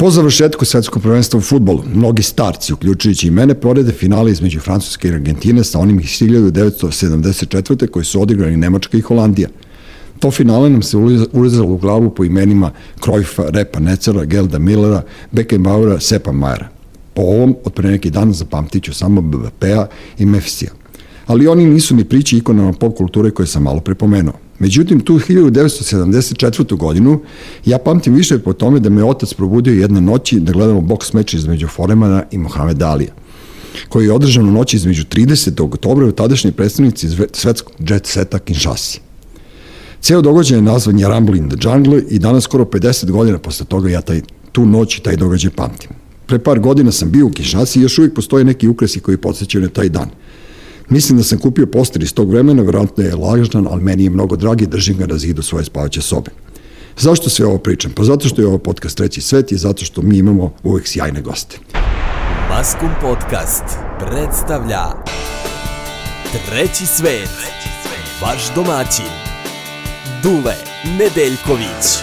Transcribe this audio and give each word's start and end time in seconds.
Po 0.00 0.10
završetku 0.10 0.64
svetskog 0.64 1.02
prvenstva 1.02 1.38
u 1.38 1.40
futbolu, 1.40 1.82
mnogi 1.94 2.22
starci, 2.22 2.72
uključujući 2.72 3.26
i 3.26 3.30
mene, 3.30 3.54
porede 3.54 3.92
finale 3.92 4.30
između 4.30 4.60
Francuske 4.60 5.08
i 5.08 5.12
Argentine 5.12 5.64
sa 5.64 5.78
onim 5.78 6.00
iz 6.00 6.06
1974. 6.06 7.90
koji 7.90 8.04
su 8.04 8.22
odigrani 8.22 8.56
Nemačka 8.56 8.98
i 8.98 9.00
Holandija. 9.00 9.48
To 10.20 10.30
finale 10.30 10.70
nam 10.70 10.82
se 10.82 10.96
urezalo 11.32 11.72
u 11.72 11.78
glavu 11.78 12.10
po 12.10 12.24
imenima 12.24 12.70
Krojfa, 13.00 13.44
Repa, 13.48 13.80
Necera, 13.80 14.24
Gelda 14.24 14.58
Millera, 14.58 15.02
Beckenbauera, 15.32 16.00
Sepa 16.00 16.32
Majera. 16.32 16.68
Po 17.14 17.22
ovom, 17.22 17.56
od 17.64 17.72
pre 17.72 17.90
neki 17.90 18.10
dan 18.10 18.32
zapamtit 18.32 18.84
ću 18.84 18.94
samo 18.94 19.20
BVP-a 19.20 19.86
i 20.18 20.26
Mefisija. 20.26 20.70
Ali 21.26 21.48
oni 21.48 21.66
nisu 21.66 21.96
ni 21.96 22.04
priče 22.04 22.36
ikonama 22.36 22.72
pop 22.72 22.96
kulture 22.96 23.30
koje 23.30 23.46
sam 23.46 23.62
malo 23.62 23.80
prepomenuo. 23.80 24.34
Međutim, 24.58 25.00
tu 25.00 25.18
1974. 25.18 26.76
godinu 26.76 27.20
ja 27.64 27.78
pamtim 27.78 28.14
više 28.14 28.38
po 28.38 28.52
tome 28.52 28.80
da 28.80 28.90
me 28.90 29.04
otac 29.04 29.34
probudio 29.34 29.80
jedne 29.80 30.00
noći 30.00 30.40
da 30.40 30.52
gledamo 30.52 30.80
boks 30.80 31.12
meč 31.12 31.34
između 31.34 31.68
Foremana 31.68 32.24
i 32.30 32.38
Mohamed 32.38 32.82
Alija 32.82 33.12
koji 33.88 34.04
je 34.04 34.12
održan 34.12 34.48
u 34.48 34.52
noći 34.52 34.76
između 34.76 35.04
30. 35.04 35.62
oktobra 35.62 36.06
u 36.06 36.12
tadašnji 36.12 36.52
predstavnici 36.52 37.08
svetskog 37.32 37.72
jet 37.78 38.06
seta 38.06 38.38
Kinshasi. 38.38 39.00
Ceo 40.00 40.22
događaj 40.22 40.58
je 40.58 40.62
nazvan 40.62 40.98
je 40.98 41.08
Rumble 41.08 41.38
in 41.38 41.48
the 41.48 41.58
Jungle 41.68 42.02
i 42.10 42.18
danas 42.18 42.44
skoro 42.44 42.64
50 42.64 43.10
godina 43.10 43.38
posle 43.38 43.66
toga 43.66 43.90
ja 43.90 44.00
taj, 44.00 44.20
tu 44.52 44.66
noć 44.66 44.98
i 44.98 45.02
taj 45.02 45.16
događaj 45.16 45.50
pamtim. 45.50 45.90
Pre 46.26 46.38
par 46.38 46.60
godina 46.60 46.92
sam 46.92 47.10
bio 47.10 47.26
u 47.26 47.30
Kinshasi 47.30 47.78
i 47.78 47.82
još 47.82 47.98
uvijek 47.98 48.14
postoje 48.14 48.44
neki 48.44 48.68
ukrasi 48.68 49.00
koji 49.00 49.16
podsjećaju 49.16 49.62
na 49.62 49.68
taj 49.68 49.88
dan– 49.88 50.10
Mislim 50.90 51.18
da 51.18 51.24
sam 51.24 51.38
kupio 51.38 51.66
poster 51.66 52.02
iz 52.02 52.14
tog 52.14 52.30
vremena, 52.30 52.62
verovatno 52.62 53.04
je 53.04 53.16
lažan, 53.16 53.66
ali 53.70 53.82
meni 53.82 54.04
je 54.04 54.10
mnogo 54.10 54.36
dragi, 54.36 54.66
držim 54.66 54.96
ga 54.96 55.06
na 55.06 55.18
zidu 55.18 55.42
svoje 55.42 55.64
spavaće 55.64 56.02
sobe. 56.02 56.30
Zašto 56.98 57.30
sve 57.30 57.46
ovo 57.46 57.58
pričam? 57.58 57.92
Pa 57.92 58.04
zato 58.04 58.28
što 58.28 58.40
je 58.40 58.46
ovo 58.46 58.58
podcast 58.58 58.96
Treći 58.96 59.20
svet 59.20 59.52
i 59.52 59.56
zato 59.56 59.84
što 59.84 60.02
mi 60.02 60.18
imamo 60.18 60.52
uvek 60.62 60.86
sjajne 60.86 61.20
goste. 61.20 61.58
Maskum 62.50 62.90
Podcast 63.00 63.64
predstavlja 63.98 64.84
Treći 66.48 66.86
svet, 66.86 67.30
vaš 68.22 68.54
domaćin, 68.54 69.12
Dule 70.22 70.54
Nedeljković. 70.98 72.02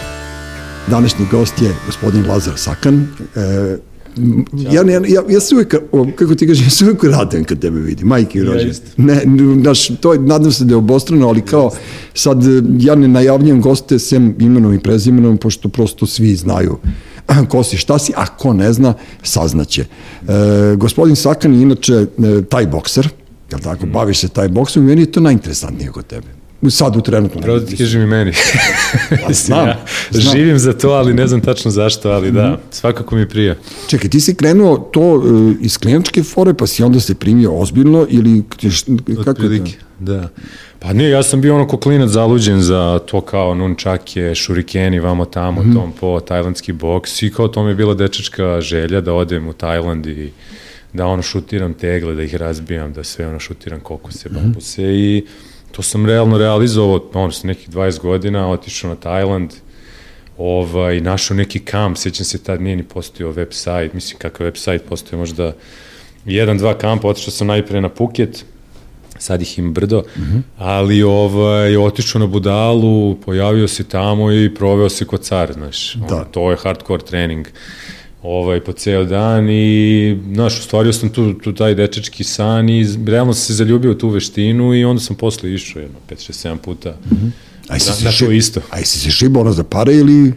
Današnji 0.87 1.25
gost 1.31 1.61
je 1.61 1.75
gospodin 1.85 2.27
Lazar 2.27 2.53
Sakan, 2.57 3.07
e, 3.35 3.77
ja, 4.53 4.83
ja, 4.83 5.01
ja, 5.07 5.23
ja 5.29 5.39
se 5.39 5.55
uvijek, 5.55 5.75
kako 6.15 6.35
ti 6.35 6.47
kažeš, 6.47 6.65
ja 6.65 6.69
se 6.69 6.85
uvijek 6.85 7.03
radujem 7.03 7.45
kad 7.45 7.59
tebe 7.59 7.79
vidim, 7.79 8.07
majke 8.07 8.43
rođe. 8.43 8.71
Ne, 8.97 9.21
naš, 9.55 9.87
to 9.87 10.13
je, 10.13 10.19
nadam 10.19 10.51
se 10.51 10.65
da 10.65 10.73
je 10.73 10.77
obostrano, 10.77 11.27
ali 11.27 11.41
kao 11.41 11.71
sad 12.13 12.43
ja 12.79 12.95
ne 12.95 13.07
najavljam 13.07 13.61
goste 13.61 13.99
sem 13.99 14.35
imenom 14.39 14.73
i 14.73 14.79
prezimenom, 14.79 15.37
pošto 15.37 15.69
prosto 15.69 16.05
svi 16.05 16.35
znaju 16.35 16.77
ko 17.49 17.63
si, 17.63 17.77
šta 17.77 17.99
si, 17.99 18.13
a 18.15 18.25
ko 18.25 18.53
ne 18.53 18.73
zna, 18.73 18.93
saznaće. 19.23 19.81
E, 19.81 20.75
gospodin 20.75 21.15
Sakan 21.15 21.53
je 21.53 21.61
inače 21.61 21.93
e, 21.93 22.05
taj 22.49 22.67
bokser, 22.67 23.09
jel 23.51 23.59
tako, 23.59 23.85
mm. 23.85 23.91
bavi 23.91 24.13
se 24.13 24.27
taj 24.27 24.49
boksom 24.49 24.83
i 24.83 24.87
meni 24.87 25.01
je 25.01 25.11
to 25.11 25.19
najinteresantnije 25.19 25.91
kod 25.91 26.07
tebe 26.07 26.27
sad 26.69 26.95
u 26.95 27.01
trenutnom. 27.01 27.43
Pravo 27.43 27.59
da 27.59 27.65
ti 27.65 27.77
kažem 27.77 28.01
i 28.01 28.05
meni. 28.05 28.31
Pa, 29.25 29.33
znam, 29.33 29.67
ja 29.67 29.85
znam. 30.11 30.35
Živim 30.35 30.59
za 30.59 30.73
to, 30.73 30.89
ali 30.89 31.13
ne 31.13 31.27
znam 31.27 31.41
tačno 31.41 31.71
zašto, 31.71 32.09
ali 32.09 32.31
da, 32.31 32.47
mhm. 32.47 32.61
svakako 32.71 33.15
mi 33.15 33.29
prija. 33.29 33.55
Čekaj, 33.87 34.09
ti 34.09 34.19
si 34.19 34.35
krenuo 34.35 34.77
to 34.77 35.13
uh, 35.13 35.51
iz 35.61 35.77
kliničke 35.77 36.23
fore, 36.23 36.53
pa 36.53 36.67
si 36.67 36.83
onda 36.83 36.99
se 36.99 37.15
primio 37.15 37.53
ozbiljno 37.53 38.07
ili 38.09 38.43
kako 39.25 39.43
je 39.43 39.65
to? 39.65 39.71
Da. 39.99 40.29
Pa 40.79 40.93
nije, 40.93 41.09
ja 41.09 41.23
sam 41.23 41.41
bio 41.41 41.55
ono 41.55 41.67
ko 41.67 41.77
klinac 41.77 42.09
zaluđen 42.09 42.61
za 42.61 42.99
to 43.05 43.21
kao 43.21 43.55
nunčake, 43.55 44.35
šurikeni, 44.35 44.99
vamo 44.99 45.25
tamo, 45.25 45.61
mm 45.61 45.65
-hmm. 45.65 45.73
tom 45.73 45.91
po 45.99 46.19
tajlandski 46.19 46.73
boks 46.73 47.21
i 47.21 47.31
kao 47.31 47.47
to 47.47 47.63
mi 47.63 47.71
je 47.71 47.75
bila 47.75 47.93
dečačka 47.93 48.61
želja 48.61 49.01
da 49.01 49.13
odem 49.13 49.47
u 49.47 49.53
Tajland 49.53 50.05
i 50.05 50.31
da 50.93 51.05
ono 51.05 51.21
šutiram 51.21 51.73
tegle, 51.73 52.15
da 52.15 52.23
ih 52.23 52.35
razbijam, 52.35 52.93
da 52.93 53.03
sve 53.03 53.27
ono 53.27 53.39
šutiram 53.39 53.79
kokose, 53.79 54.29
bambuse 54.29 54.81
mm 54.81 54.85
-hmm. 54.85 55.17
i 55.17 55.25
to 55.75 55.81
sam 55.81 56.05
realno 56.05 56.37
realizovao, 56.37 57.01
ono, 57.13 57.31
sa 57.31 57.47
nekih 57.47 57.69
20 57.69 57.99
godina, 58.01 58.49
otišao 58.49 58.89
na 58.89 58.95
Tajland, 58.95 59.53
ovaj, 60.37 61.01
našao 61.01 61.37
neki 61.37 61.59
kamp, 61.59 61.97
sjećam 61.97 62.25
se 62.25 62.43
tad 62.43 62.61
nije 62.61 62.75
ni 62.75 62.83
postojao 62.83 63.31
web 63.31 63.47
sajt, 63.51 63.93
mislim 63.93 64.19
kakav 64.19 64.45
web 64.45 64.55
sajt 64.57 64.83
postoje 64.89 65.19
možda 65.19 65.53
jedan, 66.25 66.57
dva 66.57 66.77
kampa, 66.77 67.07
otišao 67.07 67.31
sam 67.31 67.47
najpre 67.47 67.81
na 67.81 67.89
Phuket, 67.89 68.45
sad 69.17 69.41
ih 69.41 69.59
im 69.59 69.73
brdo, 69.73 70.03
mm 70.17 70.21
-hmm. 70.21 70.41
ali 70.57 71.03
ovaj, 71.03 71.77
otišao 71.77 72.19
na 72.19 72.27
Budalu, 72.27 73.15
pojavio 73.15 73.67
se 73.67 73.83
tamo 73.83 74.31
i 74.31 74.53
proveo 74.55 74.89
se 74.89 75.05
kod 75.05 75.21
car, 75.21 75.53
znaš, 75.53 75.93
da. 75.93 76.15
Ono, 76.15 76.25
to 76.25 76.51
je 76.51 76.57
hardcore 76.57 77.03
trening 77.03 77.47
ovaj, 78.25 78.59
po 78.59 78.73
ceo 78.73 79.03
dan 79.03 79.49
i, 79.49 80.17
znaš, 80.33 80.59
ostvario 80.59 80.93
sam 80.93 81.09
tu, 81.09 81.33
tu 81.33 81.53
taj 81.53 81.75
dečački 81.75 82.23
san 82.23 82.69
i 82.69 82.85
realno 83.07 83.33
sam 83.33 83.41
se 83.41 83.53
zaljubio 83.53 83.91
u 83.91 83.95
tu 83.95 84.09
veštinu 84.09 84.73
i 84.73 84.85
onda 84.85 85.01
sam 85.01 85.15
posle 85.15 85.53
išao 85.53 85.81
jedno 85.81 85.97
5, 86.09 86.31
6, 86.31 86.47
7 86.49 86.57
puta 86.57 86.89
mm 86.89 87.15
-hmm. 87.15 87.31
Aj, 87.67 87.79
si 87.79 88.03
na, 88.03 88.11
na 88.11 88.17
to 88.17 88.31
isto. 88.31 88.61
Aj 88.69 88.83
si 88.85 88.99
se 88.99 89.11
šibao 89.11 89.41
ono 89.41 89.51
za 89.51 89.63
pare 89.63 89.95
ili 89.95 90.33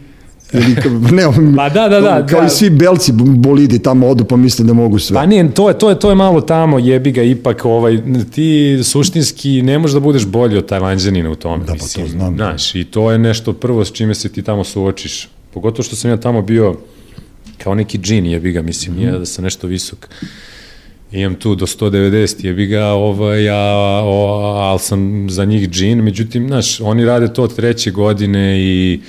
ili 0.53 0.75
ne, 1.15 1.23
pa 1.57 1.69
da, 1.69 1.89
da, 1.89 2.01
da, 2.01 2.25
kao 2.25 2.39
da. 2.39 2.45
i 2.47 2.49
svi 2.49 2.69
belci 2.69 3.11
bolidi 3.15 3.79
tamo 3.79 4.07
odu 4.07 4.25
pa 4.25 4.35
misle 4.35 4.65
da 4.65 4.73
mogu 4.73 4.99
sve. 4.99 5.15
Pa 5.15 5.25
nije, 5.25 5.53
to 5.53 5.69
je, 5.69 5.77
to 5.77 5.89
je, 5.89 5.99
to 5.99 6.09
je 6.09 6.15
malo 6.15 6.41
tamo, 6.41 6.79
jebi 6.79 7.11
ga 7.11 7.23
ipak, 7.23 7.65
ovaj, 7.65 8.01
ti 8.31 8.79
suštinski 8.83 9.61
ne 9.61 9.79
možeš 9.79 9.93
da 9.93 9.99
budeš 9.99 10.25
bolji 10.25 10.57
od 10.57 10.65
tajlanđanina 10.65 11.29
u 11.29 11.35
tome. 11.35 11.65
Da, 11.65 11.73
pa 11.73 11.79
to 11.79 12.07
znam. 12.07 12.35
Znaš, 12.35 12.75
i 12.75 12.83
to 12.83 13.11
je 13.11 13.19
nešto 13.19 13.53
prvo 13.53 13.85
s 13.85 13.91
čime 13.91 14.15
se 14.15 14.29
ti 14.29 14.41
tamo 14.41 14.63
suočiš. 14.63 15.29
Pogotovo 15.53 15.83
što 15.83 15.95
sam 15.95 16.11
ja 16.11 16.17
tamo 16.17 16.41
bio 16.41 16.75
kao 17.63 17.75
neki 17.75 17.97
džin, 17.97 18.25
jebi 18.25 18.51
ga, 18.51 18.61
mislim, 18.61 18.95
nije 18.95 19.11
da 19.11 19.25
sam 19.25 19.43
nešto 19.43 19.67
visok. 19.67 20.09
Imam 21.11 21.35
tu 21.35 21.55
do 21.55 21.65
190, 21.65 22.45
jebi 22.45 22.65
ga, 22.65 22.85
ovaj, 22.85 23.49
a, 23.49 24.01
o, 24.05 24.25
ali 24.55 24.79
sam 24.79 25.29
za 25.29 25.45
njih 25.45 25.69
džin, 25.69 26.01
međutim, 26.01 26.47
znaš, 26.47 26.81
oni 26.81 27.05
rade 27.05 27.33
to 27.33 27.43
od 27.43 27.55
treće 27.55 27.91
godine 27.91 28.59
i 28.59 28.99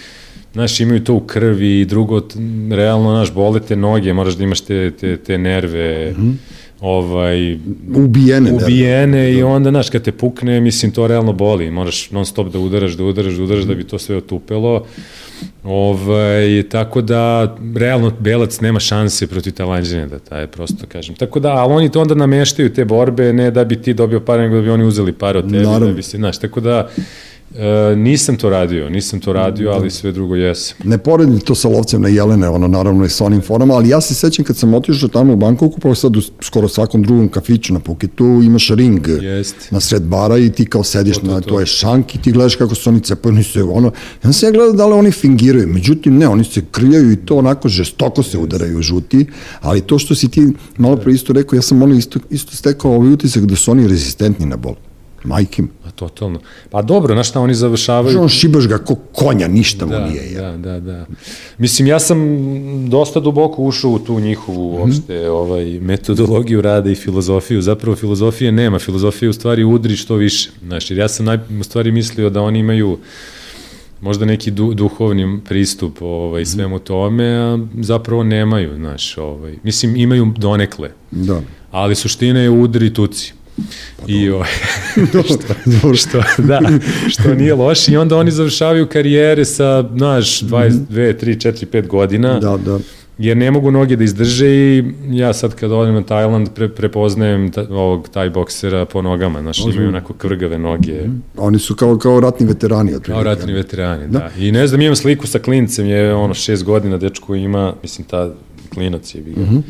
znaš, 0.52 0.80
imaju 0.80 1.04
to 1.04 1.14
u 1.14 1.20
krvi 1.20 1.80
i 1.80 1.84
drugo, 1.84 2.22
realno, 2.70 3.10
znaš, 3.10 3.32
bole 3.34 3.60
te 3.60 3.76
noge, 3.76 4.12
moraš 4.12 4.34
da 4.34 4.44
imaš 4.44 4.60
te, 4.60 4.90
te, 4.90 5.16
te 5.16 5.38
nerve, 5.38 6.12
mm 6.12 6.22
-hmm. 6.22 6.34
Ovaj, 6.80 7.58
ubijene, 7.94 8.52
ubijene 8.52 9.06
nerve. 9.06 9.32
i 9.38 9.42
onda, 9.42 9.70
znaš, 9.70 9.91
kad 9.91 10.02
te 10.02 10.12
pukne, 10.12 10.60
mislim, 10.60 10.92
to 10.92 11.06
realno 11.06 11.32
boli, 11.32 11.70
moraš 11.70 12.10
non 12.10 12.26
stop 12.26 12.52
da 12.52 12.58
udaraš, 12.58 12.92
da 12.92 13.04
udaraš, 13.04 13.34
da 13.34 13.42
udaraš, 13.42 13.64
da 13.64 13.74
bi 13.74 13.84
to 13.84 13.98
sve 13.98 14.16
otupelo, 14.16 14.84
Ovaj, 15.64 16.62
tako 16.70 17.00
da, 17.02 17.56
realno, 17.76 18.12
Belac 18.18 18.60
nema 18.60 18.80
šanse 18.80 19.26
protiv 19.26 19.52
Talanđene, 19.52 20.06
da 20.06 20.18
taj 20.18 20.46
prosto 20.46 20.86
kažem. 20.88 21.14
Tako 21.14 21.41
da, 21.41 21.48
ali 21.52 21.74
oni 21.74 21.92
to 21.92 22.00
onda 22.00 22.14
nameštaju 22.14 22.74
te 22.74 22.84
borbe, 22.84 23.32
ne 23.32 23.50
da 23.50 23.64
bi 23.64 23.82
ti 23.82 23.94
dobio 23.94 24.20
pare, 24.20 24.42
nego 24.42 24.54
da 24.56 24.62
bi 24.62 24.70
oni 24.70 24.84
uzeli 24.84 25.12
pare 25.12 25.38
od 25.38 25.44
tebe, 25.44 25.62
Naravno. 25.62 25.86
da 25.86 25.92
bi 25.92 26.02
se, 26.02 26.16
znaš, 26.16 26.38
tako 26.38 26.60
da, 26.60 26.88
E, 27.56 27.96
nisam 27.96 28.36
to 28.36 28.50
radio, 28.50 28.88
nisam 28.90 29.20
to 29.20 29.32
radio, 29.32 29.70
ali 29.70 29.90
sve 29.90 30.12
drugo 30.12 30.34
jesam. 30.34 30.76
Ne 30.84 30.98
poredim 30.98 31.40
to 31.40 31.54
sa 31.54 31.68
lovcem 31.68 32.02
na 32.02 32.08
Jelene, 32.08 32.48
ono 32.48 32.68
naravno 32.68 33.04
i 33.04 33.08
sa 33.08 33.24
onim 33.24 33.40
forama, 33.40 33.74
ali 33.74 33.88
ja 33.88 34.00
se 34.00 34.14
sećam 34.14 34.44
kad 34.44 34.56
sam 34.56 34.74
otišao 34.74 35.08
tamo 35.08 35.32
u 35.32 35.36
Bankoku, 35.36 35.80
pa 35.80 35.94
sad 35.94 36.16
u 36.16 36.20
skoro 36.40 36.68
svakom 36.68 37.02
drugom 37.02 37.28
kafiću 37.28 37.72
na 37.72 37.80
Puketu 37.80 38.24
imaš 38.24 38.68
ring 38.68 39.08
Jest. 39.08 39.56
na 39.70 39.80
sred 39.80 40.02
bara 40.02 40.38
i 40.38 40.52
ti 40.52 40.66
kao 40.66 40.84
sediš 40.84 41.16
to, 41.16 41.20
to, 41.20 41.26
na, 41.26 41.40
to. 41.40 41.48
to 41.48 41.60
je 41.60 41.66
šank 41.66 42.14
i 42.14 42.22
ti 42.22 42.32
gledaš 42.32 42.56
kako 42.56 42.74
su 42.74 42.90
oni 42.90 43.00
cepani 43.00 43.42
se 43.42 43.62
ono. 43.62 43.92
Ja 44.24 44.32
sam 44.32 44.48
ja 44.48 44.52
gledao 44.52 44.72
da 44.72 44.86
li 44.86 44.92
oni 44.92 45.10
fingiraju, 45.10 45.68
međutim 45.68 46.18
ne, 46.18 46.28
oni 46.28 46.44
se 46.44 46.62
krljaju 46.70 47.12
i 47.12 47.16
to 47.16 47.36
onako 47.36 47.68
žestoko 47.68 48.22
se 48.22 48.38
udaraju 48.38 48.82
žuti, 48.82 49.26
ali 49.60 49.80
to 49.80 49.98
što 49.98 50.14
si 50.14 50.28
ti 50.28 50.52
malo 50.76 50.96
pre 50.96 51.12
isto 51.12 51.32
rekao, 51.32 51.56
ja 51.56 51.62
sam 51.62 51.82
ono 51.82 51.94
isto, 51.94 52.18
isto 52.30 52.56
stekao 52.56 52.94
ovaj 52.94 53.12
utisak 53.12 53.46
da 53.46 53.56
su 53.56 53.70
oni 53.70 53.88
rezistentni 53.88 54.46
na 54.46 54.56
bol. 54.56 54.74
Majkim. 55.25 55.69
Pa 55.84 55.91
totalno. 55.91 56.41
Pa 56.70 56.82
dobro, 56.82 57.14
znaš 57.14 57.28
šta 57.28 57.41
oni 57.41 57.54
završavaju? 57.54 58.12
Znaš, 58.12 58.22
on 58.22 58.28
šibaš 58.28 58.69
ga 58.69 58.78
ko 58.78 58.94
konja, 58.94 59.48
ništa 59.48 59.86
da, 59.86 59.98
mu 59.98 60.06
nije. 60.06 60.32
Ja. 60.32 60.56
Da, 60.56 60.56
da, 60.56 60.81
da. 60.81 61.06
Mislim, 61.58 61.88
ja 61.88 62.00
sam 62.00 62.19
dosta 62.91 63.20
duboko 63.20 63.62
ušao 63.62 63.91
u 63.91 63.98
tu 63.98 64.20
njihovu 64.20 64.86
mm 64.86 64.91
-hmm. 64.91 65.28
ovaj, 65.28 65.65
metodologiju 65.80 66.60
rada 66.60 66.91
i 66.91 66.94
filozofiju. 66.94 67.62
Zapravo 67.62 67.97
filozofije 67.97 68.53
nema. 68.53 68.78
Filozofija 68.78 69.30
u 69.30 69.33
stvari 69.33 69.65
udri 69.65 69.97
što 69.97 70.15
više. 70.15 70.50
Znaš, 70.66 70.91
jer 70.91 70.98
ja 70.98 71.09
sam 71.09 71.27
naj, 71.27 71.39
u 71.60 71.65
stvari 71.65 71.92
mislio 71.92 72.30
da 72.30 72.42
oni 72.42 72.59
imaju 72.59 72.98
možda 74.00 74.24
neki 74.24 74.50
du, 74.50 74.74
duhovni 74.74 75.41
pristup 75.44 76.03
ovaj, 76.03 76.42
mhm. 76.42 76.48
svemu 76.48 76.78
tome, 76.78 77.24
a 77.24 77.59
zapravo 77.80 78.24
nemaju, 78.24 78.74
znaš, 78.77 79.18
ovaj, 79.18 79.56
mislim, 79.62 79.97
imaju 79.97 80.33
donekle. 80.36 80.91
Da. 81.10 81.42
Ali 81.71 81.94
suština 81.94 82.41
je 82.41 82.50
udri 82.50 82.94
tuci. 82.94 83.34
Pa 83.97 84.04
I 84.09 84.30
o, 84.30 84.45
što, 85.24 85.95
što, 85.95 86.22
da, 86.39 86.60
što 87.09 87.34
nije 87.34 87.54
loše 87.54 87.92
i 87.92 87.97
onda 87.97 88.16
oni 88.16 88.30
završavaju 88.30 88.86
karijere 88.86 89.45
sa, 89.45 89.84
znaš, 89.97 90.41
22, 90.41 90.80
3, 90.91 91.51
4, 91.51 91.66
5 91.66 91.86
godina. 91.86 92.41
Da, 92.41 92.57
da 92.57 92.78
jer 93.21 93.36
ne 93.36 93.51
mogu 93.51 93.71
noge 93.71 93.97
da 93.97 94.04
izdrže 94.04 94.48
i 94.48 94.84
ja 95.10 95.33
sad 95.33 95.54
kad 95.54 95.72
odem 95.72 95.95
na 95.95 96.03
Tajland 96.03 96.48
pre, 96.54 96.68
prepoznajem 96.68 97.51
ta, 97.53 97.66
ovog 97.71 98.09
taj 98.09 98.30
boksera 98.30 98.84
po 98.84 99.03
nogama, 99.03 99.41
znaš, 99.41 99.59
imaju 99.59 99.89
onako 99.89 100.13
krgave 100.13 100.59
noge. 100.59 100.92
-hmm. 100.92 101.18
Oni 101.36 101.59
su 101.59 101.74
kao, 101.74 101.98
kao 101.98 102.21
ratni 102.21 102.47
veterani. 102.47 102.92
Kao 103.03 103.22
ratni 103.22 103.53
veterani, 103.53 104.09
da. 104.09 104.18
da. 104.18 104.30
I 104.39 104.53
ne 104.53 104.66
znam, 104.66 104.80
imam 104.80 104.97
sliku 104.97 105.27
sa 105.27 105.39
klincem, 105.39 105.86
je 105.86 106.15
ono 106.15 106.34
šest 106.34 106.65
godina 106.65 106.98
dečko 106.98 107.34
ima, 107.34 107.74
mislim, 107.83 108.06
ta 108.06 108.30
klinac 108.74 109.15
je, 109.15 109.21
mm 109.21 109.34
-hmm. 109.34 109.63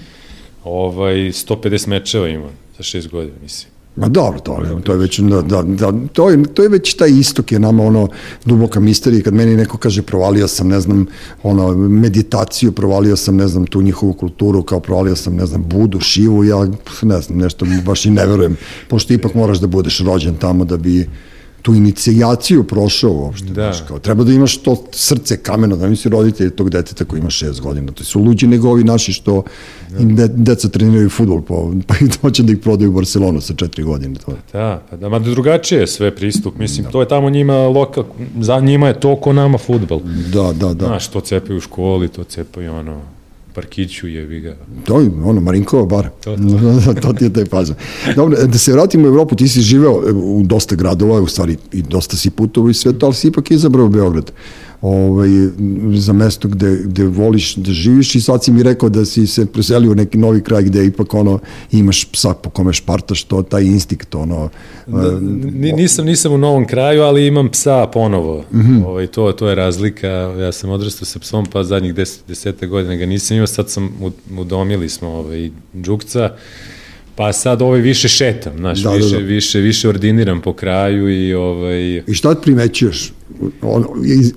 ovaj, 0.65 1.15
150 1.15 1.89
mečeva 1.89 2.29
ima 2.29 2.49
za 2.77 2.83
šest 2.83 3.09
godina, 3.09 3.37
mislim. 3.43 3.70
Ma 3.97 4.09
dobro, 4.09 4.41
to, 4.41 4.81
to 4.85 4.93
je 4.93 4.99
već, 4.99 5.19
da, 5.19 5.43
da, 5.43 5.63
da, 5.63 5.93
to, 6.13 6.31
je, 6.31 6.45
to 6.55 6.63
je 6.63 6.69
već 6.69 6.95
taj 6.95 7.11
istok 7.11 7.53
je 7.53 7.59
nama 7.59 7.85
ono 7.85 8.09
duboka 8.45 8.81
misterija, 8.81 9.23
kad 9.23 9.35
meni 9.35 9.57
neko 9.57 9.79
kaže 9.79 10.03
provalio 10.03 10.49
sam, 10.49 10.69
ne 10.69 10.81
znam, 10.81 11.07
ono, 11.43 11.77
meditaciju, 11.77 12.73
provalio 12.73 13.17
sam, 13.17 13.37
ne 13.37 13.49
znam, 13.49 13.67
tu 13.67 13.83
njihovu 13.83 14.13
kulturu, 14.13 14.63
kao 14.63 14.81
provalio 14.81 15.17
sam, 15.17 15.35
ne 15.35 15.47
znam, 15.47 15.65
Budu, 15.69 16.01
Šivu, 16.01 16.45
ja 16.45 16.67
ne 17.03 17.21
znam, 17.21 17.39
nešto 17.39 17.67
baš 17.85 18.07
i 18.07 18.11
ne 18.11 18.27
verujem, 18.27 18.57
pošto 18.89 19.13
ipak 19.13 19.35
moraš 19.35 19.59
da 19.59 19.67
budeš 19.67 20.01
rođen 20.01 20.35
tamo 20.35 20.65
da 20.65 20.77
bi 20.77 21.09
tu 21.63 21.75
inicijaciju 21.75 22.65
prošao 22.65 23.13
uopšte. 23.13 23.47
Da. 23.47 23.53
Znaš, 23.55 23.89
kao, 23.89 23.99
treba 23.99 24.25
da 24.25 24.33
imaš 24.33 24.57
to 24.57 24.85
srce 24.93 25.37
kameno, 25.37 25.77
da 25.77 25.89
misli 25.89 26.11
roditelji 26.11 26.51
tog 26.51 26.71
deteta 26.71 27.05
koji 27.05 27.21
ima 27.21 27.31
šest 27.31 27.61
godina. 27.61 27.93
To 27.93 28.05
su 28.05 28.21
luđi 28.21 28.47
nego 28.47 28.69
ovi 28.69 28.85
naši 28.85 29.13
što 29.13 29.43
da. 29.91 29.99
im 29.99 30.17
de, 30.17 30.29
deca 30.29 30.69
treniraju 30.69 31.11
futbol, 31.11 31.43
pa, 31.43 31.55
pa 31.87 31.95
i 31.95 32.09
hoće 32.21 32.43
da 32.43 32.53
ih 32.53 32.59
prodaju 32.59 32.91
u 32.91 32.95
Barcelonu 32.95 33.41
sa 33.41 33.55
četiri 33.55 33.83
godine. 33.83 34.19
To. 34.27 34.33
Da, 34.53 34.83
pa 34.91 34.97
da, 34.97 35.09
ma 35.09 35.19
drugačije 35.19 35.81
je 35.81 35.87
sve 35.87 36.15
pristup. 36.17 36.59
Mislim, 36.59 36.85
da. 36.85 36.91
to 36.91 37.01
je 37.01 37.09
tamo 37.09 37.31
njima 37.31 37.55
lokal, 37.55 38.05
za 38.41 38.61
njima 38.61 38.89
je 38.89 39.01
to 39.01 39.17
ko 39.17 39.33
nama 39.33 39.59
futbol. 39.59 40.01
Da, 40.33 40.53
da, 40.53 40.75
da. 40.75 40.87
Znaš, 40.87 41.09
to 41.09 41.21
cepaju 41.21 41.57
u 41.57 41.61
školi, 41.61 42.09
to 42.09 42.25
cepaju 42.25 42.75
ono, 42.75 43.01
parkiću 43.55 44.09
je 44.09 44.41
ga. 44.41 44.57
To 44.85 45.01
je 45.01 45.11
ono, 45.25 45.41
Marinkova 45.41 45.87
bar. 45.87 46.09
To, 46.25 46.37
to. 46.37 46.93
to 47.03 47.13
ti 47.13 47.25
je 47.25 47.33
taj 47.33 47.45
fazon. 47.45 47.77
Dobro, 48.17 48.47
da 48.47 48.59
se 48.59 48.73
vratimo 48.73 49.05
u 49.05 49.09
Evropu, 49.09 49.37
ti 49.37 49.49
si 49.49 49.61
živeo 49.61 49.93
u 50.15 50.43
dosta 50.45 50.75
gradova, 50.77 51.21
u 51.21 51.27
stvari 51.27 51.57
i 51.73 51.83
dosta 51.83 52.17
si 52.17 52.31
putovo 52.31 52.69
i 52.69 52.75
sve 52.75 52.99
to, 52.99 53.07
ali 53.07 53.15
si 53.15 53.29
ipak 53.29 53.51
izabrao 53.51 53.89
Beograd 53.89 54.33
ovaj, 54.83 55.29
za 55.95 56.13
mesto 56.13 56.49
gde, 56.49 56.77
gde 56.85 57.05
voliš 57.05 57.55
da 57.55 57.73
živiš 57.73 58.15
i 58.15 58.21
sad 58.21 58.45
si 58.45 58.53
mi 58.53 58.63
rekao 58.63 58.89
da 58.89 59.05
si 59.05 59.27
se 59.27 59.47
preselio 59.47 59.93
u 59.93 59.95
neki 59.95 60.19
novi 60.19 60.43
kraj 60.43 60.63
gde 60.63 60.87
ipak 60.87 61.15
ono 61.15 61.39
imaš 61.73 62.05
psa 62.05 62.35
po 62.35 62.51
kome 62.51 62.73
špartaš 62.73 63.25
to, 63.25 63.43
taj 63.43 63.65
instinkt 63.65 64.15
ono... 64.15 64.49
Da, 64.87 65.21
nisam, 65.73 66.07
nisam 66.07 66.33
u 66.33 66.39
novom 66.39 66.67
kraju, 66.67 67.03
ali 67.03 67.27
imam 67.27 67.49
psa 67.49 67.87
ponovo. 67.93 68.45
Mm 68.53 68.61
-hmm. 68.61 68.87
ovaj, 68.87 69.07
to, 69.07 69.33
to 69.33 69.49
je 69.49 69.55
razlika. 69.55 70.09
Ja 70.39 70.53
sam 70.53 70.71
odrastao 70.71 71.07
sa 71.07 71.19
psom 71.19 71.47
pa 71.47 71.65
zadnjih 71.65 71.95
deset, 71.95 72.23
desete 72.29 72.67
godine 72.67 72.97
ga 72.97 73.07
nisam 73.07 73.35
imao, 73.35 73.47
sad 73.47 73.71
sam 73.71 73.91
udomili 74.39 74.89
smo 74.89 75.09
ovaj, 75.09 75.51
džukca 75.83 76.31
Pa 77.21 77.33
sad 77.33 77.63
ovaj 77.63 77.81
više 77.81 78.09
šetam, 78.09 78.53
znaš, 78.57 78.83
da, 78.83 78.91
više, 78.91 79.15
da, 79.15 79.19
da. 79.19 79.27
više, 79.27 79.61
više 79.61 79.89
ordiniram 79.89 80.41
po 80.41 80.53
kraju 80.53 81.09
i 81.09 81.35
ovaj... 81.35 82.03
I 82.07 82.15
šta 82.15 82.35
primećuješ? 82.35 83.13
On, 83.63 83.85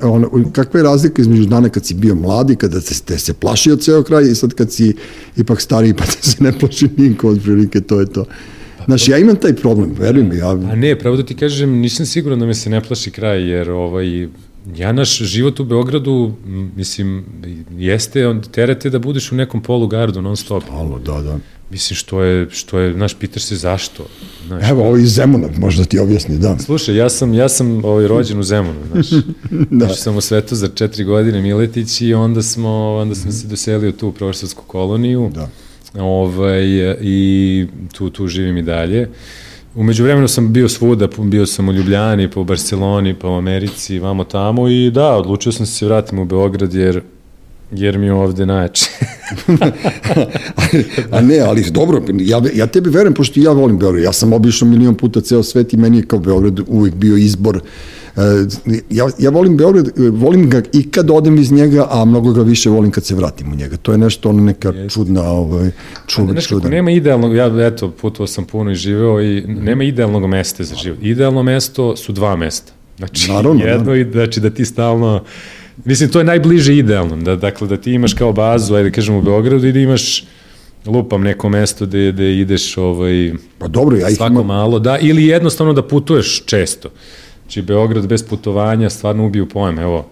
on, 0.02 0.52
kakva 0.52 0.80
je 0.80 0.84
razlika 0.84 1.22
između 1.22 1.46
dana 1.46 1.70
kad 1.70 1.86
si 1.86 1.94
bio 1.94 2.16
mladi, 2.16 2.56
kada 2.56 2.82
te, 2.82 2.96
te 3.06 3.18
se 3.18 3.34
plašio 3.34 3.76
ceo 3.76 4.04
kraj 4.04 4.24
i 4.24 4.36
sad 4.36 4.54
kad 4.54 4.72
si 4.72 4.96
ipak 5.38 5.62
stariji 5.62 5.94
pa 5.94 6.06
te 6.06 6.18
se 6.22 6.44
ne 6.44 6.60
plaši 6.60 6.90
niko, 6.98 7.30
otprilike 7.30 7.82
to 7.82 8.00
je 8.00 8.06
to. 8.06 8.26
Znaš, 8.86 9.08
ja 9.08 9.18
imam 9.18 9.36
taj 9.36 9.56
problem, 9.56 9.96
verujem 10.00 10.30
mi. 10.30 10.38
Ja... 10.38 10.52
A 10.52 10.76
ne, 10.76 11.00
pravo 11.00 11.18
da 11.18 11.24
ti 11.24 11.36
kažem, 11.36 11.70
nisam 11.70 12.06
siguran 12.06 12.40
da 12.40 12.46
me 12.46 12.54
se 12.54 12.70
ne 12.70 12.82
plaši 12.82 13.12
kraj, 13.12 13.50
jer 13.50 13.70
ovaj, 13.70 14.28
ja 14.78 14.92
naš 14.92 15.18
život 15.18 15.60
u 15.60 15.64
Beogradu, 15.64 16.34
mislim, 16.76 17.26
jeste, 17.78 18.28
on 18.28 18.42
terate 18.42 18.90
da 18.90 19.00
budeš 19.00 19.32
u 19.32 19.36
nekom 19.36 19.62
polugardu 19.62 20.22
non 20.22 20.38
stop. 20.38 20.64
Alo, 20.72 21.00
da, 21.00 21.22
da. 21.22 21.40
Mislim, 21.74 21.96
što 21.96 22.22
je, 22.22 22.48
što 22.50 22.80
je, 22.80 22.94
znaš, 22.94 23.14
pitaš 23.14 23.44
se 23.44 23.56
zašto. 23.56 24.06
Znaš, 24.48 24.70
Evo, 24.70 24.84
ovo 24.84 24.98
iz 24.98 25.14
Zemuna, 25.14 25.48
možda 25.58 25.86
ti 25.86 26.00
objasni, 26.00 26.38
da. 26.38 26.60
Slušaj, 26.60 26.96
ja 26.96 27.10
sam, 27.10 27.34
ja 27.34 27.50
sam 27.50 27.86
ovaj, 27.86 28.08
rođen 28.08 28.40
u 28.40 28.44
Zemunu, 28.44 28.80
znaš. 28.92 29.10
da. 29.70 29.86
Znači, 29.86 30.02
sam 30.02 30.18
u 30.18 30.22
svetu 30.22 30.56
za 30.56 30.68
četiri 30.68 31.04
godine 31.04 31.42
Miletić 31.42 32.02
i 32.02 32.14
onda 32.14 32.42
smo, 32.42 32.96
onda 32.96 33.16
sam 33.16 33.30
mm 33.30 33.32
-hmm. 33.32 33.42
se 33.42 33.48
doselio 33.48 33.92
tu 33.92 34.08
u 34.08 34.12
profesorsku 34.12 34.64
koloniju. 34.68 35.32
Da. 35.34 35.50
Ovaj, 36.02 36.64
I 37.02 37.68
tu, 37.94 38.10
tu 38.10 38.28
živim 38.28 38.58
i 38.58 38.62
dalje. 38.62 39.10
Umeđu 39.76 40.04
vremenu 40.04 40.28
sam 40.28 40.54
bio 40.54 40.70
svuda, 40.70 41.08
bio 41.18 41.46
sam 41.46 41.70
u 41.70 41.74
Ljubljani, 41.74 42.32
pa 42.32 42.40
u 42.40 42.44
Barceloni, 42.44 43.14
pa 43.14 43.30
u 43.30 43.36
Americi, 43.36 44.00
vamo 44.00 44.24
tamo 44.24 44.70
i 44.70 44.92
da, 44.92 45.16
odlučio 45.16 45.52
sam 45.52 45.66
se 45.66 45.86
vratim 45.86 46.20
u 46.20 46.26
Beograd 46.26 46.74
jer 46.74 47.02
jer 47.76 47.98
mi 47.98 48.06
je 48.06 48.14
ovde 48.14 48.46
najjače. 48.46 48.86
a 51.12 51.22
ne, 51.22 51.40
ali 51.40 51.64
dobro, 51.72 52.02
ja, 52.20 52.42
ja 52.54 52.68
tebi 52.68 52.90
verujem, 52.90 53.14
pošto 53.14 53.40
ja 53.40 53.52
volim 53.52 53.78
Beograd, 53.78 54.04
ja 54.04 54.14
sam 54.14 54.34
obišao 54.34 54.68
milion 54.68 54.96
puta 54.96 55.22
ceo 55.22 55.44
svet 55.44 55.74
i 55.74 55.78
meni 55.78 55.98
je 55.98 56.06
kao 56.06 56.20
Beograd 56.20 56.60
uvijek 56.68 56.96
bio 56.96 57.18
izbor. 57.18 57.62
E, 58.16 58.22
ja, 58.90 59.08
ja 59.20 59.30
volim 59.30 59.58
Beograd, 59.58 59.90
volim 59.98 60.50
ga 60.50 60.62
i 60.74 60.92
kad 60.92 61.10
odem 61.12 61.38
iz 61.38 61.52
njega, 61.52 61.88
a 61.90 62.06
mnogo 62.06 62.34
ga 62.34 62.42
više 62.42 62.70
volim 62.70 62.92
kad 62.92 63.06
se 63.06 63.16
vratim 63.16 63.54
u 63.54 63.56
njega. 63.56 63.78
To 63.78 63.92
je 63.92 63.98
nešto, 63.98 64.30
ono 64.30 64.44
neka 64.44 64.70
Jeste. 64.70 64.90
čudna, 64.90 65.24
ovaj, 65.24 65.72
čudna, 66.08 66.32
Znaš, 66.32 66.48
čudna. 66.48 66.70
nema 66.70 66.92
idealnog, 66.92 67.36
ja 67.36 67.68
eto, 67.68 67.92
putovao 67.92 68.28
sam 68.28 68.46
puno 68.46 68.72
i 68.72 68.76
živeo 68.76 69.22
i 69.22 69.42
nema 69.48 69.84
idealnog 69.84 70.28
mesta 70.28 70.64
za 70.64 70.76
život. 70.76 71.00
Idealno 71.02 71.44
mesto 71.44 71.96
su 71.96 72.12
dva 72.12 72.36
mesta. 72.36 72.74
Znači, 72.98 73.32
Naravno, 73.32 73.66
jedno, 73.66 73.92
da. 73.92 73.98
i, 73.98 74.12
znači 74.12 74.40
da 74.40 74.50
ti 74.50 74.66
stalno 74.66 75.24
Mislim, 75.86 76.10
to 76.10 76.20
je 76.20 76.26
najbliže 76.26 76.76
idealnom, 76.78 77.24
da, 77.24 77.36
dakle, 77.36 77.68
da 77.68 77.78
ti 77.78 77.94
imaš 77.94 78.14
kao 78.14 78.34
bazu, 78.34 78.76
ajde 78.76 78.92
kažemo 78.92 79.18
u 79.18 79.22
Beogradu 79.22 79.68
i 79.68 79.72
da 79.72 79.80
imaš 79.80 80.24
lupam 80.86 81.22
neko 81.22 81.50
mesto 81.50 81.86
gde, 81.86 82.12
gde 82.12 82.40
ideš 82.40 82.78
ovaj, 82.78 83.34
pa 83.58 83.68
dobro, 83.68 83.98
ja 83.98 84.10
svako 84.10 84.34
imam... 84.34 84.46
malo, 84.46 84.80
da, 84.80 84.98
ili 84.98 85.26
jednostavno 85.26 85.74
da 85.74 85.88
putuješ 85.88 86.46
često. 86.46 86.90
Znači, 87.42 87.62
Beograd 87.62 88.08
bez 88.08 88.24
putovanja 88.24 88.90
stvarno 88.90 89.26
ubiju 89.26 89.50
pojem, 89.50 89.80
evo, 89.80 90.10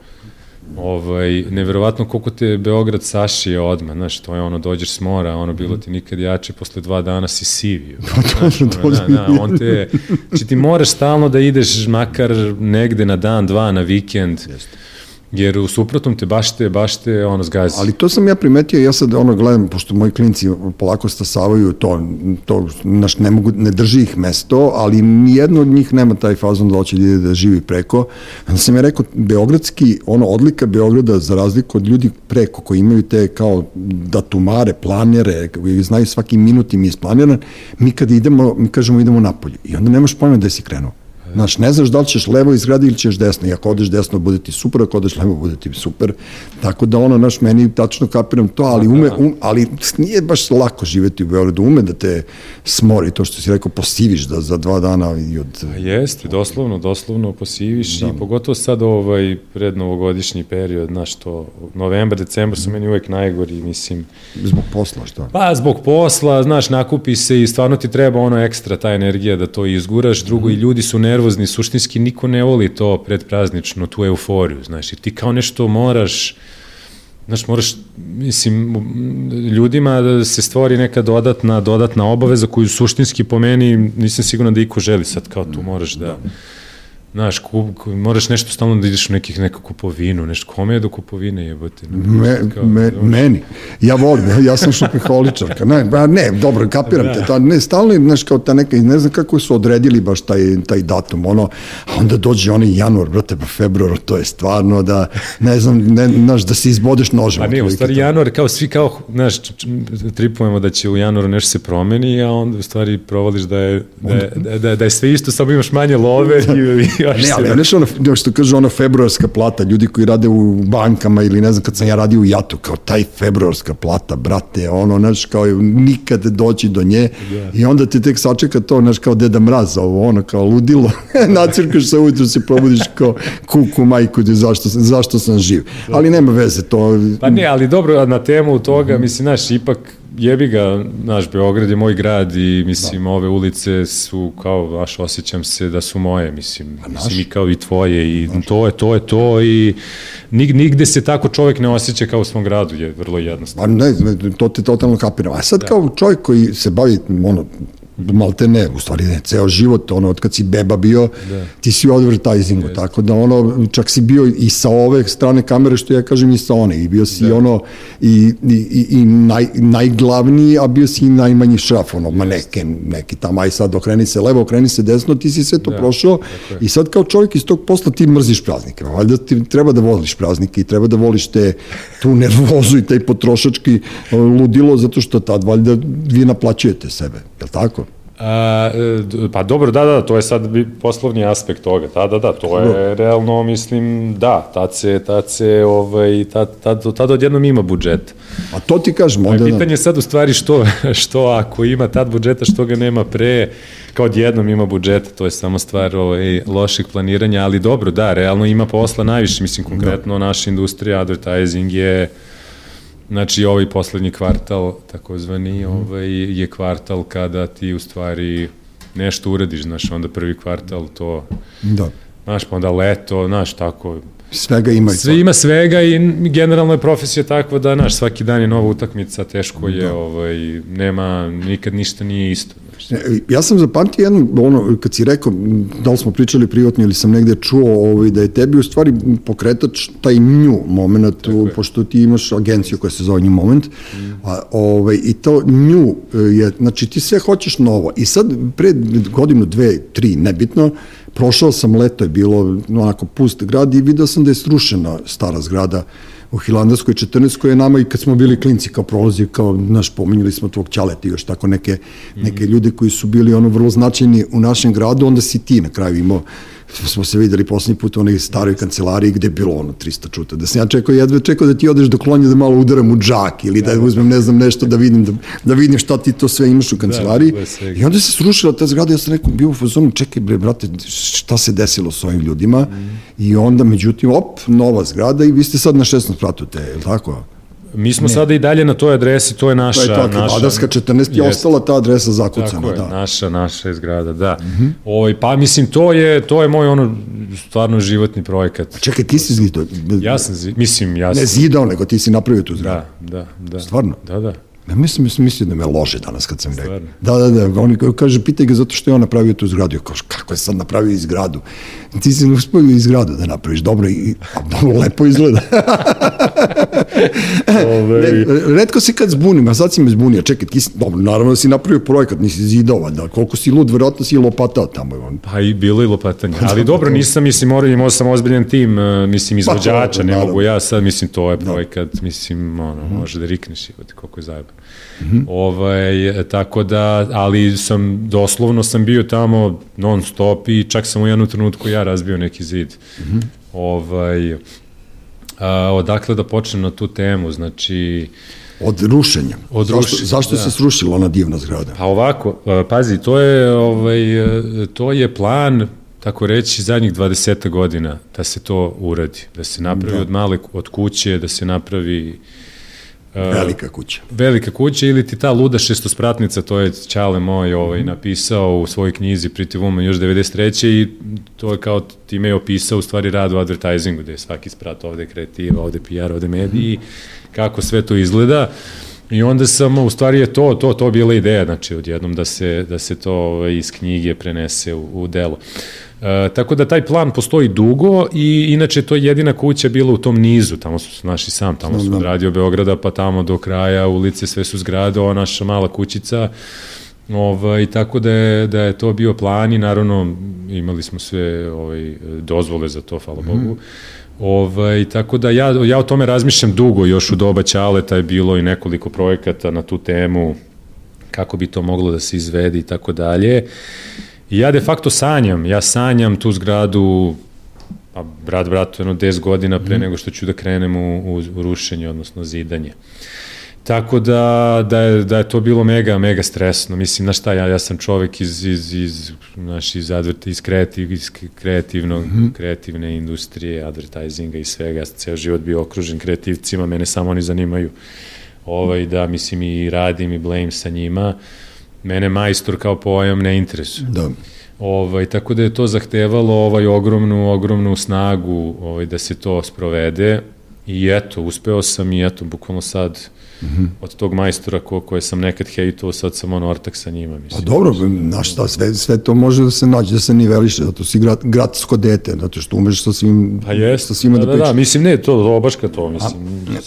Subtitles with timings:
[0.77, 5.53] ovaj, neverovatno koliko te Beograd sašije odmah, znaš, to je ono, dođeš s mora, ono,
[5.53, 7.97] bilo ti nikad jače, posle dva dana si sivio.
[8.15, 9.89] Pa znaš, ono, da, da, on te,
[10.29, 14.77] znači ti moraš stalno da ideš makar negde na dan, dva, na vikend, Jeste
[15.31, 17.75] Jer u suprotnom te baš te, baš te ono zgazi.
[17.79, 22.07] Ali to sam ja primetio, ja sad ono gledam, pošto moji klinci polako stasavaju to,
[22.45, 26.69] to naš, ne, mogu, ne drži ih mesto, ali nijedno od njih nema taj fazon
[26.69, 28.05] da hoće da, da živi preko.
[28.47, 33.01] Onda sam ja rekao, beogradski, ono odlika Beograda za razliku od ljudi preko koji imaju
[33.01, 33.63] te kao
[34.05, 35.49] datumare, planere,
[35.81, 37.39] znaju svaki minut im je isplaniran,
[37.79, 40.91] mi kad idemo, mi kažemo idemo napolje i onda nemaš pojma da si krenuo.
[41.33, 43.47] Znaš, ne znaš da li ćeš levo iz grada ili ćeš desno.
[43.47, 46.13] I ako odeš desno, bude ti super, ako odeš levo, bude ti super.
[46.61, 50.85] Tako da ono, naš, meni tačno kapiram to, ali, ume, um, ali nije baš lako
[50.85, 51.63] živeti u Beogradu.
[51.63, 52.23] Ume da te
[52.63, 55.65] smori, to što si rekao, posiviš da za dva dana i od...
[55.73, 58.07] A jeste, doslovno, doslovno posiviš da.
[58.07, 64.05] i pogotovo sad ovaj prednovogodišnji period, znaš, to novembar, decembar su meni uvek najgori, mislim.
[64.35, 65.29] Zbog posla, šta?
[65.31, 69.47] Pa, zbog posla, znaš, nakupi se i stvarno ti treba ono ekstra, ta energija da
[69.47, 70.51] to izguraš, drugo mm.
[70.51, 75.15] i ljudi su nervozni nervozni, suštinski niko ne voli to predpraznično, tu euforiju, znaš, ti
[75.15, 76.35] kao nešto moraš,
[77.27, 78.73] znaš, moraš, mislim,
[79.53, 84.61] ljudima da se stvori neka dodatna, dodatna obaveza koju suštinski po meni nisam siguran da
[84.61, 86.17] iko želi sad, kao tu moraš da,
[87.13, 90.79] Znaš, ku, ku, moraš nešto stalno da ideš u nekih neku kupovinu, nešto, kome je
[90.79, 91.87] do kupovine jebote?
[91.89, 93.41] Me, Kao, me, meni.
[93.81, 95.65] Ja volim, ja sam šopiholičarka.
[95.65, 97.13] Ne, ba, ne, dobro, kapiram Da.
[97.13, 97.25] te.
[97.25, 100.39] Ta, ne, stalno je, znaš, kao ta neka, ne znam kako su odredili baš taj,
[100.67, 101.49] taj datum, ono,
[101.85, 105.07] a onda dođe onaj januar, brate, pa februar, to je stvarno da,
[105.39, 107.43] ne znam, ne, znaš, da se izbodeš nožem.
[107.43, 109.35] Pa ne, u stvari januar, kao svi kao, znaš,
[110.15, 113.85] tripujemo da će u januaru nešto se promeni, a onda u stvari provališ da je,
[114.01, 117.23] da je, da, da, da je sve isto, samo imaš manje love i, i još
[117.23, 120.53] Ne, ali ja nešto ono, ono što kaže ona februarska plata, ljudi koji rade u
[120.63, 124.69] bankama ili ne znam kad sam ja radio u Jatu, kao taj februarska plata, brate,
[124.69, 127.09] ono, znaš, kao nikad doći do nje.
[127.53, 130.91] I onda te tek sačeka to, znaš, kao deda mraz, ovo, ono, kao ludilo,
[131.37, 133.15] nacirkaš se ujutru, se probudiš kao
[133.45, 135.63] kuku majku, zašto, zašto sam živ.
[135.91, 136.99] Ali nema veze, to...
[137.19, 139.77] Pa ne, ali dobro, na temu toga, mislim, znaš, ipak
[140.17, 145.43] jebi ga, naš Beograd je moj grad i mislim, ove ulice su kao, baš osjećam
[145.43, 149.05] se da su moje, mislim, mislim i kao i tvoje i to je, to je
[149.05, 149.73] to i
[150.31, 153.79] nig, nigde se tako čovek ne osjeća kao u svom gradu, je vrlo jednostavno.
[153.79, 153.93] Pa ne,
[154.37, 155.33] to te totalno kapiram.
[155.33, 157.45] A sad kao čovjek koji se bavi, ono,
[158.13, 161.45] malte ne, u stvari ne, ceo život, ono, od kad si beba bio, da.
[161.61, 165.77] ti si u advertisingu, tako da ono, čak si bio i sa ove strane kamere,
[165.77, 167.35] što ja kažem, i sa one, i bio si da.
[167.35, 167.61] ono,
[168.01, 172.65] i, i, i, i naj, najglavniji, a bio si i najmanji šraf, ono, ma neke,
[172.85, 175.77] neki tamo, aj sad okreni se levo, okreni se desno, ti si sve to da.
[175.77, 176.19] prošao,
[176.61, 180.15] i sad kao čovjek iz tog posla ti mrziš praznike, valjda ti treba da voliš
[180.15, 181.53] praznike i treba da voliš te,
[182.01, 183.79] tu nervozu i taj potrošački
[184.11, 185.77] ludilo, zato što tad valjda
[186.11, 187.85] vi naplaćujete sebe, je li tako?
[188.23, 192.19] A, e, pa dobro, da, da, to je sad bi- poslovni aspekt toga, da, da,
[192.19, 197.45] da, to je realno, mislim, da, tad se, tad se, ovaj, tad, tad, tad odjednom
[197.45, 198.15] ima budžet.
[198.53, 199.45] A to ti kažem, onda...
[199.45, 200.65] pitanje je sad u stvari što,
[201.01, 203.49] što ako ima tad budžeta, što ga nema pre,
[203.93, 208.45] kao odjednom ima budžeta, to je samo stvar ovaj, loših planiranja, ali dobro, da, realno
[208.45, 212.09] ima posla najviše, mislim, konkretno naša industrija, advertising je,
[213.11, 218.49] Znači, ovaj poslednji kvartal, takozvani, ovaj, je kvartal kada ti u stvari
[218.95, 221.27] nešto uradiš, znaš, onda prvi kvartal to,
[221.61, 221.89] Da.
[222.23, 223.99] znaš, pa onda leto, znaš, tako,
[224.31, 228.41] Svega ima i sve ima svega i generalno je profesija takva da, znaš, svaki dan
[228.41, 229.93] je nova utakmica, teško je, Da.
[229.93, 230.35] ovaj,
[230.69, 232.55] nema, nikad ništa nije isto.
[232.91, 235.33] E, Ja sam zapamtio jedno, ono, kad si rekao,
[235.83, 238.93] da li smo pričali privatno ili sam negde čuo ovaj, da je tebi u stvari
[239.25, 243.65] pokretač taj nju moment, u, pošto ti imaš agenciju koja se zove nju moment,
[244.23, 247.91] a, ovaj, i to nju e, je, znači ti sve hoćeš novo.
[247.97, 248.73] I sad, pre
[249.11, 250.71] godinu, dve, tri, nebitno,
[251.13, 255.41] prošao sam leto, je bilo onako pust grad i video sam da je srušena stara
[255.41, 255.85] zgrada
[256.31, 259.89] u Hilandarskoj 14 koja je nama i kad smo bili klinci kao prolazi, kao, znaš,
[259.89, 261.77] pominjali smo tvog ćaleta i još tako neke,
[262.15, 265.69] neke ljude koji su bili ono vrlo značajni u našem gradu, onda si ti na
[265.69, 266.21] kraju imao
[266.73, 270.35] smo se videli poslednji put u onoj staroj kancelariji gde je bilo ono 300 čuta.
[270.35, 272.97] Da sam ja čekao, jedva čekao da ti odeš do klonja da malo udaram u
[272.97, 275.11] džak ili da uzmem ne znam nešto da vidim, da,
[275.43, 277.31] da vidim šta ti to sve imaš u kancelariji.
[277.31, 277.79] bez svega.
[277.79, 280.67] I onda se srušila ta zgrada, ja sam rekao, bio u fazonu, čekaj bre, brate,
[280.87, 282.67] šta se desilo s ovim ljudima?
[283.17, 286.75] I onda, međutim, op, nova zgrada i vi ste sad na 16 pratu te, je
[286.75, 287.23] li tako?
[287.73, 289.85] Mi smo sada i dalje na toj adresi, to je naša...
[289.85, 292.87] To je to, naša, Vadarska 14 je ostala ta adresa zakucana, Tako je, da.
[292.87, 294.37] naša, naša je zgrada, da.
[294.41, 294.71] Mm -hmm.
[294.85, 296.95] Ovaj, pa mislim, to je, to je moj ono,
[297.47, 298.79] stvarno životni projekat.
[298.79, 299.65] Čekaj, ti si zidao,
[300.01, 302.85] Ja sam, zi- mislim, ja ne sam, zidao, nego ti si napravio tu zgradu.
[302.99, 303.59] da, da, da.
[303.59, 303.95] Stvarno?
[304.07, 304.33] Da, da.
[304.69, 306.79] Ja mislim, mislim, mislio da me lože danas kad sam rekao.
[307.01, 309.75] Da, da, da, oni kaže, pitaj ga zato što je on napravio tu zgradu.
[309.75, 311.39] Ja kao, kako je sad napravio zgradu?
[312.01, 315.41] Ti si uspio i zgradu da napraviš, dobro, i, a dobro, lepo izgleda.
[317.67, 321.01] Ove, Ne, redko se kad zbunim, a sad si me zbunio, čekaj, ti si, dobro,
[321.01, 325.19] naravno da si napravio projekat, nisi zidao, da, koliko si lud, verovatno si lopatao tamo.
[325.31, 326.33] Pa i bilo i lopatanje.
[326.41, 330.27] Ali dobro, nisam, mislim, morao, imao sam ozbiljan tim, eh, mislim, izvođača, ne naravno.
[330.27, 334.23] mogu ja sad, mislim, to je projekat, mislim, ono, može da rikneš, jebote, koliko je
[334.23, 334.53] zajeban.
[335.27, 341.07] ovaj, tako da, ali sam, doslovno sam bio tamo non stop i čak sam u
[341.07, 342.73] jednu trenutku ja razbio neki zid.
[343.53, 344.37] Ovaj,
[345.39, 348.09] a, odakle da počnem na tu temu, znači,
[348.59, 349.37] Od rušenja.
[349.51, 350.41] Od zašto, rušenja, zašto da.
[350.41, 351.73] se srušila ona divna zgrada?
[351.77, 352.37] Pa ovako,
[352.69, 353.99] pazi, to je, ovaj,
[354.73, 355.67] to je plan,
[355.99, 360.01] tako reći, zadnjih 20 godina da se to uradi, da se napravi Da.
[360.01, 362.19] od male, od kuće, da se napravi
[363.15, 364.01] Velika kuća.
[364.11, 368.91] velika kuća ili ti ta luda šestospratnica, to je Ćale moj ovaj, napisao u svojoj
[368.91, 370.67] knjizi Pretty Woman još 93.
[370.67, 370.87] i
[371.35, 374.83] to je kao time je opisao u stvari rad u advertisingu, da je svaki sprat
[374.83, 376.79] ovde kreativa, ovde PR, ovde mediji,
[377.31, 378.51] kako sve to izgleda.
[379.09, 382.65] I onda sam, u stvari je to, to, to bila ideja, znači odjednom da se,
[382.69, 385.37] da se to ovaj, iz knjige prenese u, u delo.
[386.01, 389.97] E, tako da taj plan postoji dugo i inače to je jedina kuća bila u
[389.97, 393.87] tom nizu, tamo su naši sam, tamo su od radio Beograda pa tamo do kraja
[393.87, 396.29] ulice sve su zgrade, ova naša mala kućica
[397.13, 400.15] Ovaj, tako da je, da je to bio plan i naravno
[400.49, 403.31] imali smo sve ovaj, dozvole za to, hvala mm -hmm.
[403.31, 403.57] Bogu.
[404.19, 408.37] Ovaj, tako da ja, ja o tome razmišljam dugo, još u doba Ćaleta je bilo
[408.37, 410.35] i nekoliko projekata na tu temu,
[411.11, 413.45] kako bi to moglo da se izvedi i tako dalje.
[414.31, 417.15] I ja de facto sanjam, ja sanjam tu zgradu
[417.93, 419.81] pa brat bratu jedno 10 godina pre mm.
[419.81, 422.73] nego što ću da krenem u, u, u rušenje, odnosno zidanje.
[423.63, 426.75] Tako da, da, je, da je to bilo mega, mega stresno.
[426.75, 430.91] Mislim, znaš šta, ja, ja sam čovek iz, iz, iz, znaš, iz, advert, iz, kreativ,
[430.91, 432.33] iz kreativnog, mm -hmm.
[432.33, 434.79] kreativne industrije, advertisinga i svega.
[434.79, 437.69] Ja sam ceo život bio okružen kreativcima, mene samo oni zanimaju.
[438.45, 441.13] Ovaj, da, mislim, i radim i blame sa njima.
[441.83, 443.87] Mene majstor kao pojam ne interesuje.
[443.89, 444.09] Da.
[444.59, 450.21] Ovaj, tako da je to zahtevalo ovaj ogromnu, ogromnu snagu ovaj, da se to sprovede
[450.67, 452.99] i eto, uspeo sam i eto, bukvalno sad
[453.41, 453.67] mm -hmm.
[453.81, 457.19] od tog majstora ko, koje sam nekad hejtovao, sad sam on ortak sa njima.
[457.19, 457.43] Mislim.
[457.45, 457.73] Pa dobro,
[458.09, 461.19] znaš šta, sve, sve to može da se nađe, da se niveliše, zato si grat,
[461.23, 464.53] gradsko dete, zato što umeš sa svim, pa jest, sa svima da, da, da, da,
[464.53, 466.11] mislim, ne, to robaška to, mislim.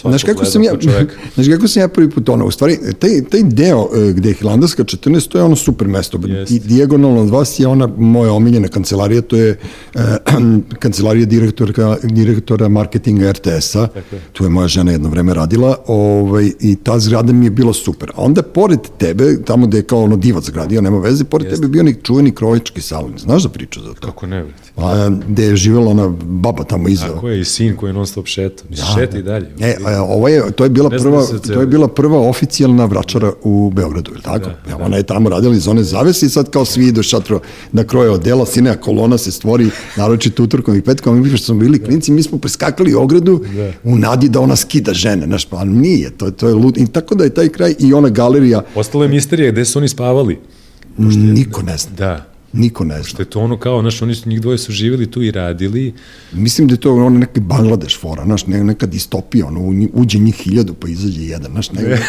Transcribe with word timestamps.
A, 0.05 0.09
znaš 0.09 0.23
kako 0.23 0.45
sam 0.45 0.63
ja, 0.63 0.73
znaš 1.35 1.47
kako 1.47 1.67
sam 1.67 1.81
ja 1.81 1.87
prvi 1.87 2.09
put 2.09 2.29
ono, 2.29 2.45
u 2.45 2.51
stvari, 2.51 2.77
taj, 2.99 3.23
taj 3.31 3.43
deo 3.43 3.89
e, 3.95 4.13
gde 4.13 4.29
je 4.29 4.35
Hilandarska 4.35 4.83
14, 4.83 5.27
to 5.27 5.37
je 5.37 5.43
ono 5.43 5.55
super 5.55 5.87
mesto, 5.87 6.19
i 6.49 6.59
dijagonalno 6.59 7.21
od 7.21 7.29
vas 7.29 7.59
je 7.59 7.67
ona 7.67 7.87
moja 7.97 8.33
omiljena 8.33 8.67
kancelarija, 8.67 9.21
to 9.21 9.37
je 9.37 9.57
uh, 9.95 10.01
kancelarija 10.83 11.25
direktora, 11.25 11.97
direktora 12.03 12.67
marketinga 12.67 13.31
RTS-a, 13.31 13.87
tu 14.33 14.43
je 14.43 14.49
moja 14.49 14.67
žena 14.67 14.91
jedno 14.91 15.09
vreme 15.09 15.33
radila, 15.33 15.77
ovaj, 15.87 16.51
i 16.71 16.75
ta 16.75 16.99
zgrada 16.99 17.33
mi 17.33 17.45
je 17.45 17.49
bila 17.49 17.73
super. 17.73 18.11
A 18.15 18.21
onda 18.21 18.41
pored 18.41 18.79
tebe, 18.97 19.37
tamo 19.45 19.67
gde 19.67 19.77
je 19.77 19.83
kao 19.83 20.03
ono 20.03 20.15
divac 20.17 20.49
gradio, 20.49 20.81
nema 20.81 20.99
veze, 20.99 21.23
pored 21.23 21.45
Jeste. 21.45 21.55
tebe 21.55 21.65
je 21.65 21.69
bio 21.69 21.83
nek 21.83 22.03
čuveni 22.03 22.31
krojički 22.31 22.81
salon. 22.81 23.13
Znaš 23.17 23.43
za 23.43 23.49
priču 23.49 23.81
za 23.81 23.93
to? 23.93 24.07
Kako 24.07 24.27
ne, 24.27 24.43
vrati. 24.43 24.71
A, 24.77 25.09
gde 25.27 25.43
je 25.43 25.55
živela 25.55 25.91
ona 25.91 26.07
baba 26.23 26.63
tamo 26.63 26.87
iza. 26.87 27.07
Tako 27.07 27.29
je, 27.29 27.41
i 27.41 27.45
sin 27.45 27.75
koji 27.77 27.89
je 27.89 27.93
non 27.93 28.07
stop 28.07 28.27
šeta. 28.27 28.63
Mislim, 28.69 28.87
da, 28.87 29.01
šeta 29.01 29.11
da. 29.11 29.19
i 29.19 29.23
dalje. 29.23 29.47
E, 29.59 29.75
a, 29.85 30.01
ovo 30.01 30.27
je, 30.27 30.51
to 30.51 30.63
je 30.63 30.69
bila 30.69 30.89
prva, 30.89 31.25
da 31.31 31.53
to 31.53 31.61
je 31.61 31.67
bila 31.67 31.87
prva 31.87 32.19
oficijalna 32.29 32.85
vračara 32.85 33.31
u 33.43 33.71
Beogradu, 33.73 34.11
ili 34.11 34.21
tako? 34.21 34.39
Da, 34.39 34.71
ja, 34.71 34.77
da. 34.77 34.83
Ona 34.85 34.97
je 34.97 35.03
tamo 35.03 35.29
radila 35.29 35.55
iz 35.55 35.67
one 35.67 35.83
zavese 35.83 36.25
i 36.25 36.29
sad 36.29 36.49
kao 36.49 36.65
svi 36.65 36.87
idu 36.87 37.03
šatro 37.03 37.39
da 37.71 37.83
kroje 37.83 38.09
odela, 38.09 38.45
sine, 38.45 38.77
kolona 38.81 39.17
se 39.17 39.31
stvori, 39.31 39.69
naročito 39.97 40.43
utorkom 40.43 40.75
i 40.75 40.81
petkom, 40.81 41.21
mi 41.21 41.29
što 41.29 41.37
smo 41.37 41.55
bili 41.55 41.83
klinci, 41.83 42.11
mi 42.11 42.23
smo 42.23 42.37
preskakali 42.37 42.93
ogradu 42.93 43.41
da. 43.55 43.71
u 43.83 43.97
nadi 43.97 44.29
da 44.29 44.39
ona 44.39 44.55
skida 44.55 44.93
žene, 44.93 45.25
znaš, 45.25 45.45
pa 45.45 45.63
nije, 45.63 46.09
to, 46.09 46.31
to 46.31 46.47
je 46.47 46.54
lud, 46.57 46.77
i 46.77 46.87
tako 46.87 47.15
da 47.15 47.23
je 47.23 47.33
taj 47.33 47.49
kraj 47.49 47.75
i 47.79 47.93
ona 47.93 48.09
galerija. 48.09 48.61
Ostalo 48.75 49.03
je 49.03 49.09
misterija 49.09 49.51
gde 49.51 49.65
su 49.65 49.79
oni 49.79 49.87
spavali. 49.87 50.39
Pošto 50.97 51.19
Niko 51.19 51.61
ne 51.61 51.77
zna. 51.77 51.95
Da. 51.97 52.34
Niko 52.55 52.83
ne 52.83 52.95
zna. 52.95 53.03
Što 53.03 53.21
je 53.21 53.25
to 53.25 53.39
ono 53.39 53.59
kao, 53.59 53.81
znaš, 53.81 54.01
oni 54.01 54.15
su, 54.15 54.29
njih 54.29 54.41
dvoje 54.41 54.57
su 54.57 54.71
živjeli 54.71 55.11
tu 55.11 55.21
i 55.23 55.31
radili. 55.31 55.93
Mislim 56.31 56.67
da 56.67 56.73
je 56.73 56.79
to 56.79 56.93
ono 56.93 57.09
neki 57.09 57.39
Bangladeš 57.39 57.99
fora, 57.99 58.23
znaš, 58.25 58.47
ne, 58.47 58.63
neka 58.63 58.85
distopija, 58.85 59.45
ono, 59.47 59.89
uđe 59.93 60.19
njih 60.19 60.35
hiljadu 60.35 60.73
pa 60.73 60.87
izađe 60.87 61.21
jedan, 61.21 61.51
znaš, 61.51 61.71
ne, 61.73 61.99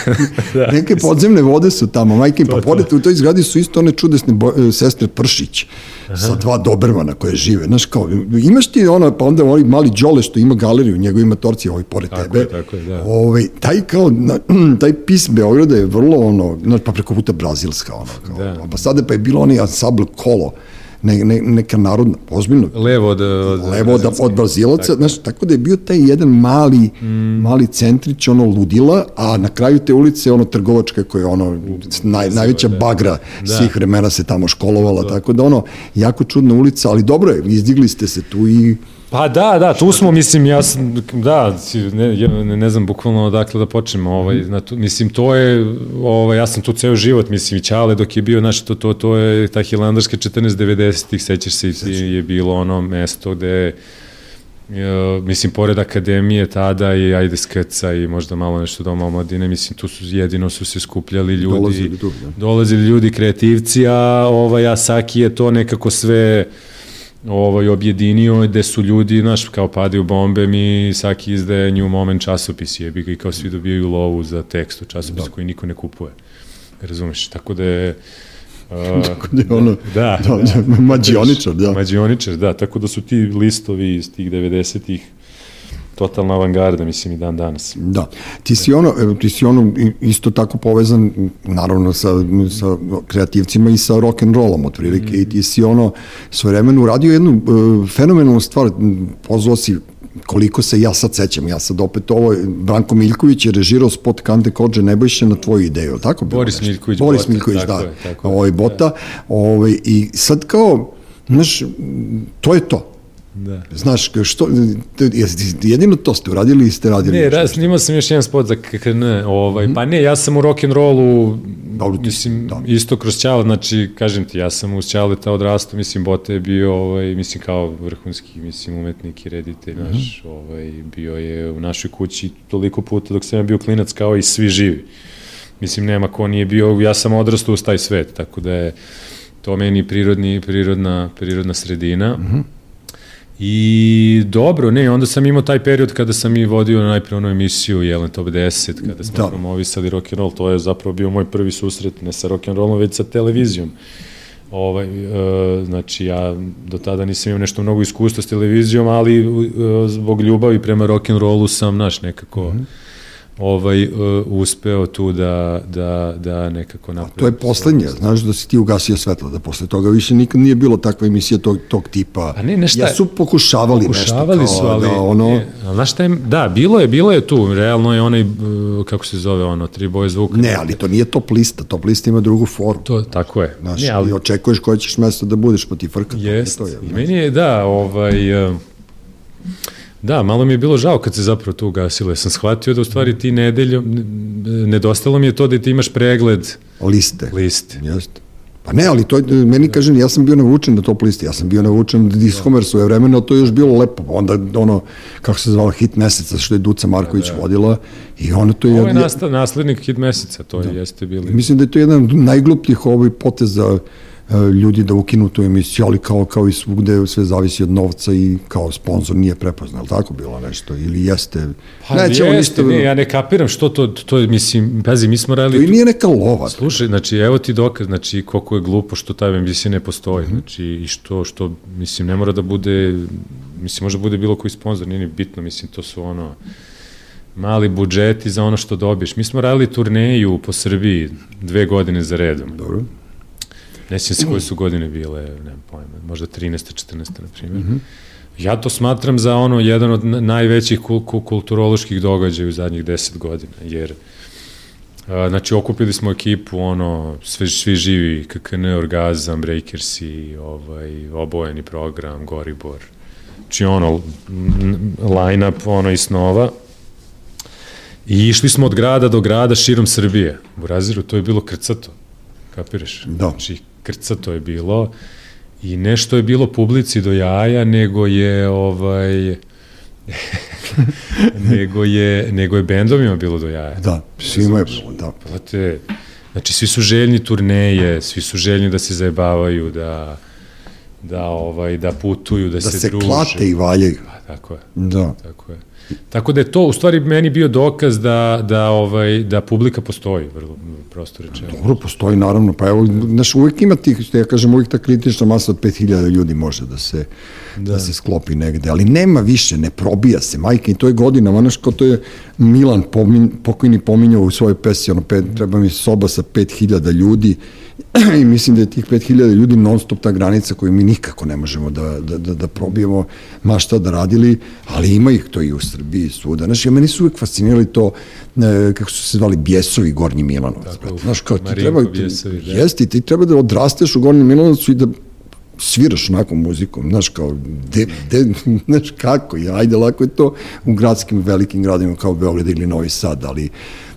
da, 0.54 0.72
neke 0.72 0.96
podzemne 0.96 1.42
vode 1.42 1.70
su 1.70 1.86
tamo, 1.86 2.16
majke, 2.16 2.44
pa 2.44 2.60
pored 2.60 2.92
u 2.92 3.00
toj 3.00 3.14
zgradi 3.14 3.42
su 3.42 3.58
isto 3.58 3.80
one 3.80 3.92
čudesne 3.92 4.32
bo, 4.32 4.52
e, 4.68 4.72
sestre 4.72 5.08
Pršić, 5.08 5.66
Aha. 6.06 6.16
sa 6.16 6.34
dva 6.34 6.58
Dobermana 6.58 7.14
koje 7.14 7.36
žive, 7.36 7.64
znaš, 7.64 7.86
kao, 7.86 8.08
imaš 8.42 8.66
ti 8.66 8.86
ono, 8.86 9.18
pa 9.18 9.24
onda 9.24 9.44
ovaj 9.44 9.64
mali 9.64 9.90
Đole 10.00 10.22
što 10.22 10.38
ima 10.38 10.54
galeriju, 10.54 10.96
njegov 10.96 11.20
ima 11.20 11.34
torci 11.34 11.68
ovaj 11.68 11.82
pored 11.82 12.10
tako 12.10 12.22
tebe, 12.22 12.38
je, 12.38 12.48
tako 12.48 12.76
je, 12.76 12.82
da. 12.82 13.02
ovaj, 13.06 13.48
taj 13.60 13.80
kao, 13.80 14.10
na, 14.10 14.38
taj 14.80 14.92
pis 15.06 15.28
Beograda 15.30 15.76
je 15.76 15.86
vrlo 15.86 16.16
ono, 16.16 16.58
znaš, 16.62 16.80
pa 16.84 16.92
preko 16.92 17.14
puta 17.14 17.32
brazilska, 17.32 17.94
ono, 17.94 18.12
kao, 18.26 18.38
da. 18.38 18.66
pa 18.70 18.76
sada 18.76 19.02
pa 19.06 19.14
je 19.14 19.18
bilo 19.18 19.40
oni 19.40 19.60
ansambl 19.60 20.04
kolo, 20.36 20.52
ne, 21.02 21.24
ne, 21.24 21.40
neka 21.40 21.76
narodna, 21.76 22.18
ozbiljno. 22.30 22.68
Levo 22.74 23.08
od, 23.08 23.20
od, 23.20 23.64
levo 23.64 23.94
od, 23.94 24.06
od 24.18 24.32
Brazilaca, 24.34 24.86
tako. 24.86 24.96
Znaš, 24.98 25.18
tako 25.18 25.46
da 25.46 25.54
je 25.54 25.58
bio 25.58 25.76
taj 25.76 25.98
jedan 25.98 26.28
mali, 26.28 26.90
mm. 27.02 27.40
mali 27.42 27.66
centrić, 27.66 28.28
ono 28.28 28.44
ludila, 28.44 29.06
a 29.16 29.36
na 29.36 29.48
kraju 29.48 29.78
te 29.78 29.92
ulice, 29.92 30.32
ono 30.32 30.44
trgovačke 30.44 31.02
koje 31.02 31.22
je 31.22 31.26
ono, 31.26 31.58
naj, 32.02 32.30
najveća 32.30 32.68
da. 32.68 32.78
bagra 32.78 33.18
da. 33.40 33.56
svih 33.56 33.76
vremena 33.76 34.10
se 34.10 34.24
tamo 34.24 34.48
školovala, 34.48 35.02
da. 35.02 35.08
tako 35.08 35.32
da 35.32 35.42
ono, 35.42 35.64
jako 35.94 36.24
čudna 36.24 36.54
ulica, 36.54 36.90
ali 36.90 37.02
dobro 37.02 37.30
je, 37.30 37.42
izdigli 37.46 37.88
ste 37.88 38.06
se 38.06 38.22
tu 38.22 38.48
i 38.48 38.76
Pa 39.10 39.28
da, 39.28 39.56
da, 39.58 39.74
tu 39.74 39.92
smo, 39.92 40.10
mislim, 40.10 40.46
ja 40.46 40.62
sam, 40.62 40.94
da, 41.12 41.58
ne, 41.92 42.16
ne, 42.44 42.56
ne 42.56 42.70
znam 42.70 42.86
bukvalno 42.86 43.24
odakle 43.24 43.58
da 43.58 43.66
počnemo, 43.66 44.10
ovaj, 44.10 44.36
na 44.36 44.60
tu, 44.60 44.76
mislim, 44.76 45.10
to 45.10 45.34
je, 45.34 45.76
ovaj, 46.02 46.38
ja 46.38 46.46
sam 46.46 46.62
tu 46.62 46.72
ceo 46.72 46.96
život, 46.96 47.28
mislim, 47.28 47.58
i 47.58 47.62
Ćale 47.62 47.94
dok 47.94 48.16
je 48.16 48.22
bio, 48.22 48.40
znaš, 48.40 48.64
to, 48.64 48.74
to, 48.74 48.94
to 48.94 49.16
je 49.16 49.48
ta 49.48 49.62
Hilandarska 49.62 50.16
1490-ih, 50.16 51.22
sećaš 51.22 51.52
se, 51.52 51.68
je 51.90 52.22
bilo 52.22 52.54
ono 52.54 52.80
mesto 52.80 53.34
gde, 53.34 53.74
je, 54.68 55.20
mislim, 55.22 55.52
pored 55.52 55.78
akademije 55.78 56.46
tada 56.46 56.94
i 56.94 57.14
ajde 57.14 57.36
skrca 57.36 57.92
i 57.92 58.06
možda 58.06 58.36
malo 58.36 58.60
nešto 58.60 58.84
doma 58.84 59.06
omladine, 59.06 59.48
mislim, 59.48 59.76
tu 59.76 59.88
su 59.88 60.04
jedino 60.04 60.50
su 60.50 60.64
se 60.64 60.80
skupljali 60.80 61.34
ljudi, 61.34 61.58
dolazili, 61.58 61.98
tu, 61.98 62.12
da. 62.22 62.30
dolazili 62.36 62.82
ljudi 62.82 63.10
kreativci, 63.10 63.86
a 63.86 64.28
ovaj, 64.30 64.66
Asaki 64.66 65.20
je 65.20 65.34
to 65.34 65.50
nekako 65.50 65.90
sve, 65.90 66.46
ovaj, 67.28 67.68
objedinio 67.68 68.40
gde 68.40 68.62
su 68.62 68.82
ljudi, 68.82 69.20
znaš, 69.20 69.48
kao 69.48 69.68
padaju 69.68 70.04
bombe, 70.04 70.46
mi 70.46 70.92
svaki 70.94 71.32
izdaje 71.32 71.72
New 71.72 71.88
Moment 71.88 72.22
časopis 72.22 72.80
jebi 72.80 73.02
ga 73.02 73.12
i 73.12 73.16
kao 73.16 73.32
svi 73.32 73.50
dobijaju 73.50 73.88
lovu 73.88 74.22
za 74.22 74.42
tekst 74.42 74.82
u 74.82 74.84
časopisu 74.84 75.26
da. 75.26 75.32
koji 75.32 75.46
niko 75.46 75.66
ne 75.66 75.74
kupuje. 75.74 76.10
Razumeš? 76.82 77.28
Tako 77.28 77.54
da 77.54 77.64
je 77.64 77.96
Uh, 78.70 79.06
tako 79.06 79.28
da 79.32 79.42
je 79.42 79.58
ono, 79.58 79.76
da, 79.94 80.20
da, 80.24 80.36
da, 80.36 80.80
mađioničar, 80.80 81.54
da. 81.54 81.72
Mađioničar, 81.72 82.36
da, 82.36 82.52
tako 82.52 82.78
da 82.78 82.88
su 82.88 83.00
ti 83.00 83.16
listovi 83.16 83.94
iz 83.94 84.12
tih 84.12 84.32
90-ih 84.32 85.02
totalna 85.96 86.34
avangarda, 86.34 86.84
mislim, 86.84 87.14
i 87.14 87.16
dan 87.16 87.36
danas. 87.36 87.76
Da. 87.76 88.08
Ti 88.42 88.56
si 88.56 88.72
ono, 88.72 89.14
ti 89.20 89.30
si 89.30 89.44
ono 89.44 89.72
isto 90.00 90.30
tako 90.30 90.58
povezan, 90.58 91.10
naravno, 91.44 91.92
sa, 91.92 92.08
sa 92.50 92.76
kreativcima 93.06 93.70
i 93.70 93.76
sa 93.76 94.00
rock 94.00 94.22
and 94.22 94.36
rollom, 94.36 94.66
otprilike, 94.66 95.16
mm. 95.16 95.20
i 95.20 95.28
ti 95.28 95.42
si 95.42 95.62
ono, 95.62 95.92
svojevremeno 96.30 96.82
uradio 96.82 97.12
jednu 97.12 97.30
uh, 97.30 97.90
fenomenalnu 97.90 98.40
stvar, 98.40 98.70
pozvao 99.28 99.56
si 99.56 99.76
koliko 100.26 100.62
se 100.62 100.80
ja 100.80 100.94
sad 100.94 101.14
sećam, 101.14 101.48
ja 101.48 101.58
sad 101.58 101.80
opet 101.80 102.10
ovo, 102.10 102.34
Branko 102.46 102.94
Miljković 102.94 103.46
je 103.46 103.52
režirao 103.52 103.90
spot 103.90 104.20
Kante 104.20 104.50
Kođe 104.50 104.82
Nebojše 104.82 105.26
na 105.26 105.36
tvoju 105.36 105.66
ideju, 105.66 105.98
tako? 105.98 106.24
Boris 106.24 106.60
Miljković, 106.60 106.98
Boris 106.98 107.20
Bota, 107.20 107.32
Miljković, 107.32 107.60
tako 107.60 107.82
da, 107.82 107.88
je, 107.88 107.94
tako 108.02 108.28
ovaj 108.28 108.50
Bota, 108.50 108.88
da. 108.88 108.94
ovaj, 109.28 109.78
i 109.84 110.10
sad 110.14 110.44
kao, 110.44 110.92
znaš, 111.28 111.62
to 112.40 112.54
je 112.54 112.68
to, 112.68 112.95
Da. 113.36 113.62
Znaš, 113.70 114.10
što, 114.22 114.48
jedino 115.62 115.96
to 115.96 116.14
ste 116.14 116.30
uradili 116.30 116.66
i 116.66 116.70
ste 116.70 116.90
radili. 116.90 117.18
Ne, 117.18 117.30
raz, 117.30 117.50
snimao 117.50 117.78
sam 117.78 117.94
još 117.94 118.10
jedan 118.10 118.22
spot 118.22 118.46
za 118.46 118.56
KKN, 118.56 119.02
ovaj, 119.26 119.66
mm 119.66 119.74
pa 119.74 119.84
ne, 119.84 120.02
ja 120.02 120.16
sam 120.16 120.36
u 120.36 120.42
rock'n'rollu, 120.42 121.36
mislim, 122.00 122.48
da. 122.48 122.62
isto 122.66 122.96
kroz 122.96 123.18
Ćale, 123.18 123.42
znači, 123.42 123.90
kažem 123.94 124.24
ti, 124.24 124.38
ja 124.38 124.50
sam 124.50 124.74
uz 124.74 124.94
ta 125.24 125.32
odrastu, 125.32 125.76
mislim, 125.76 126.04
Bote 126.04 126.32
je 126.32 126.40
bio, 126.40 126.74
ovaj, 126.74 127.14
mislim, 127.14 127.42
kao 127.42 127.70
vrhunski, 127.70 128.40
mislim, 128.40 128.78
umetnik 128.78 129.26
i 129.26 129.28
reditelj, 129.28 129.74
mm 129.74 129.78
-hmm. 129.78 129.92
naš, 129.92 130.22
ovaj, 130.24 130.72
bio 130.96 131.16
je 131.16 131.50
u 131.50 131.60
našoj 131.60 131.90
kući 131.90 132.30
toliko 132.48 132.82
puta 132.82 133.14
dok 133.14 133.24
sam 133.24 133.38
ja 133.38 133.42
bio 133.42 133.58
klinac 133.58 133.92
kao 133.92 134.16
i 134.16 134.22
svi 134.22 134.48
živi. 134.48 134.84
Mislim, 135.60 135.86
nema 135.86 136.08
ko 136.08 136.28
nije 136.28 136.44
bio, 136.44 136.80
ja 136.80 136.94
sam 136.94 137.12
odrastao 137.12 137.52
uz 137.52 137.62
taj 137.62 137.78
svet, 137.78 138.14
tako 138.14 138.40
da 138.40 138.52
je 138.52 138.74
to 139.42 139.56
meni 139.56 139.88
prirodni, 139.88 140.40
prirodna, 140.40 141.10
prirodna 141.16 141.54
sredina. 141.54 142.16
Mm 142.16 142.22
-hmm 142.22 142.55
I 143.38 144.22
dobro, 144.26 144.70
ne, 144.70 144.90
onda 144.90 145.06
sam 145.06 145.26
imao 145.26 145.42
taj 145.42 145.64
period 145.64 145.92
kada 145.92 146.12
sam 146.12 146.36
i 146.36 146.44
vodio 146.44 146.82
najpre 146.82 147.16
onu 147.16 147.28
emisiju 147.28 147.82
Jelen 147.82 148.10
Top 148.10 148.26
10, 148.26 148.86
kada 148.86 149.04
smo 149.04 149.16
da. 149.16 149.28
promovisali 149.28 149.90
rock 149.90 150.12
and 150.12 150.18
roll, 150.18 150.30
to 150.34 150.50
je 150.50 150.58
zapravo 150.58 150.92
bio 150.92 151.10
moj 151.10 151.24
prvi 151.24 151.52
susret, 151.52 152.02
ne 152.02 152.12
sa 152.12 152.28
rock 152.28 152.48
and 152.48 152.56
rollom, 152.56 152.78
već 152.78 152.94
sa 152.94 153.04
televizijom. 153.04 153.70
Ovaj, 154.50 154.86
e, 154.86 155.64
znači, 155.64 156.04
ja 156.04 156.36
do 156.66 156.78
tada 156.78 157.04
nisam 157.04 157.30
imao 157.30 157.38
nešto 157.38 157.62
mnogo 157.62 157.82
iskustva 157.82 158.22
s 158.22 158.26
televizijom, 158.26 158.88
ali 158.88 159.20
e, 159.20 159.24
zbog 159.88 160.20
ljubavi 160.20 160.62
prema 160.62 160.86
rock'n'rollu 160.86 161.48
sam, 161.48 161.76
naš, 161.76 162.02
nekako... 162.02 162.52
Mm 162.52 162.58
-hmm 162.58 162.85
ovaj 163.38 163.84
uh, 163.84 164.26
uspeo 164.26 164.86
tu 164.86 165.12
da, 165.12 165.60
da, 165.68 166.14
da 166.18 166.50
nekako 166.50 166.92
napravi. 166.92 167.18
To 167.18 167.26
je 167.26 167.32
poslednje, 167.32 167.88
znaš 167.88 168.20
da 168.20 168.32
si 168.32 168.48
ti 168.48 168.58
ugasio 168.58 168.96
svetlo, 168.96 169.30
da 169.30 169.38
posle 169.38 169.66
toga 169.66 169.90
više 169.90 170.14
nikad 170.14 170.40
nije 170.40 170.54
bilo 170.54 170.76
takva 170.76 171.06
emisija 171.06 171.38
tog, 171.38 171.58
tog 171.68 171.88
tipa. 171.88 172.34
A 172.36 172.42
ne, 172.42 172.56
nešto 172.56 172.80
ja 172.80 172.94
su 172.94 173.06
pokušavali, 173.06 173.86
pokušavali 173.86 174.40
nešto 174.40 174.56
su, 174.56 174.66
ali, 174.66 174.82
da 174.82 174.92
ono... 174.92 175.28
Je, 175.28 175.48
ali 175.64 175.74
znaš 175.74 175.92
šta 175.92 176.02
je, 176.02 176.08
da, 176.08 176.48
bilo 176.48 176.80
je, 176.80 176.88
bilo 176.88 177.12
je 177.12 177.26
tu, 177.26 177.54
realno 177.54 177.94
je 177.94 178.02
onaj, 178.02 178.22
uh, 178.22 178.84
kako 178.84 179.06
se 179.06 179.18
zove 179.18 179.44
ono, 179.44 179.66
tri 179.66 179.88
boje 179.88 180.10
zvuka. 180.10 180.36
Ne, 180.36 180.54
ali 180.58 180.74
to 180.74 180.88
nije 180.88 181.04
top 181.04 181.30
lista, 181.30 181.64
top 181.64 181.84
lista 181.84 182.10
ima 182.10 182.20
drugu 182.20 182.46
foru. 182.46 182.78
To, 182.84 183.02
tako 183.02 183.42
je. 183.42 183.56
Znaš, 183.60 183.82
ne, 183.82 183.90
ali, 183.90 184.10
i 184.10 184.12
očekuješ 184.12 184.58
koje 184.58 184.78
ćeš 184.78 184.98
mesto 184.98 185.26
da 185.26 185.36
budeš, 185.36 185.64
pa 185.64 185.76
ti 185.76 185.88
frka. 185.88 186.16
Jest, 186.16 186.58
to 186.58 186.66
je, 186.66 186.78
i 186.90 186.94
meni 186.94 187.14
je, 187.14 187.30
da, 187.30 187.64
ovaj... 187.64 188.46
Uh, 188.46 188.56
Da, 190.06 190.22
malo 190.22 190.44
mi 190.44 190.52
je 190.52 190.58
bilo 190.58 190.76
žao 190.76 190.98
kad 190.98 191.14
se 191.14 191.22
zapravo 191.22 191.52
to 191.52 191.68
ugasilo. 191.68 192.10
Ja 192.10 192.16
sam 192.16 192.30
shvatio 192.30 192.74
da 192.74 192.80
u 192.80 192.84
stvari 192.84 193.18
ti 193.18 193.30
nedeljom, 193.30 193.84
nedostalo 194.66 195.18
mi 195.18 195.26
je 195.26 195.34
to 195.36 195.46
da 195.46 195.58
ti 195.58 195.70
imaš 195.70 195.88
pregled 195.88 196.46
liste. 196.80 197.30
Liste. 197.32 197.80
Jeste. 197.82 198.20
Pa 198.62 198.72
ne, 198.72 198.86
ali 198.86 199.04
to 199.04 199.16
je, 199.16 199.22
meni 199.44 199.68
kažem, 199.68 199.96
ja 199.96 200.08
sam 200.08 200.24
bio 200.24 200.36
navučen 200.36 200.74
na 200.74 200.82
top 200.82 201.02
listi, 201.02 201.26
ja 201.26 201.32
sam 201.32 201.48
bio 201.48 201.62
navučen 201.62 202.08
da 202.08 202.16
Discomer 202.16 202.64
svoje 202.64 202.84
vremena, 202.84 203.20
to 203.20 203.34
je 203.34 203.40
još 203.40 203.52
bilo 203.52 203.78
lepo. 203.78 204.02
Onda 204.08 204.38
ono, 204.54 204.80
kako 205.22 205.38
se 205.38 205.50
zvala, 205.50 205.70
hit 205.70 205.96
meseca, 205.96 206.38
što 206.38 206.54
je 206.54 206.58
Duca 206.58 206.86
Marković 206.86 207.26
da, 207.26 207.34
da. 207.34 207.40
vodila 207.40 207.76
i 208.18 208.32
ono 208.32 208.52
to 208.52 208.68
je... 208.68 208.80
Ovo 208.80 208.88
je 208.88 208.94
nastav, 208.94 209.30
naslednik 209.30 209.80
hit 209.80 209.96
meseca, 209.96 210.42
to 210.42 210.62
da. 210.62 210.70
jeste 210.70 211.06
bili. 211.06 211.34
Mislim 211.34 211.58
da 211.58 211.64
je 211.64 211.70
to 211.70 211.78
jedan 211.78 212.04
od 212.04 212.14
najglupljih 212.14 212.86
ovih 212.86 213.12
poteza 213.20 213.78
E, 213.78 213.78
ljudi 214.62 214.82
da 214.82 214.94
ukinu 214.94 215.28
tu 215.28 215.42
emisiju, 215.42 215.86
ali 215.86 215.98
kao, 215.98 216.24
kao 216.24 216.48
i 216.48 216.52
svugde 216.52 217.06
sve 217.06 217.24
zavisi 217.24 217.62
od 217.62 217.70
novca 217.70 218.12
i 218.12 218.38
kao 218.48 218.72
sponsor 218.72 219.16
nije 219.16 219.34
prepoznao, 219.34 219.80
ali 219.80 219.88
tako 219.88 220.14
bilo 220.14 220.40
nešto, 220.40 220.76
ili 220.76 221.04
jeste? 221.04 221.48
Pa 221.88 221.94
Neće, 221.94 222.24
jeste, 222.24 222.62
ništa... 222.62 222.62
ne, 222.62 222.82
ja 222.82 222.94
ne 222.94 223.08
kapiram 223.08 223.48
što 223.48 223.68
to, 223.68 223.86
to 223.86 224.16
mislim, 224.16 224.82
pazi, 224.84 225.08
mi 225.08 225.16
smo 225.16 225.34
radili... 225.34 225.66
To 225.66 225.68
i 225.68 225.72
nije 225.72 225.84
neka 225.84 226.06
lova. 226.06 226.48
Slušaj, 226.48 226.86
znači, 226.86 227.16
evo 227.16 227.38
ti 227.38 227.52
dokaz, 227.52 227.86
znači, 227.86 228.22
koliko 228.22 228.54
je 228.54 228.60
glupo 228.60 228.96
što 228.96 229.14
ta 229.14 229.26
emisija 229.26 229.72
ne 229.72 229.80
postoji, 229.80 230.26
mm 230.26 230.28
-hmm. 230.28 230.32
znači, 230.32 230.64
i 230.64 230.86
što, 230.86 231.24
što, 231.24 231.52
mislim, 231.78 232.08
ne 232.08 232.16
mora 232.16 232.32
da 232.32 232.42
bude, 232.42 232.98
mislim, 233.62 233.84
može 233.84 233.98
da 233.98 234.02
bude 234.02 234.18
bilo 234.18 234.36
koji 234.36 234.50
sponsor, 234.50 234.88
nije 234.88 234.98
ni 234.98 235.06
bitno, 235.06 235.42
mislim, 235.42 235.70
to 235.70 235.82
su 235.82 236.02
ono, 236.02 236.34
mali 237.36 237.68
budžeti 237.68 238.30
za 238.30 238.44
ono 238.44 238.56
što 238.56 238.76
dobiješ. 238.76 239.16
Mi 239.16 239.24
smo 239.24 239.40
radili 239.40 239.66
turneju 239.66 240.38
po 240.38 240.52
Srbiji 240.52 241.10
dve 241.40 241.66
godine 241.66 242.02
za 242.02 242.16
redom. 242.16 242.56
Dobro 242.56 242.80
Ne 243.90 243.98
sjećam 243.98 244.16
se 244.16 244.26
koje 244.26 244.40
su 244.40 244.54
godine 244.54 244.88
bile, 244.88 245.22
nemam 245.22 245.62
pojma, 245.70 245.86
možda 246.06 246.26
13. 246.26 246.92
14. 246.92 246.96
na 246.96 247.28
primjer. 247.38 247.64
Mm 247.64 247.68
-hmm. 247.68 247.78
Ja 248.38 248.60
to 248.60 248.70
smatram 248.70 249.18
za 249.18 249.36
ono 249.36 249.60
jedan 249.60 249.90
od 249.90 250.04
najvećih 250.04 250.80
kulturoloških 251.24 252.02
događaja 252.02 252.48
u 252.48 252.52
zadnjih 252.52 252.84
10 252.84 253.18
godina, 253.18 253.52
jer 253.64 253.94
znači 255.06 255.54
okupili 255.54 255.92
smo 255.92 256.10
ekipu, 256.10 256.58
ono, 256.58 257.16
sve, 257.22 257.48
svi 257.48 257.76
živi, 257.76 258.24
KKN, 258.24 258.64
Orgazam, 258.64 259.40
Breakersi, 259.40 260.36
ovaj, 260.36 261.10
obojeni 261.10 261.62
program, 261.62 262.26
Goribor, 262.26 262.80
znači 263.36 263.64
ono, 263.64 264.00
line-up, 264.98 265.66
ono, 265.66 265.90
i 265.90 265.96
snova, 265.96 266.50
I 268.06 268.28
išli 268.28 268.48
smo 268.48 268.66
od 268.66 268.74
grada 268.74 269.08
do 269.08 269.20
grada 269.20 269.54
širom 269.54 269.86
Srbije. 269.86 270.38
U 270.62 270.66
Raziru 270.66 271.02
to 271.02 271.16
je 271.16 271.22
bilo 271.22 271.40
krcato. 271.40 271.90
Kapiraš? 272.54 273.04
Da. 273.06 273.30
Znači, 273.30 273.58
krcato 273.86 274.32
je 274.32 274.40
bilo 274.40 274.92
i 275.62 275.76
nešto 275.76 276.16
je 276.16 276.22
bilo 276.22 276.52
publici 276.52 277.00
do 277.00 277.12
jaja, 277.12 277.64
nego 277.64 278.06
je 278.06 278.48
ovaj 278.48 279.36
nego 281.50 281.84
je 281.84 282.32
nego 282.32 282.56
je 282.56 282.62
bendovima 282.62 283.16
bilo 283.16 283.38
do 283.38 283.48
jaja. 283.48 283.80
Da, 283.80 284.04
svima 284.18 284.58
je 284.58 284.64
bilo, 284.64 284.92
da. 284.92 285.12
Plate, 285.26 285.78
znači 286.32 286.52
svi 286.52 286.66
su 286.66 286.80
željni 286.80 287.24
turneje, 287.24 288.02
svi 288.02 288.22
su 288.22 288.36
željni 288.36 288.70
da 288.70 288.78
se 288.78 288.94
zajebavaju, 288.94 289.70
da 289.70 290.18
da 291.02 291.24
ovaj 291.24 291.76
da 291.76 291.92
putuju, 291.92 292.48
da, 292.48 292.54
da 292.54 292.60
se, 292.60 292.80
se 292.80 292.88
druže. 292.88 293.06
Da 293.06 293.24
se 293.24 293.30
klate 293.30 293.48
i 293.48 293.54
valjaju. 293.54 293.98
Pa 294.06 294.34
tako 294.34 294.54
je. 294.54 294.60
Da. 294.74 295.14
Tako 295.22 295.52
je. 295.52 295.58
Tako 296.08 296.32
da 296.32 296.40
je 296.40 296.50
to 296.50 296.62
u 296.62 296.72
stvari 296.72 297.00
meni 297.00 297.30
bio 297.30 297.48
dokaz 297.48 298.00
da, 298.00 298.44
da, 298.48 298.68
ovaj, 298.68 299.22
da 299.22 299.40
publika 299.40 299.80
postoji, 299.80 300.28
vrlo 300.34 300.56
prosto 300.96 301.22
rečeno. 301.22 301.48
Dobro, 301.52 301.74
postoji 301.74 302.16
naravno, 302.16 302.52
pa 302.52 302.68
evo, 302.68 302.86
znaš, 302.86 303.34
uvek 303.34 303.62
ima 303.62 303.76
tih, 303.76 303.98
što 304.00 304.18
ja 304.18 304.24
kažem, 304.24 304.54
uvek 304.54 304.68
ta 304.68 304.78
kritična 304.78 305.26
masa 305.26 305.52
od 305.52 305.60
5000 305.60 306.08
ljudi 306.08 306.34
može 306.34 306.66
da 306.66 306.78
se, 306.78 307.04
da. 307.56 307.72
da 307.72 307.78
se 307.78 307.92
sklopi 307.92 308.34
negde, 308.34 308.70
ali 308.70 308.84
nema 308.84 309.20
više, 309.20 309.58
ne 309.58 309.70
probija 309.70 310.20
se, 310.20 310.38
majke, 310.38 310.72
i 310.72 310.74
to 310.74 310.86
je 310.86 310.92
godina, 310.92 311.40
znaš, 311.40 311.56
kao 311.56 311.72
to 311.72 311.84
je 311.84 312.00
Milan 312.38 312.82
pomin, 312.92 313.30
pokojni 313.42 313.78
pominjao 313.78 314.22
u 314.22 314.30
svojoj 314.30 314.54
pesi, 314.54 314.90
ono, 314.90 315.00
pet, 315.00 315.24
treba 315.34 315.58
mi 315.58 315.70
soba 315.70 316.08
sa 316.08 316.22
5000 316.22 316.92
ljudi, 316.92 317.36
i 318.20 318.24
mislim 318.24 318.56
da 318.56 318.62
je 318.62 318.70
tih 318.70 318.84
5000 318.90 319.34
ljudi 319.34 319.56
non 319.56 319.78
stop 319.78 320.00
ta 320.00 320.10
granica 320.10 320.54
koju 320.54 320.72
mi 320.72 320.84
nikako 320.84 321.24
ne 321.24 321.36
možemo 321.36 321.70
da, 321.70 322.00
da, 322.00 322.18
da, 322.18 322.34
da 322.34 322.46
probijemo 322.46 323.04
ma 323.42 323.58
šta 323.58 323.78
da 323.78 323.90
radili, 323.90 324.38
ali 324.66 324.94
ima 324.94 325.10
ih 325.10 325.24
to 325.30 325.42
i 325.42 325.52
u 325.52 325.60
Srbiji 325.60 326.10
svuda. 326.10 326.44
Znaš, 326.44 326.66
ja 326.66 326.70
meni 326.70 326.88
su 326.88 327.04
uvek 327.04 327.18
fascinirali 327.18 327.66
to, 327.66 327.90
e, 328.36 328.72
kako 328.74 328.90
su 328.90 329.02
se 329.02 329.18
zvali, 329.18 329.36
Bjesovi 329.36 329.92
Gornji 329.92 330.22
Milanovac. 330.22 330.76
Tako, 330.80 330.98
znaš, 330.98 331.20
kao 331.20 331.38
ti 331.38 331.54
treba, 331.54 331.82
bjesovi, 331.82 332.42
da. 332.42 332.52
jesti, 332.52 332.86
ti 332.86 333.00
treba 333.00 333.24
da 333.24 333.36
odrasteš 333.36 333.96
u 333.96 334.00
Gornjem 334.00 334.26
Milanovcu 334.26 334.72
i 334.72 334.74
da 334.74 334.86
sviraš 335.58 336.10
onako 336.10 336.34
muzikom, 336.34 336.90
znaš, 336.90 337.08
kao, 337.08 337.36
de, 337.72 337.86
de, 338.10 338.32
znaš, 338.68 338.90
kako, 338.98 339.36
ja, 339.36 339.56
ajde, 339.56 339.76
lako 339.76 340.04
je 340.04 340.08
to 340.08 340.34
u 340.66 340.74
gradskim 340.74 341.18
velikim 341.18 341.62
gradima 341.62 341.96
kao 341.96 342.14
Beograd 342.14 342.48
ili 342.48 342.66
Novi 342.66 342.88
Sad, 342.88 343.24
ali, 343.24 343.48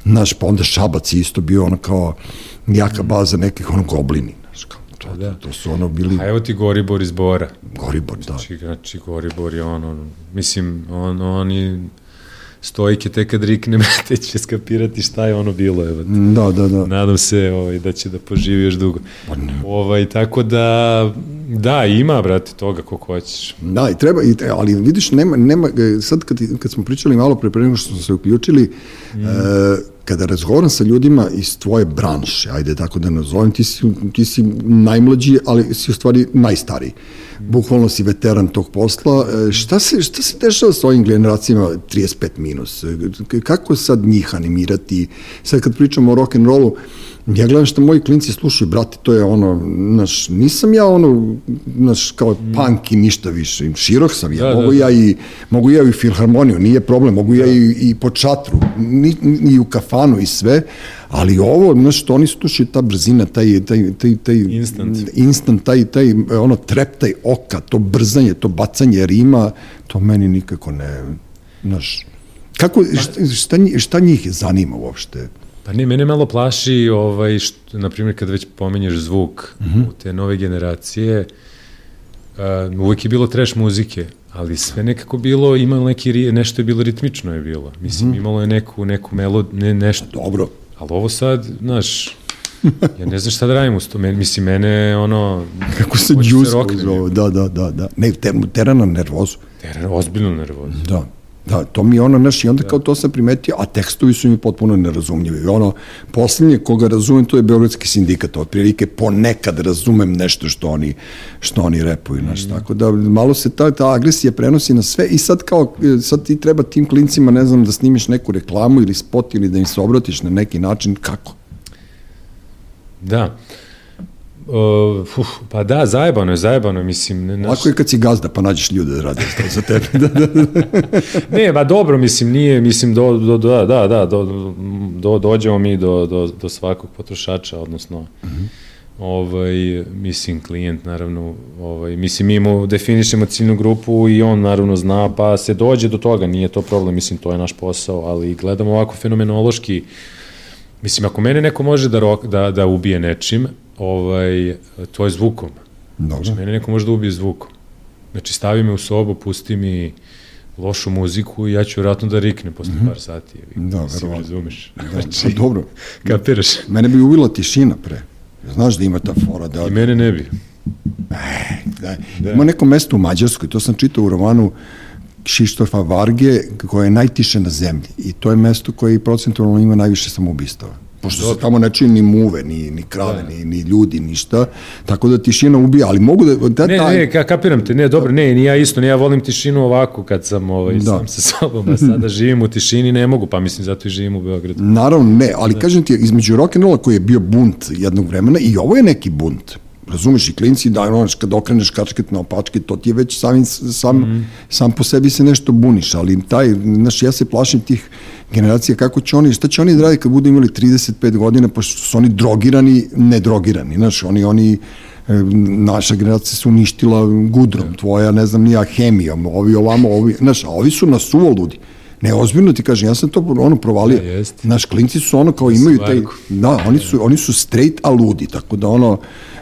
znaš, 0.05 0.33
pa 0.33 0.47
onda 0.47 0.63
Šabac 0.63 1.13
isto 1.13 1.41
bio 1.41 1.65
ono 1.65 1.77
kao, 1.77 2.15
jaka 2.75 3.03
baza 3.03 3.37
nekih 3.37 3.69
ono 3.69 3.83
goblini. 3.83 4.35
Znaš, 4.41 4.65
kao, 4.65 4.81
to, 4.97 5.07
pa 5.07 5.15
da. 5.15 5.33
to 5.33 5.53
su 5.53 5.71
ono 5.71 5.87
bili... 5.87 6.17
A 6.21 6.27
evo 6.27 6.39
ti 6.39 6.53
Goribor 6.53 7.01
iz 7.01 7.11
Bora. 7.11 7.49
Goribor, 7.75 8.17
da. 8.17 8.23
Znači, 8.23 8.57
znači 8.57 8.99
Goribor 9.05 9.53
je 9.53 9.63
ono, 9.63 10.05
mislim, 10.33 10.85
on, 10.89 11.21
oni 11.21 11.89
stojke 12.61 13.09
tek 13.09 13.29
kad 13.29 13.43
rikne 13.43 13.79
te 14.07 14.17
će 14.17 14.39
skapirati 14.39 15.01
šta 15.01 15.25
je 15.25 15.35
ono 15.35 15.51
bilo. 15.51 15.89
Evo. 15.89 16.03
Da, 16.03 16.51
da, 16.51 16.67
da. 16.67 16.85
Nadam 16.85 17.17
se 17.17 17.51
ovaj, 17.51 17.79
da 17.79 17.91
će 17.91 18.09
da 18.09 18.19
poživi 18.19 18.63
još 18.63 18.73
dugo. 18.73 18.99
Pa 19.27 19.35
ne. 19.35 19.61
Ovaj, 19.65 20.09
tako 20.09 20.43
da, 20.43 21.13
da, 21.47 21.85
ima, 21.85 22.21
brate, 22.21 22.51
toga 22.53 22.81
kako 22.81 23.05
hoćeš. 23.05 23.55
Da, 23.61 23.89
i 23.89 23.97
treba, 23.97 24.23
i, 24.23 24.35
ali 24.51 24.75
vidiš, 24.75 25.11
nema, 25.11 25.37
nema, 25.37 25.69
sad 26.01 26.23
kad, 26.23 26.37
kad 26.59 26.71
smo 26.71 26.83
pričali 26.83 27.17
malo 27.17 27.35
pre 27.35 27.49
pre 27.49 27.75
što 27.75 27.89
smo 27.89 28.01
se 28.01 28.13
uključili, 28.13 28.71
mm. 29.15 29.25
e, 29.25 29.29
kada 30.09 30.25
razgovaram 30.25 30.69
sa 30.69 30.83
ljudima 30.83 31.27
iz 31.33 31.57
tvoje 31.57 31.85
branše, 31.85 32.49
ajde 32.51 32.75
tako 32.75 32.99
da 32.99 33.09
nazovem, 33.09 33.51
ti 33.51 33.63
si, 33.63 33.83
ti 34.13 34.25
si 34.25 34.43
najmlađi, 34.63 35.37
ali 35.45 35.73
si 35.73 35.91
u 35.91 35.93
stvari 35.93 36.25
najstariji. 36.33 36.93
Bukvalno 37.39 37.89
si 37.89 38.03
veteran 38.03 38.47
tog 38.47 38.71
posla. 38.71 39.25
E, 39.27 39.51
šta 39.51 39.79
se, 39.79 40.01
šta 40.01 40.21
se 40.21 40.37
dešava 40.41 40.73
sa 40.73 40.87
ovim 40.87 41.03
generacijama 41.03 41.69
35 41.93 42.29
minus? 42.37 42.83
Kako 43.43 43.75
sad 43.75 44.05
njih 44.05 44.35
animirati? 44.35 45.07
Sad 45.43 45.61
kad 45.61 45.77
pričamo 45.77 46.11
o 46.11 46.15
rock'n'rollu, 46.15 46.73
ja 47.35 47.47
gledam 47.47 47.65
što 47.65 47.81
moji 47.81 47.99
klinci 47.99 48.31
slušaju, 48.31 48.69
brate, 48.69 48.97
to 49.03 49.13
je 49.13 49.23
ono, 49.23 49.61
znaš, 49.93 50.29
nisam 50.29 50.73
ja 50.73 50.85
ono, 50.85 51.35
znaš, 51.77 52.11
kao 52.11 52.31
mm. 52.31 52.53
punk 52.53 52.91
i 52.91 52.95
ništa 52.95 53.29
više, 53.29 53.71
širok 53.75 54.13
sam 54.13 54.33
ja, 54.33 54.43
da, 54.43 54.55
mogu 54.55 54.71
da, 54.71 54.77
ja 54.77 54.91
i, 54.91 55.15
mogu 55.49 55.71
ja 55.71 55.83
i 55.83 55.91
filharmoniju, 55.91 56.59
nije 56.59 56.79
problem, 56.79 57.13
mogu 57.13 57.35
da. 57.35 57.39
ja 57.39 57.53
i, 57.53 57.75
i 57.79 57.95
po 57.95 58.09
čatru, 58.09 58.59
ni, 58.77 59.15
ni 59.21 59.59
u 59.59 59.63
kafanu 59.63 60.19
i 60.19 60.25
sve, 60.25 60.61
ali 61.09 61.39
ovo, 61.39 61.73
znaš, 61.73 61.99
što 61.99 62.13
oni 62.13 62.27
slušaju 62.27 62.67
ta 62.67 62.81
brzina, 62.81 63.25
taj, 63.25 63.65
taj, 63.65 63.93
taj, 63.97 64.15
taj 64.23 64.35
instant, 64.35 64.97
instant 65.13 65.63
taj, 65.63 65.85
taj, 65.85 66.13
ono, 66.39 66.55
treptaj 66.55 67.13
oka, 67.23 67.59
to 67.59 67.79
brzanje, 67.79 68.33
to 68.33 68.47
bacanje 68.47 69.05
rima, 69.05 69.51
to 69.87 69.99
meni 69.99 70.27
nikako 70.27 70.71
ne, 70.71 71.03
znaš, 71.63 72.05
kako, 72.57 72.83
pa- 72.93 73.01
šta, 73.01 73.25
šta, 73.25 73.57
šta 73.77 73.99
njih 73.99 74.31
zanima 74.31 74.75
uopšte? 74.75 75.27
Pa 75.69 75.73
ne, 75.73 75.85
mene 75.85 76.05
malo 76.05 76.25
plaši, 76.25 76.89
ovaj, 76.89 77.39
što, 77.39 77.77
na 77.77 77.89
primjer, 77.89 78.15
kad 78.15 78.29
već 78.29 78.47
pomenješ 78.55 78.93
zvuk 78.93 79.55
mm 79.59 79.65
-hmm. 79.65 79.89
u 79.89 79.93
te 79.93 80.13
nove 80.13 80.37
generacije, 80.37 81.27
uh, 82.37 82.79
uvek 82.79 83.05
je 83.05 83.09
bilo 83.09 83.27
trash 83.27 83.57
muzike, 83.57 84.05
ali 84.33 84.57
sve 84.57 84.83
nekako 84.83 85.17
bilo, 85.17 85.55
imalo 85.55 85.85
neki, 85.85 86.31
nešto 86.31 86.61
je 86.61 86.65
bilo 86.65 86.83
ritmično 86.83 87.33
je 87.33 87.41
bilo. 87.41 87.71
Mislim, 87.81 88.09
mm 88.09 88.13
-hmm. 88.13 88.17
imalo 88.17 88.41
je 88.41 88.47
neku, 88.47 88.85
neku 88.85 89.15
melod, 89.15 89.53
ne, 89.53 89.73
nešto. 89.73 90.05
Dobro. 90.13 90.49
Ali 90.77 90.89
ovo 90.91 91.09
sad, 91.09 91.45
znaš, 91.59 92.17
ja 92.99 93.05
ne 93.05 93.19
znam 93.19 93.31
šta 93.31 93.47
da 93.47 93.53
radim 93.53 93.75
uz 93.75 93.89
to, 93.89 93.97
Men, 93.97 94.17
mislim, 94.17 94.45
mene, 94.45 94.97
ono... 94.97 95.45
Kako 95.77 95.97
se 95.97 96.13
džusko 96.13 96.67
zove, 96.75 97.09
da, 97.09 97.29
da, 97.29 97.47
da, 97.47 97.71
da. 97.71 97.89
Ne, 97.95 98.11
ter, 98.11 98.33
tera 98.53 98.73
na 98.73 98.85
nervozu. 98.85 99.37
Tera, 99.61 99.89
ozbiljno 99.89 100.35
nervozu. 100.35 100.77
Da. 100.87 101.18
Da, 101.45 101.63
to 101.63 101.83
mi 101.83 101.95
je 101.95 102.01
ono, 102.01 102.19
znaš, 102.19 102.43
i 102.43 102.49
onda 102.49 102.63
kao 102.63 102.79
to 102.79 102.95
sam 102.95 103.11
primetio, 103.11 103.55
a 103.57 103.65
tekstovi 103.65 104.13
su 104.13 104.29
mi 104.29 104.37
potpuno 104.37 104.75
nerazumljivi. 104.75 105.47
Ono, 105.47 105.73
poslednje 106.11 106.57
koga 106.57 106.87
razumem, 106.87 107.25
to 107.25 107.37
je 107.37 107.43
Beogradski 107.43 107.87
sindikat, 107.87 108.37
otprilike 108.37 108.87
ponekad 108.87 109.59
razumem 109.59 110.13
nešto 110.13 110.49
što 110.49 110.67
oni, 110.67 110.93
što 111.39 111.61
oni 111.61 111.83
repuju, 111.83 112.21
znaš, 112.21 112.45
mm. 112.45 112.49
tako 112.49 112.73
da 112.73 112.91
malo 112.91 113.33
se 113.33 113.49
ta, 113.49 113.71
ta 113.71 113.93
agresija 113.93 114.31
prenosi 114.31 114.73
na 114.73 114.81
sve 114.81 115.07
i 115.07 115.17
sad 115.17 115.43
kao, 115.43 115.73
sad 116.01 116.23
ti 116.23 116.39
treba 116.39 116.63
tim 116.63 116.85
klincima, 116.85 117.31
ne 117.31 117.45
znam, 117.45 117.65
da 117.65 117.71
snimiš 117.71 118.07
neku 118.07 118.31
reklamu 118.31 118.81
ili 118.81 118.93
spot 118.93 119.35
ili 119.35 119.49
da 119.49 119.57
im 119.57 119.65
se 119.65 119.81
obratiš 119.81 120.21
na 120.23 120.29
neki 120.29 120.59
način, 120.59 120.95
kako? 120.95 121.35
Da. 123.01 123.37
Uh, 124.49 125.05
uf, 125.17 125.27
pa 125.49 125.63
da, 125.63 125.85
zajebano 125.85 126.31
je, 126.31 126.37
zajebano 126.37 126.79
je, 126.79 126.83
mislim. 126.83 127.25
Ne, 127.25 127.37
naš... 127.37 127.49
Lako 127.49 127.69
je 127.69 127.75
kad 127.75 127.89
si 127.89 127.97
gazda 127.97 128.29
pa 128.29 128.41
nađeš 128.41 128.71
ljude 128.71 128.91
da 128.91 129.01
rade 129.01 129.21
za 129.49 129.61
tebe. 129.61 129.85
da, 129.93 130.07
da, 130.07 130.25
da. 130.25 130.45
ne, 131.37 131.53
ba 131.53 131.63
dobro, 131.63 131.97
mislim, 131.97 132.31
nije, 132.31 132.61
mislim, 132.61 132.93
do, 132.93 133.17
do, 133.17 133.37
do, 133.37 133.65
da, 133.65 133.87
da, 133.87 134.05
do, 134.05 134.53
do, 134.95 135.19
dođemo 135.19 135.59
mi 135.59 135.77
do, 135.77 136.05
do, 136.05 136.29
do 136.41 136.49
svakog 136.49 136.89
potrošača, 136.97 137.59
odnosno, 137.59 138.01
mm 138.01 138.07
-hmm. 138.23 138.47
ovaj, 138.99 139.83
mislim, 139.93 140.41
klijent, 140.43 140.85
naravno, 140.85 141.33
ovaj, 141.61 141.95
mislim, 141.95 142.27
mi 142.27 142.39
mu 142.39 142.67
definišemo 142.67 143.25
ciljnu 143.25 143.55
grupu 143.55 144.09
i 144.09 144.21
on, 144.21 144.41
naravno, 144.41 144.75
zna, 144.75 145.09
pa 145.15 145.37
se 145.37 145.53
dođe 145.53 145.87
do 145.87 145.97
toga, 145.97 146.27
nije 146.27 146.47
to 146.47 146.61
problem, 146.61 146.95
mislim, 146.95 147.17
to 147.17 147.31
je 147.31 147.37
naš 147.37 147.53
posao, 147.53 148.01
ali 148.05 148.35
gledamo 148.35 148.71
ovako 148.71 148.95
fenomenološki, 148.95 149.83
mislim, 150.81 151.05
ako 151.05 151.21
mene 151.21 151.41
neko 151.41 151.63
može 151.63 151.89
da, 151.89 151.99
rok, 151.99 152.25
da, 152.25 152.51
da 152.51 152.65
ubije 152.65 152.99
nečim, 152.99 153.47
ovaj, 153.79 154.55
to 154.91 155.05
je 155.05 155.09
zvukom. 155.09 155.49
Dobro. 155.97 156.23
Znači, 156.23 156.39
mene 156.39 156.51
neko 156.51 156.71
može 156.71 156.85
da 156.85 156.91
ubije 156.91 157.11
zvukom. 157.11 157.49
Znači, 158.11 158.33
stavi 158.33 158.63
me 158.63 158.71
u 158.71 158.77
sobu, 158.77 159.15
pusti 159.15 159.55
mi 159.55 159.93
lošu 160.57 160.89
muziku 160.89 161.47
i 161.47 161.53
ja 161.53 161.63
ću 161.63 161.81
vjerojatno 161.81 162.07
da 162.07 162.19
riknem 162.19 162.53
posle 162.53 162.73
mm 162.73 162.79
-hmm. 162.79 162.87
par 162.87 162.99
sati. 162.99 163.39
Da, 163.55 163.77
verovatno. 163.77 164.17
razumeš. 164.17 164.73
Da, 164.75 165.01
znači, 165.01 165.19
pa 165.23 165.29
dobro. 165.29 165.63
Kapiraš? 166.03 166.47
Mene 166.67 166.89
bi 166.89 167.01
uvila 167.01 167.33
tišina 167.33 167.75
pre. 167.83 168.01
Znaš 168.53 168.77
da 168.77 168.83
ima 168.83 168.99
ta 168.99 169.13
fora 169.25 169.47
da... 169.47 169.67
I 169.67 169.71
mene 169.71 169.95
ne 169.95 170.11
bi. 170.11 170.29
E, 171.11 171.55
da. 171.81 171.95
da. 172.19 172.31
Ima 172.31 172.43
neko 172.43 172.65
mesto 172.65 172.95
u 172.95 172.99
Mađarskoj, 172.99 173.49
to 173.49 173.59
sam 173.59 173.73
čitao 173.75 174.03
u 174.03 174.09
romanu 174.09 174.51
Šištofa 175.25 175.77
Varge, 175.77 176.39
koje 176.67 176.85
je 176.85 176.91
najtiše 176.91 177.39
na 177.39 177.49
zemlji. 177.49 177.87
I 177.97 178.13
to 178.13 178.29
je 178.29 178.35
mesto 178.35 178.71
koje 178.71 178.99
procentualno 178.99 179.59
ima 179.59 179.75
najviše 179.75 180.09
samoubistava 180.09 180.88
pošto 181.01 181.33
se 181.33 181.39
tamo 181.39 181.59
ne 181.59 181.69
čini 181.69 181.93
ni 181.93 182.01
muve, 182.01 182.43
ni, 182.43 182.71
ni 182.71 182.83
krave, 182.83 183.23
da. 183.23 183.29
ni, 183.29 183.45
ni 183.45 183.59
ljudi, 183.59 183.99
ništa, 183.99 184.45
tako 184.85 185.07
da 185.07 185.17
tišina 185.17 185.57
ubija, 185.57 185.87
ali 185.87 185.99
mogu 185.99 186.25
da... 186.25 186.49
da 186.49 186.67
ne, 186.67 186.77
taj... 186.77 186.97
ne, 186.97 187.11
ka, 187.11 187.23
kapiram 187.23 187.65
te, 187.65 187.75
ne, 187.75 187.87
dobro, 187.87 188.11
ne, 188.11 188.33
ni 188.33 188.43
ja 188.43 188.55
isto, 188.55 188.81
ne, 188.81 188.87
ja 188.87 188.95
volim 188.95 189.21
tišinu 189.21 189.65
ovako 189.65 190.03
kad 190.03 190.25
sam 190.25 190.49
ovaj, 190.49 190.75
da. 190.75 190.81
sam 190.81 191.07
sa 191.07 191.21
sobom, 191.21 191.69
a 191.69 191.77
sada 191.77 192.09
živim 192.19 192.41
u 192.41 192.47
tišini, 192.47 192.91
ne 192.91 193.07
mogu, 193.07 193.27
pa 193.27 193.39
mislim 193.39 193.65
zato 193.65 193.87
i 193.87 193.91
živim 193.91 194.15
u 194.15 194.21
Beogradu. 194.21 194.63
Naravno, 194.63 195.17
ne, 195.17 195.31
ali 195.35 195.53
da. 195.53 195.59
kažem 195.59 195.83
ti, 195.83 195.97
između 195.99 196.37
rock'n'rolla 196.37 196.77
koji 196.77 196.95
je 196.95 196.99
bio 196.99 197.19
bunt 197.19 197.65
jednog 197.69 198.07
vremena, 198.07 198.39
i 198.39 198.57
ovo 198.57 198.75
je 198.75 198.83
neki 198.83 199.09
bunt, 199.09 199.57
razumeš, 199.91 200.29
i 200.29 200.33
klinci, 200.33 200.69
da, 200.69 200.81
ono, 200.81 201.07
kad 201.19 201.33
okreneš 201.33 201.69
kačket 201.69 202.11
na 202.11 202.19
opačke, 202.19 202.59
to 202.59 202.75
ti 202.75 202.89
je 202.89 202.93
već 202.93 203.19
sam, 203.19 203.45
sam, 203.45 203.97
mm. 203.97 204.27
sam 204.49 204.71
po 204.71 204.83
sebi 204.83 205.09
se 205.09 205.23
nešto 205.23 205.51
buniš, 205.51 205.95
ali 205.95 206.21
taj, 206.27 206.53
znaš, 206.63 207.03
ja 207.03 207.11
se 207.11 207.25
plašim 207.25 207.59
tih 207.59 207.89
generacija, 208.33 208.75
kako 208.75 209.01
će 209.01 209.17
oni, 209.17 209.33
šta 209.33 209.47
će 209.47 209.61
oni 209.61 209.75
da 209.75 209.83
radi 209.83 209.97
kad 209.97 210.11
budu 210.11 210.29
imali 210.29 210.47
35 210.47 211.17
godina, 211.17 211.47
pošto 211.47 211.81
su 211.81 211.97
oni 211.97 212.09
drogirani, 212.09 212.85
nedrogirani, 212.95 213.75
znaš, 213.75 214.03
oni, 214.03 214.23
oni, 214.23 214.57
e, 215.07 215.13
naša 215.57 215.95
generacija 215.95 216.35
se 216.35 216.49
uništila 216.49 217.05
gudrom, 217.29 217.73
tvoja, 217.73 218.11
ne 218.11 218.25
znam, 218.25 218.43
nija 218.43 218.63
hemijom, 218.63 219.25
ovi 219.25 219.55
ovamo, 219.55 219.89
ovi, 219.89 220.13
znaš, 220.13 220.43
a 220.43 220.49
ovi 220.49 220.71
su 220.71 220.85
na 220.85 220.99
suvo 220.99 221.29
ludi. 221.29 221.59
Ne, 222.01 222.13
ozbiljno 222.13 222.53
ti 222.53 222.63
kažem, 222.63 222.89
ja 222.89 222.95
sam 222.95 223.09
to 223.09 223.35
ono 223.39 223.55
provalio. 223.55 224.03
Ja, 224.03 224.23
Naš 224.43 224.65
klinci 224.65 224.99
su 224.99 225.19
ono 225.19 225.31
kao 225.31 225.51
imaju 225.51 225.77
taj, 225.77 226.01
da, 226.29 226.63
oni 226.67 226.79
su, 226.79 227.05
oni 227.05 227.17
su 227.17 227.33
straight 227.33 227.79
a 227.83 227.89
ludi, 227.89 228.27
tako 228.27 228.55
da 228.55 228.67
ono, 228.67 228.99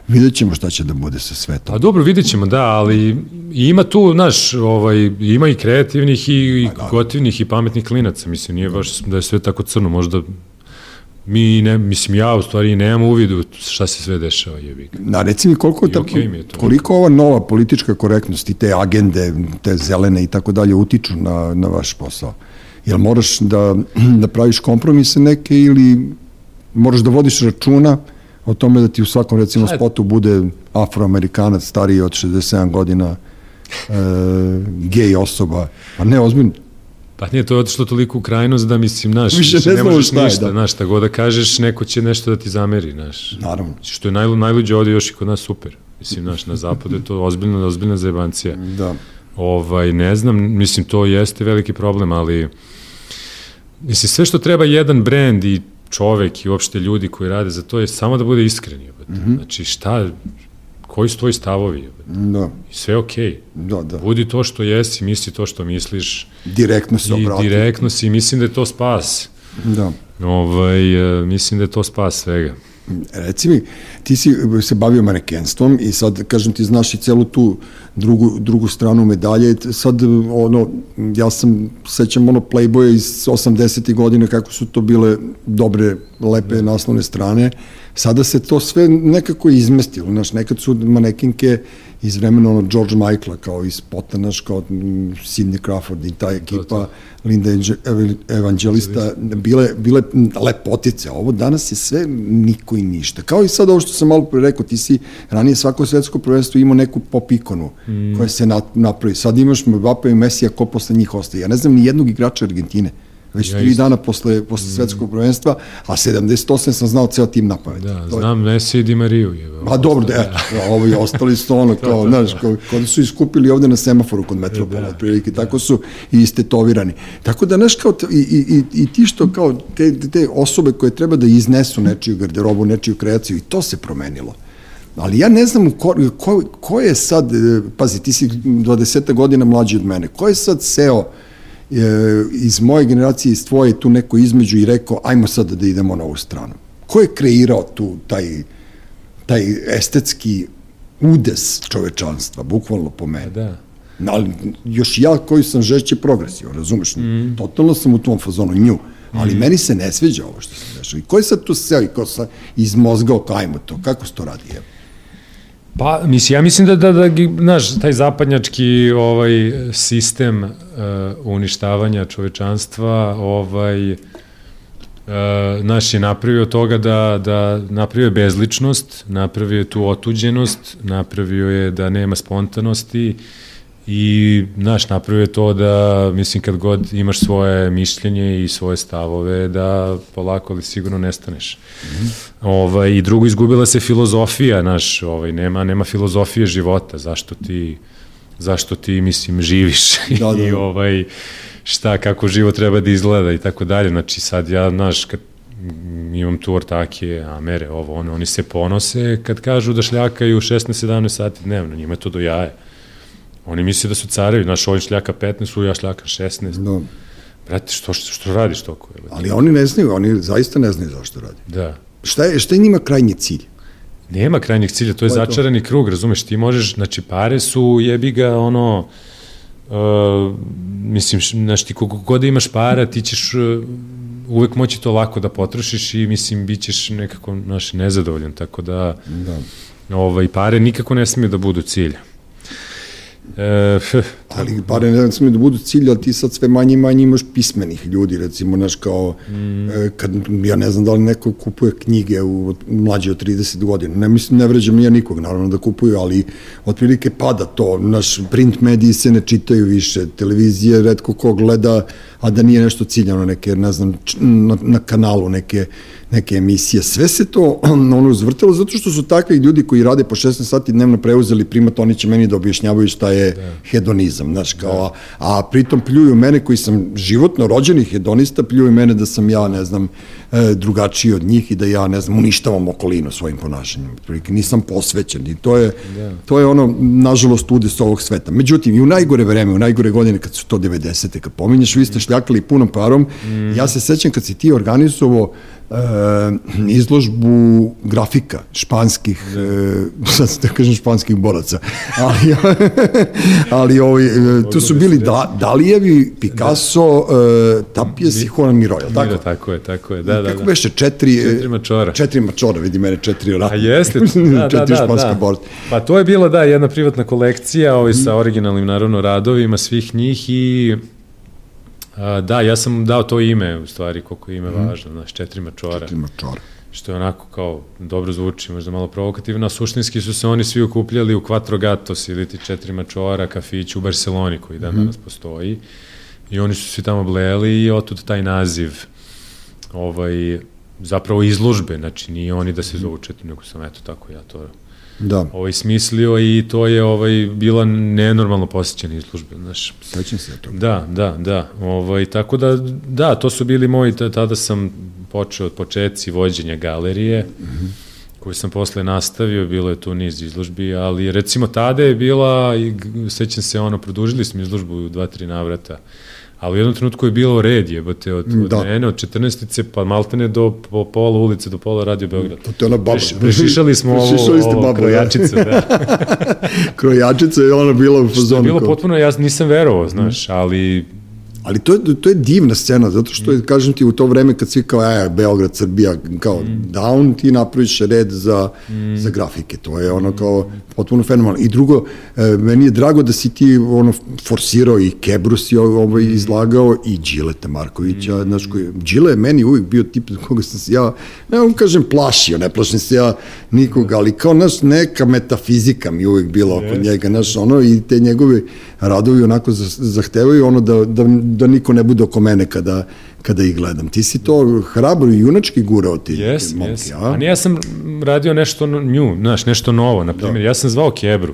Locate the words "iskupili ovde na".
123.02-123.76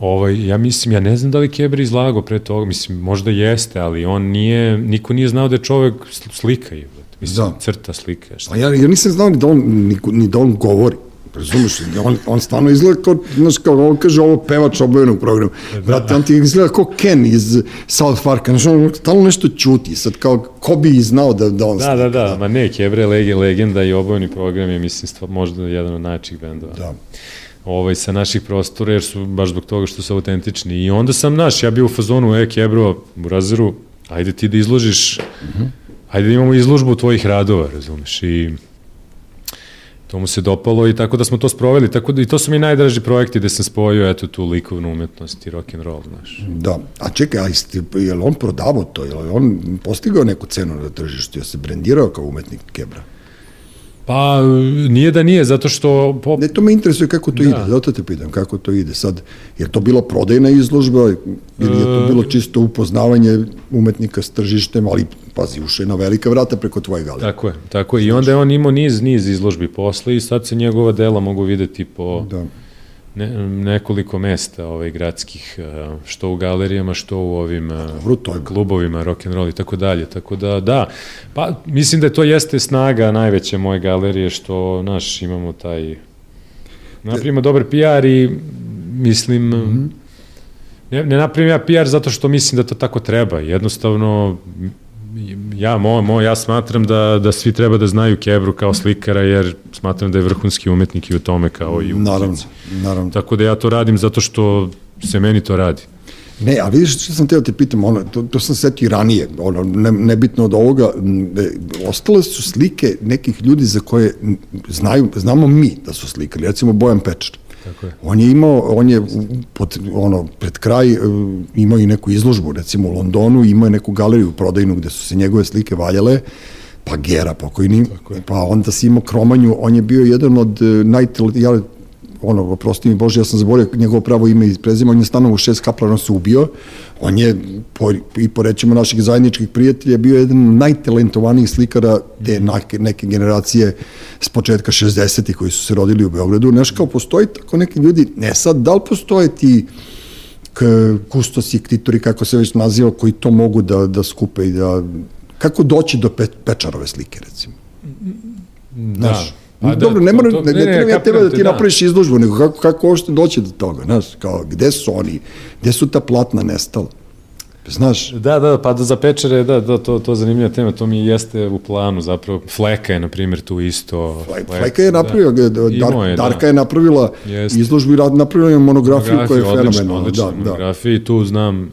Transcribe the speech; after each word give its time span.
Ovaj, 0.00 0.46
ja 0.46 0.58
mislim, 0.58 0.92
ja 0.92 1.00
ne 1.00 1.16
znam 1.16 1.30
da 1.30 1.38
li 1.38 1.50
Kebra 1.50 1.82
izlagao 1.82 2.22
pre 2.22 2.38
toga, 2.38 2.66
mislim, 2.66 2.98
možda 2.98 3.30
jeste, 3.30 3.80
ali 3.80 4.04
on 4.04 4.22
nije, 4.22 4.78
niko 4.78 5.12
nije 5.12 5.28
znao 5.28 5.48
da 5.48 5.54
je 5.54 5.62
čovek 5.62 5.94
slika 6.10 6.74
je, 6.74 6.88
mislim, 7.20 7.46
da. 7.46 7.58
crta 7.60 7.92
slika. 7.92 8.38
Šta. 8.38 8.54
A 8.54 8.56
ja, 8.56 8.74
ja 8.74 8.88
nisam 8.88 9.12
znao 9.12 9.30
ni 9.30 9.36
da 9.36 9.46
on, 9.46 9.58
ni, 9.66 9.98
ni 10.06 10.28
da 10.28 10.38
on 10.38 10.54
govori. 10.54 10.96
Razumeš, 11.38 11.80
on, 12.04 12.16
on 12.26 12.40
stvarno 12.40 12.70
izgleda 12.70 13.02
kao, 13.02 13.16
znaš, 13.36 13.58
kao 13.58 13.88
on 13.88 13.96
kaže 13.96 14.20
ovo 14.20 14.36
pevač 14.36 14.80
obojenog 14.80 15.20
programa. 15.20 15.50
Da. 15.74 15.80
Brate, 15.80 16.14
on 16.14 16.22
ti 16.22 16.36
izgleda 16.36 16.68
kao 16.68 16.84
Ken 16.96 17.26
iz 17.26 17.62
South 17.86 18.22
Parka, 18.24 18.52
znaš, 18.52 18.66
on 18.66 18.90
stalno 18.94 19.22
nešto 19.22 19.48
čuti, 19.48 19.96
sad 19.96 20.12
kao, 20.16 20.38
ko 20.38 20.76
bi 20.76 20.90
znao 20.90 21.32
da, 21.32 21.50
da 21.50 21.66
on 21.66 21.78
Da, 21.78 21.96
da, 21.96 22.08
da, 22.08 22.36
ma 22.38 22.48
ne, 22.48 22.68
Kebre 22.72 23.06
lege, 23.06 23.34
legenda 23.34 23.82
i 23.82 23.92
obojeni 23.92 24.28
program 24.28 24.70
je, 24.70 24.78
mislim, 24.78 25.06
stvar, 25.08 25.30
možda 25.30 25.62
jedan 25.62 25.94
od 25.94 26.00
najčih 26.00 26.40
bendova. 26.40 26.72
Da 26.74 26.94
ovaj, 27.68 27.94
sa 27.94 28.12
naših 28.12 28.42
prostora, 28.42 28.92
jer 28.92 29.02
su 29.02 29.26
baš 29.26 29.48
zbog 29.48 29.64
toga 29.64 29.86
što 29.86 30.02
su 30.02 30.14
autentični. 30.14 30.84
I 30.84 30.90
onda 30.90 31.12
sam, 31.12 31.34
naš, 31.34 31.62
ja 31.62 31.70
bio 31.70 31.84
u 31.84 31.88
fazonu, 31.88 32.34
e, 32.34 32.48
Kebro, 32.48 32.90
u 33.24 33.28
Razeru, 33.28 33.74
ajde 34.08 34.32
ti 34.32 34.48
da 34.48 34.56
izložiš, 34.56 35.18
mm 35.18 35.46
-hmm. 35.46 35.68
ajde 36.10 36.28
da 36.28 36.34
imamo 36.34 36.54
izložbu 36.54 36.94
tvojih 36.94 37.26
radova, 37.26 37.68
razumeš, 37.74 38.22
i 38.22 38.50
to 40.08 40.18
mu 40.18 40.26
se 40.26 40.40
dopalo 40.40 40.88
i 40.88 40.96
tako 40.96 41.16
da 41.16 41.24
smo 41.24 41.38
to 41.38 41.48
sproveli, 41.48 41.90
tako 41.90 42.12
da 42.12 42.22
i 42.22 42.26
to 42.26 42.38
su 42.38 42.50
mi 42.50 42.58
najdraži 42.58 43.00
projekti 43.00 43.38
gde 43.38 43.48
sam 43.48 43.64
spojio 43.64 44.10
eto 44.10 44.26
tu 44.26 44.44
likovnu 44.44 44.92
umetnost 44.92 45.46
i 45.46 45.50
rock 45.50 45.74
and 45.74 45.82
roll, 45.82 46.02
znaš. 46.08 46.44
Da, 46.48 46.78
a 46.98 47.10
čekaj, 47.10 47.40
a 47.40 47.46
jeste, 47.46 47.82
je 47.94 48.14
li 48.14 48.22
on 48.22 48.34
prodavao 48.34 48.84
to, 48.84 49.04
je 49.04 49.14
li 49.14 49.30
on 49.30 49.60
postigao 49.84 50.24
neku 50.24 50.46
cenu 50.46 50.74
na 50.74 50.88
tržištu, 50.88 51.38
je 51.38 51.44
se 51.44 51.58
brendirao 51.58 52.08
kao 52.08 52.24
umetnik 52.24 52.60
Kebra? 52.72 53.02
Pa, 54.06 54.42
nije 54.88 55.10
da 55.10 55.22
nije, 55.22 55.44
zato 55.44 55.68
što... 55.68 56.20
Po... 56.22 56.36
Ne, 56.36 56.48
to 56.48 56.60
me 56.60 56.72
interesuje 56.72 57.08
kako 57.08 57.30
to 57.30 57.42
da. 57.42 57.48
ide, 57.48 57.64
zato 57.68 57.92
te 57.92 58.02
pitam 58.02 58.30
kako 58.30 58.58
to 58.58 58.72
ide. 58.72 58.94
Sad, 58.94 59.22
je 59.58 59.68
to 59.68 59.80
bila 59.80 60.02
prodajna 60.02 60.50
izložba 60.50 61.00
ili 61.58 61.78
je 61.78 61.84
to 61.84 62.06
bilo 62.08 62.24
čisto 62.24 62.60
upoznavanje 62.60 63.38
umetnika 63.70 64.22
s 64.22 64.30
tržištem, 64.30 64.86
ali 64.86 65.06
pazi, 65.38 65.60
uše 65.60 65.86
na 65.86 65.94
velika 65.94 66.30
vrata 66.30 66.56
preko 66.56 66.80
tvoje 66.80 67.04
galerije. 67.04 67.32
Tako 67.32 67.48
je, 67.48 67.54
tako 67.68 67.98
je. 67.98 68.06
I 68.06 68.12
onda 68.12 68.30
je 68.30 68.36
on 68.36 68.50
imao 68.50 68.70
niz, 68.70 69.02
niz 69.02 69.28
izložbi 69.28 69.68
posle 69.68 70.16
i 70.16 70.20
sad 70.20 70.46
se 70.46 70.54
njegova 70.54 70.92
dela 70.92 71.20
mogu 71.20 71.42
videti 71.42 71.84
po... 71.84 72.26
Da 72.30 72.44
ne, 73.18 73.48
nekoliko 73.48 74.18
mesta 74.18 74.66
ovaj, 74.66 74.90
gradskih, 74.90 75.54
eh, 75.58 75.96
što 76.04 76.30
u 76.30 76.36
galerijama, 76.36 76.94
što 76.94 77.18
u 77.18 77.36
ovim 77.36 77.70
eh, 77.70 77.86
Dobro, 77.86 78.16
to 78.16 78.34
je... 78.34 78.44
klubovima, 78.44 79.02
rock 79.02 79.26
and 79.26 79.34
roll 79.34 79.48
i 79.48 79.52
tako 79.52 79.76
dalje. 79.76 80.06
Tako 80.06 80.36
da, 80.36 80.60
da, 80.60 80.88
pa 81.34 81.60
mislim 81.66 82.00
da 82.00 82.10
to 82.10 82.24
jeste 82.24 82.58
snaga 82.58 83.12
najveće 83.12 83.58
moje 83.58 83.80
galerije, 83.80 84.30
što, 84.30 84.82
naš, 84.82 85.22
imamo 85.22 85.52
taj, 85.52 85.96
napravimo 87.02 87.40
dobar 87.40 87.64
PR 87.64 88.04
i 88.04 88.38
mislim, 88.92 89.48
mm 89.48 89.52
-hmm. 89.52 89.88
ne, 90.90 91.04
ne 91.04 91.16
napravim 91.16 91.50
ja 91.50 91.58
PR 91.58 91.88
zato 91.88 92.10
što 92.10 92.28
mislim 92.28 92.56
da 92.56 92.68
to 92.68 92.74
tako 92.74 93.00
treba. 93.00 93.38
Jednostavno, 93.38 94.36
ja, 95.54 95.78
mo, 95.78 96.02
mo, 96.02 96.20
ja 96.20 96.36
smatram 96.36 96.84
da, 96.84 97.20
da 97.22 97.32
svi 97.32 97.52
treba 97.52 97.78
da 97.78 97.86
znaju 97.86 98.16
Kebru 98.16 98.52
kao 98.52 98.74
slikara, 98.74 99.20
jer 99.20 99.54
smatram 99.72 100.12
da 100.12 100.18
je 100.18 100.24
vrhunski 100.24 100.70
umetnik 100.70 101.10
i 101.10 101.16
u 101.16 101.18
tome 101.18 101.48
kao 101.48 101.82
i 101.82 101.92
u 101.92 101.98
Naravno, 101.98 102.36
naravno. 102.82 103.10
Tako 103.10 103.36
da 103.36 103.44
ja 103.44 103.54
to 103.54 103.70
radim 103.70 103.98
zato 103.98 104.20
što 104.20 104.70
se 105.10 105.20
meni 105.20 105.40
to 105.40 105.56
radi. 105.56 105.82
Ne, 106.40 106.58
a 106.62 106.68
vidiš 106.68 107.04
što 107.04 107.12
sam 107.12 107.26
teo 107.26 107.40
te 107.40 107.52
pitam, 107.52 107.84
ono, 107.84 108.04
to, 108.04 108.22
to 108.22 108.40
sam 108.40 108.54
setio 108.54 108.88
ranije, 108.88 109.28
ono, 109.38 109.62
ne, 109.62 109.92
nebitno 109.92 110.44
od 110.44 110.54
ovoga, 110.54 110.90
ne, 111.02 111.50
ostale 111.86 112.22
su 112.22 112.42
slike 112.42 112.96
nekih 113.02 113.42
ljudi 113.42 113.64
za 113.64 113.80
koje 113.80 114.14
znaju, 114.68 115.08
znamo 115.16 115.46
mi 115.46 115.76
da 115.86 115.92
su 115.92 116.08
slikali, 116.08 116.46
recimo 116.46 116.72
Bojan 116.72 117.00
Pečar. 117.00 117.38
Tako 117.72 117.86
je. 117.86 117.92
On 118.02 118.20
je 118.20 118.30
imao, 118.30 118.58
on 118.58 118.90
je 118.90 119.02
pod, 119.52 119.78
ono, 119.92 120.26
pred 120.38 120.58
kraj 120.58 120.92
uh, 120.92 120.98
imao 121.54 121.78
i 121.78 121.86
neku 121.86 122.10
izložbu, 122.10 122.52
recimo 122.52 122.88
u 122.88 122.92
Londonu, 122.92 123.44
imao 123.44 123.66
je 123.66 123.70
neku 123.70 123.92
galeriju 123.92 124.32
prodajnu 124.32 124.74
gde 124.74 124.90
su 124.90 125.06
se 125.06 125.16
njegove 125.16 125.44
slike 125.44 125.74
valjale, 125.74 126.20
pa 126.84 126.96
Gera 126.96 127.34
pokojni, 127.34 127.84
pa 128.26 128.42
onda 128.42 128.72
si 128.72 128.86
imao 128.86 129.00
Kromanju, 129.00 129.56
on 129.60 129.74
je 129.74 129.82
bio 129.82 130.04
jedan 130.04 130.38
od 130.38 130.62
uh, 130.62 130.86
najtalentnijih, 130.86 131.48
ono, 132.22 132.42
oprosti 132.42 132.88
mi 132.88 132.94
Bože, 132.94 133.20
ja 133.20 133.24
sam 133.24 133.38
zaboravio 133.38 133.70
njegovo 133.76 134.00
pravo 134.00 134.28
ime 134.28 134.46
i 134.46 134.54
prezime, 134.62 134.90
on 134.90 134.98
je 134.98 135.04
stanovao 135.04 135.34
u 135.34 135.38
šest 135.38 135.60
kaplara, 135.60 135.92
on 135.92 135.98
se 135.98 136.12
ubio, 136.12 136.48
on 137.00 137.18
je, 137.18 137.36
po, 137.72 137.92
i 138.16 138.28
po 138.28 138.42
rećima 138.42 138.74
naših 138.74 139.02
zajedničkih 139.02 139.48
prijatelja, 139.48 139.98
bio 139.98 140.18
jedan 140.18 140.48
od 140.48 140.54
najtalentovanijih 140.54 141.50
slikara 141.50 141.98
te 142.24 142.40
neke, 142.40 142.78
neke 142.78 143.06
generacije 143.06 143.76
s 144.20 144.28
početka 144.28 144.72
60. 144.72 145.32
koji 145.32 145.50
su 145.50 145.64
se 145.64 145.74
rodili 145.74 146.04
u 146.04 146.10
Beogradu. 146.10 146.50
Znaš, 146.50 146.70
kao 146.70 146.86
postoji 146.86 147.26
tako 147.26 147.56
neki 147.56 147.78
ljudi, 147.78 148.08
ne 148.16 148.34
sad, 148.34 148.56
da 148.56 148.74
li 148.74 148.80
postoje 148.88 149.34
ti 149.36 149.66
kustosi, 151.08 151.58
ktitori, 151.58 152.00
kako 152.00 152.24
se 152.24 152.36
već 152.36 152.54
naziva, 152.54 152.90
koji 152.90 153.12
to 153.12 153.30
mogu 153.30 153.62
da, 153.62 153.86
da 153.86 154.02
skupe 154.02 154.46
i 154.46 154.52
da... 154.52 154.82
Kako 155.38 155.62
doći 155.62 155.98
do 155.98 156.10
pe, 156.10 156.26
pečarove 156.44 156.86
slike, 156.86 157.20
recimo? 157.24 157.54
Da. 158.70 159.08
Znaš, 159.08 159.34
A 159.60 159.74
da, 159.74 159.74
Dobro, 159.74 160.02
ne, 160.02 160.12
mora, 160.12 160.30
to, 160.30 160.40
ne, 160.40 160.52
ne, 160.52 160.64
ne, 160.64 160.84
ne 160.84 160.90
ja 160.92 160.98
tebe 160.98 161.20
da 161.20 161.30
ti 161.30 161.42
da. 161.42 161.50
napraviš 161.50 161.82
izložbu, 161.82 162.18
nego 162.18 162.38
kako, 162.38 162.60
kako 162.60 162.88
uopšte 162.88 163.12
doći 163.12 163.40
do 163.40 163.50
toga, 163.50 163.84
znaš, 163.84 164.14
kao, 164.18 164.44
gde 164.50 164.70
su 164.70 164.98
oni, 164.98 165.20
gde 165.62 165.72
su 165.72 165.86
ta 165.86 166.00
platna 166.00 166.42
nestala? 166.42 166.86
Znaš? 167.68 168.12
Da, 168.12 168.38
da, 168.38 168.58
pa 168.58 168.72
da 168.72 168.84
za 168.84 168.96
pečere, 168.96 169.44
da, 169.44 169.60
da, 169.60 169.78
to, 169.78 169.98
to 169.98 170.14
zanimljiva 170.14 170.48
tema, 170.48 170.72
to 170.72 170.86
mi 170.86 171.06
jeste 171.06 171.46
u 171.46 171.58
planu 171.58 172.00
zapravo. 172.00 172.42
Fleka 172.56 172.92
je, 172.92 173.00
na 173.00 173.08
primjer, 173.08 173.40
tu 173.40 173.60
isto. 173.60 174.24
Fleka, 174.26 174.52
Fleka 174.58 174.82
je 174.82 174.92
napravila, 174.92 175.32
da. 175.32 175.48
Dark, 175.48 175.72
je, 175.72 175.78
da. 175.78 176.16
Darka 176.16 176.40
da. 176.40 176.46
je 176.46 176.52
napravila 176.52 177.12
jeste. 177.26 177.60
izložbu 177.60 177.92
i 177.92 177.96
napravila 177.96 178.50
je 178.50 178.58
monografiju, 178.58 179.14
monografiju 179.14 179.44
koja 179.44 179.58
je 179.58 179.72
fenomenalna. 179.72 180.10
Da, 180.10 180.22
da. 180.22 180.30
monografija 180.30 180.94
i 180.94 181.04
tu 181.04 181.24
znam 181.24 181.72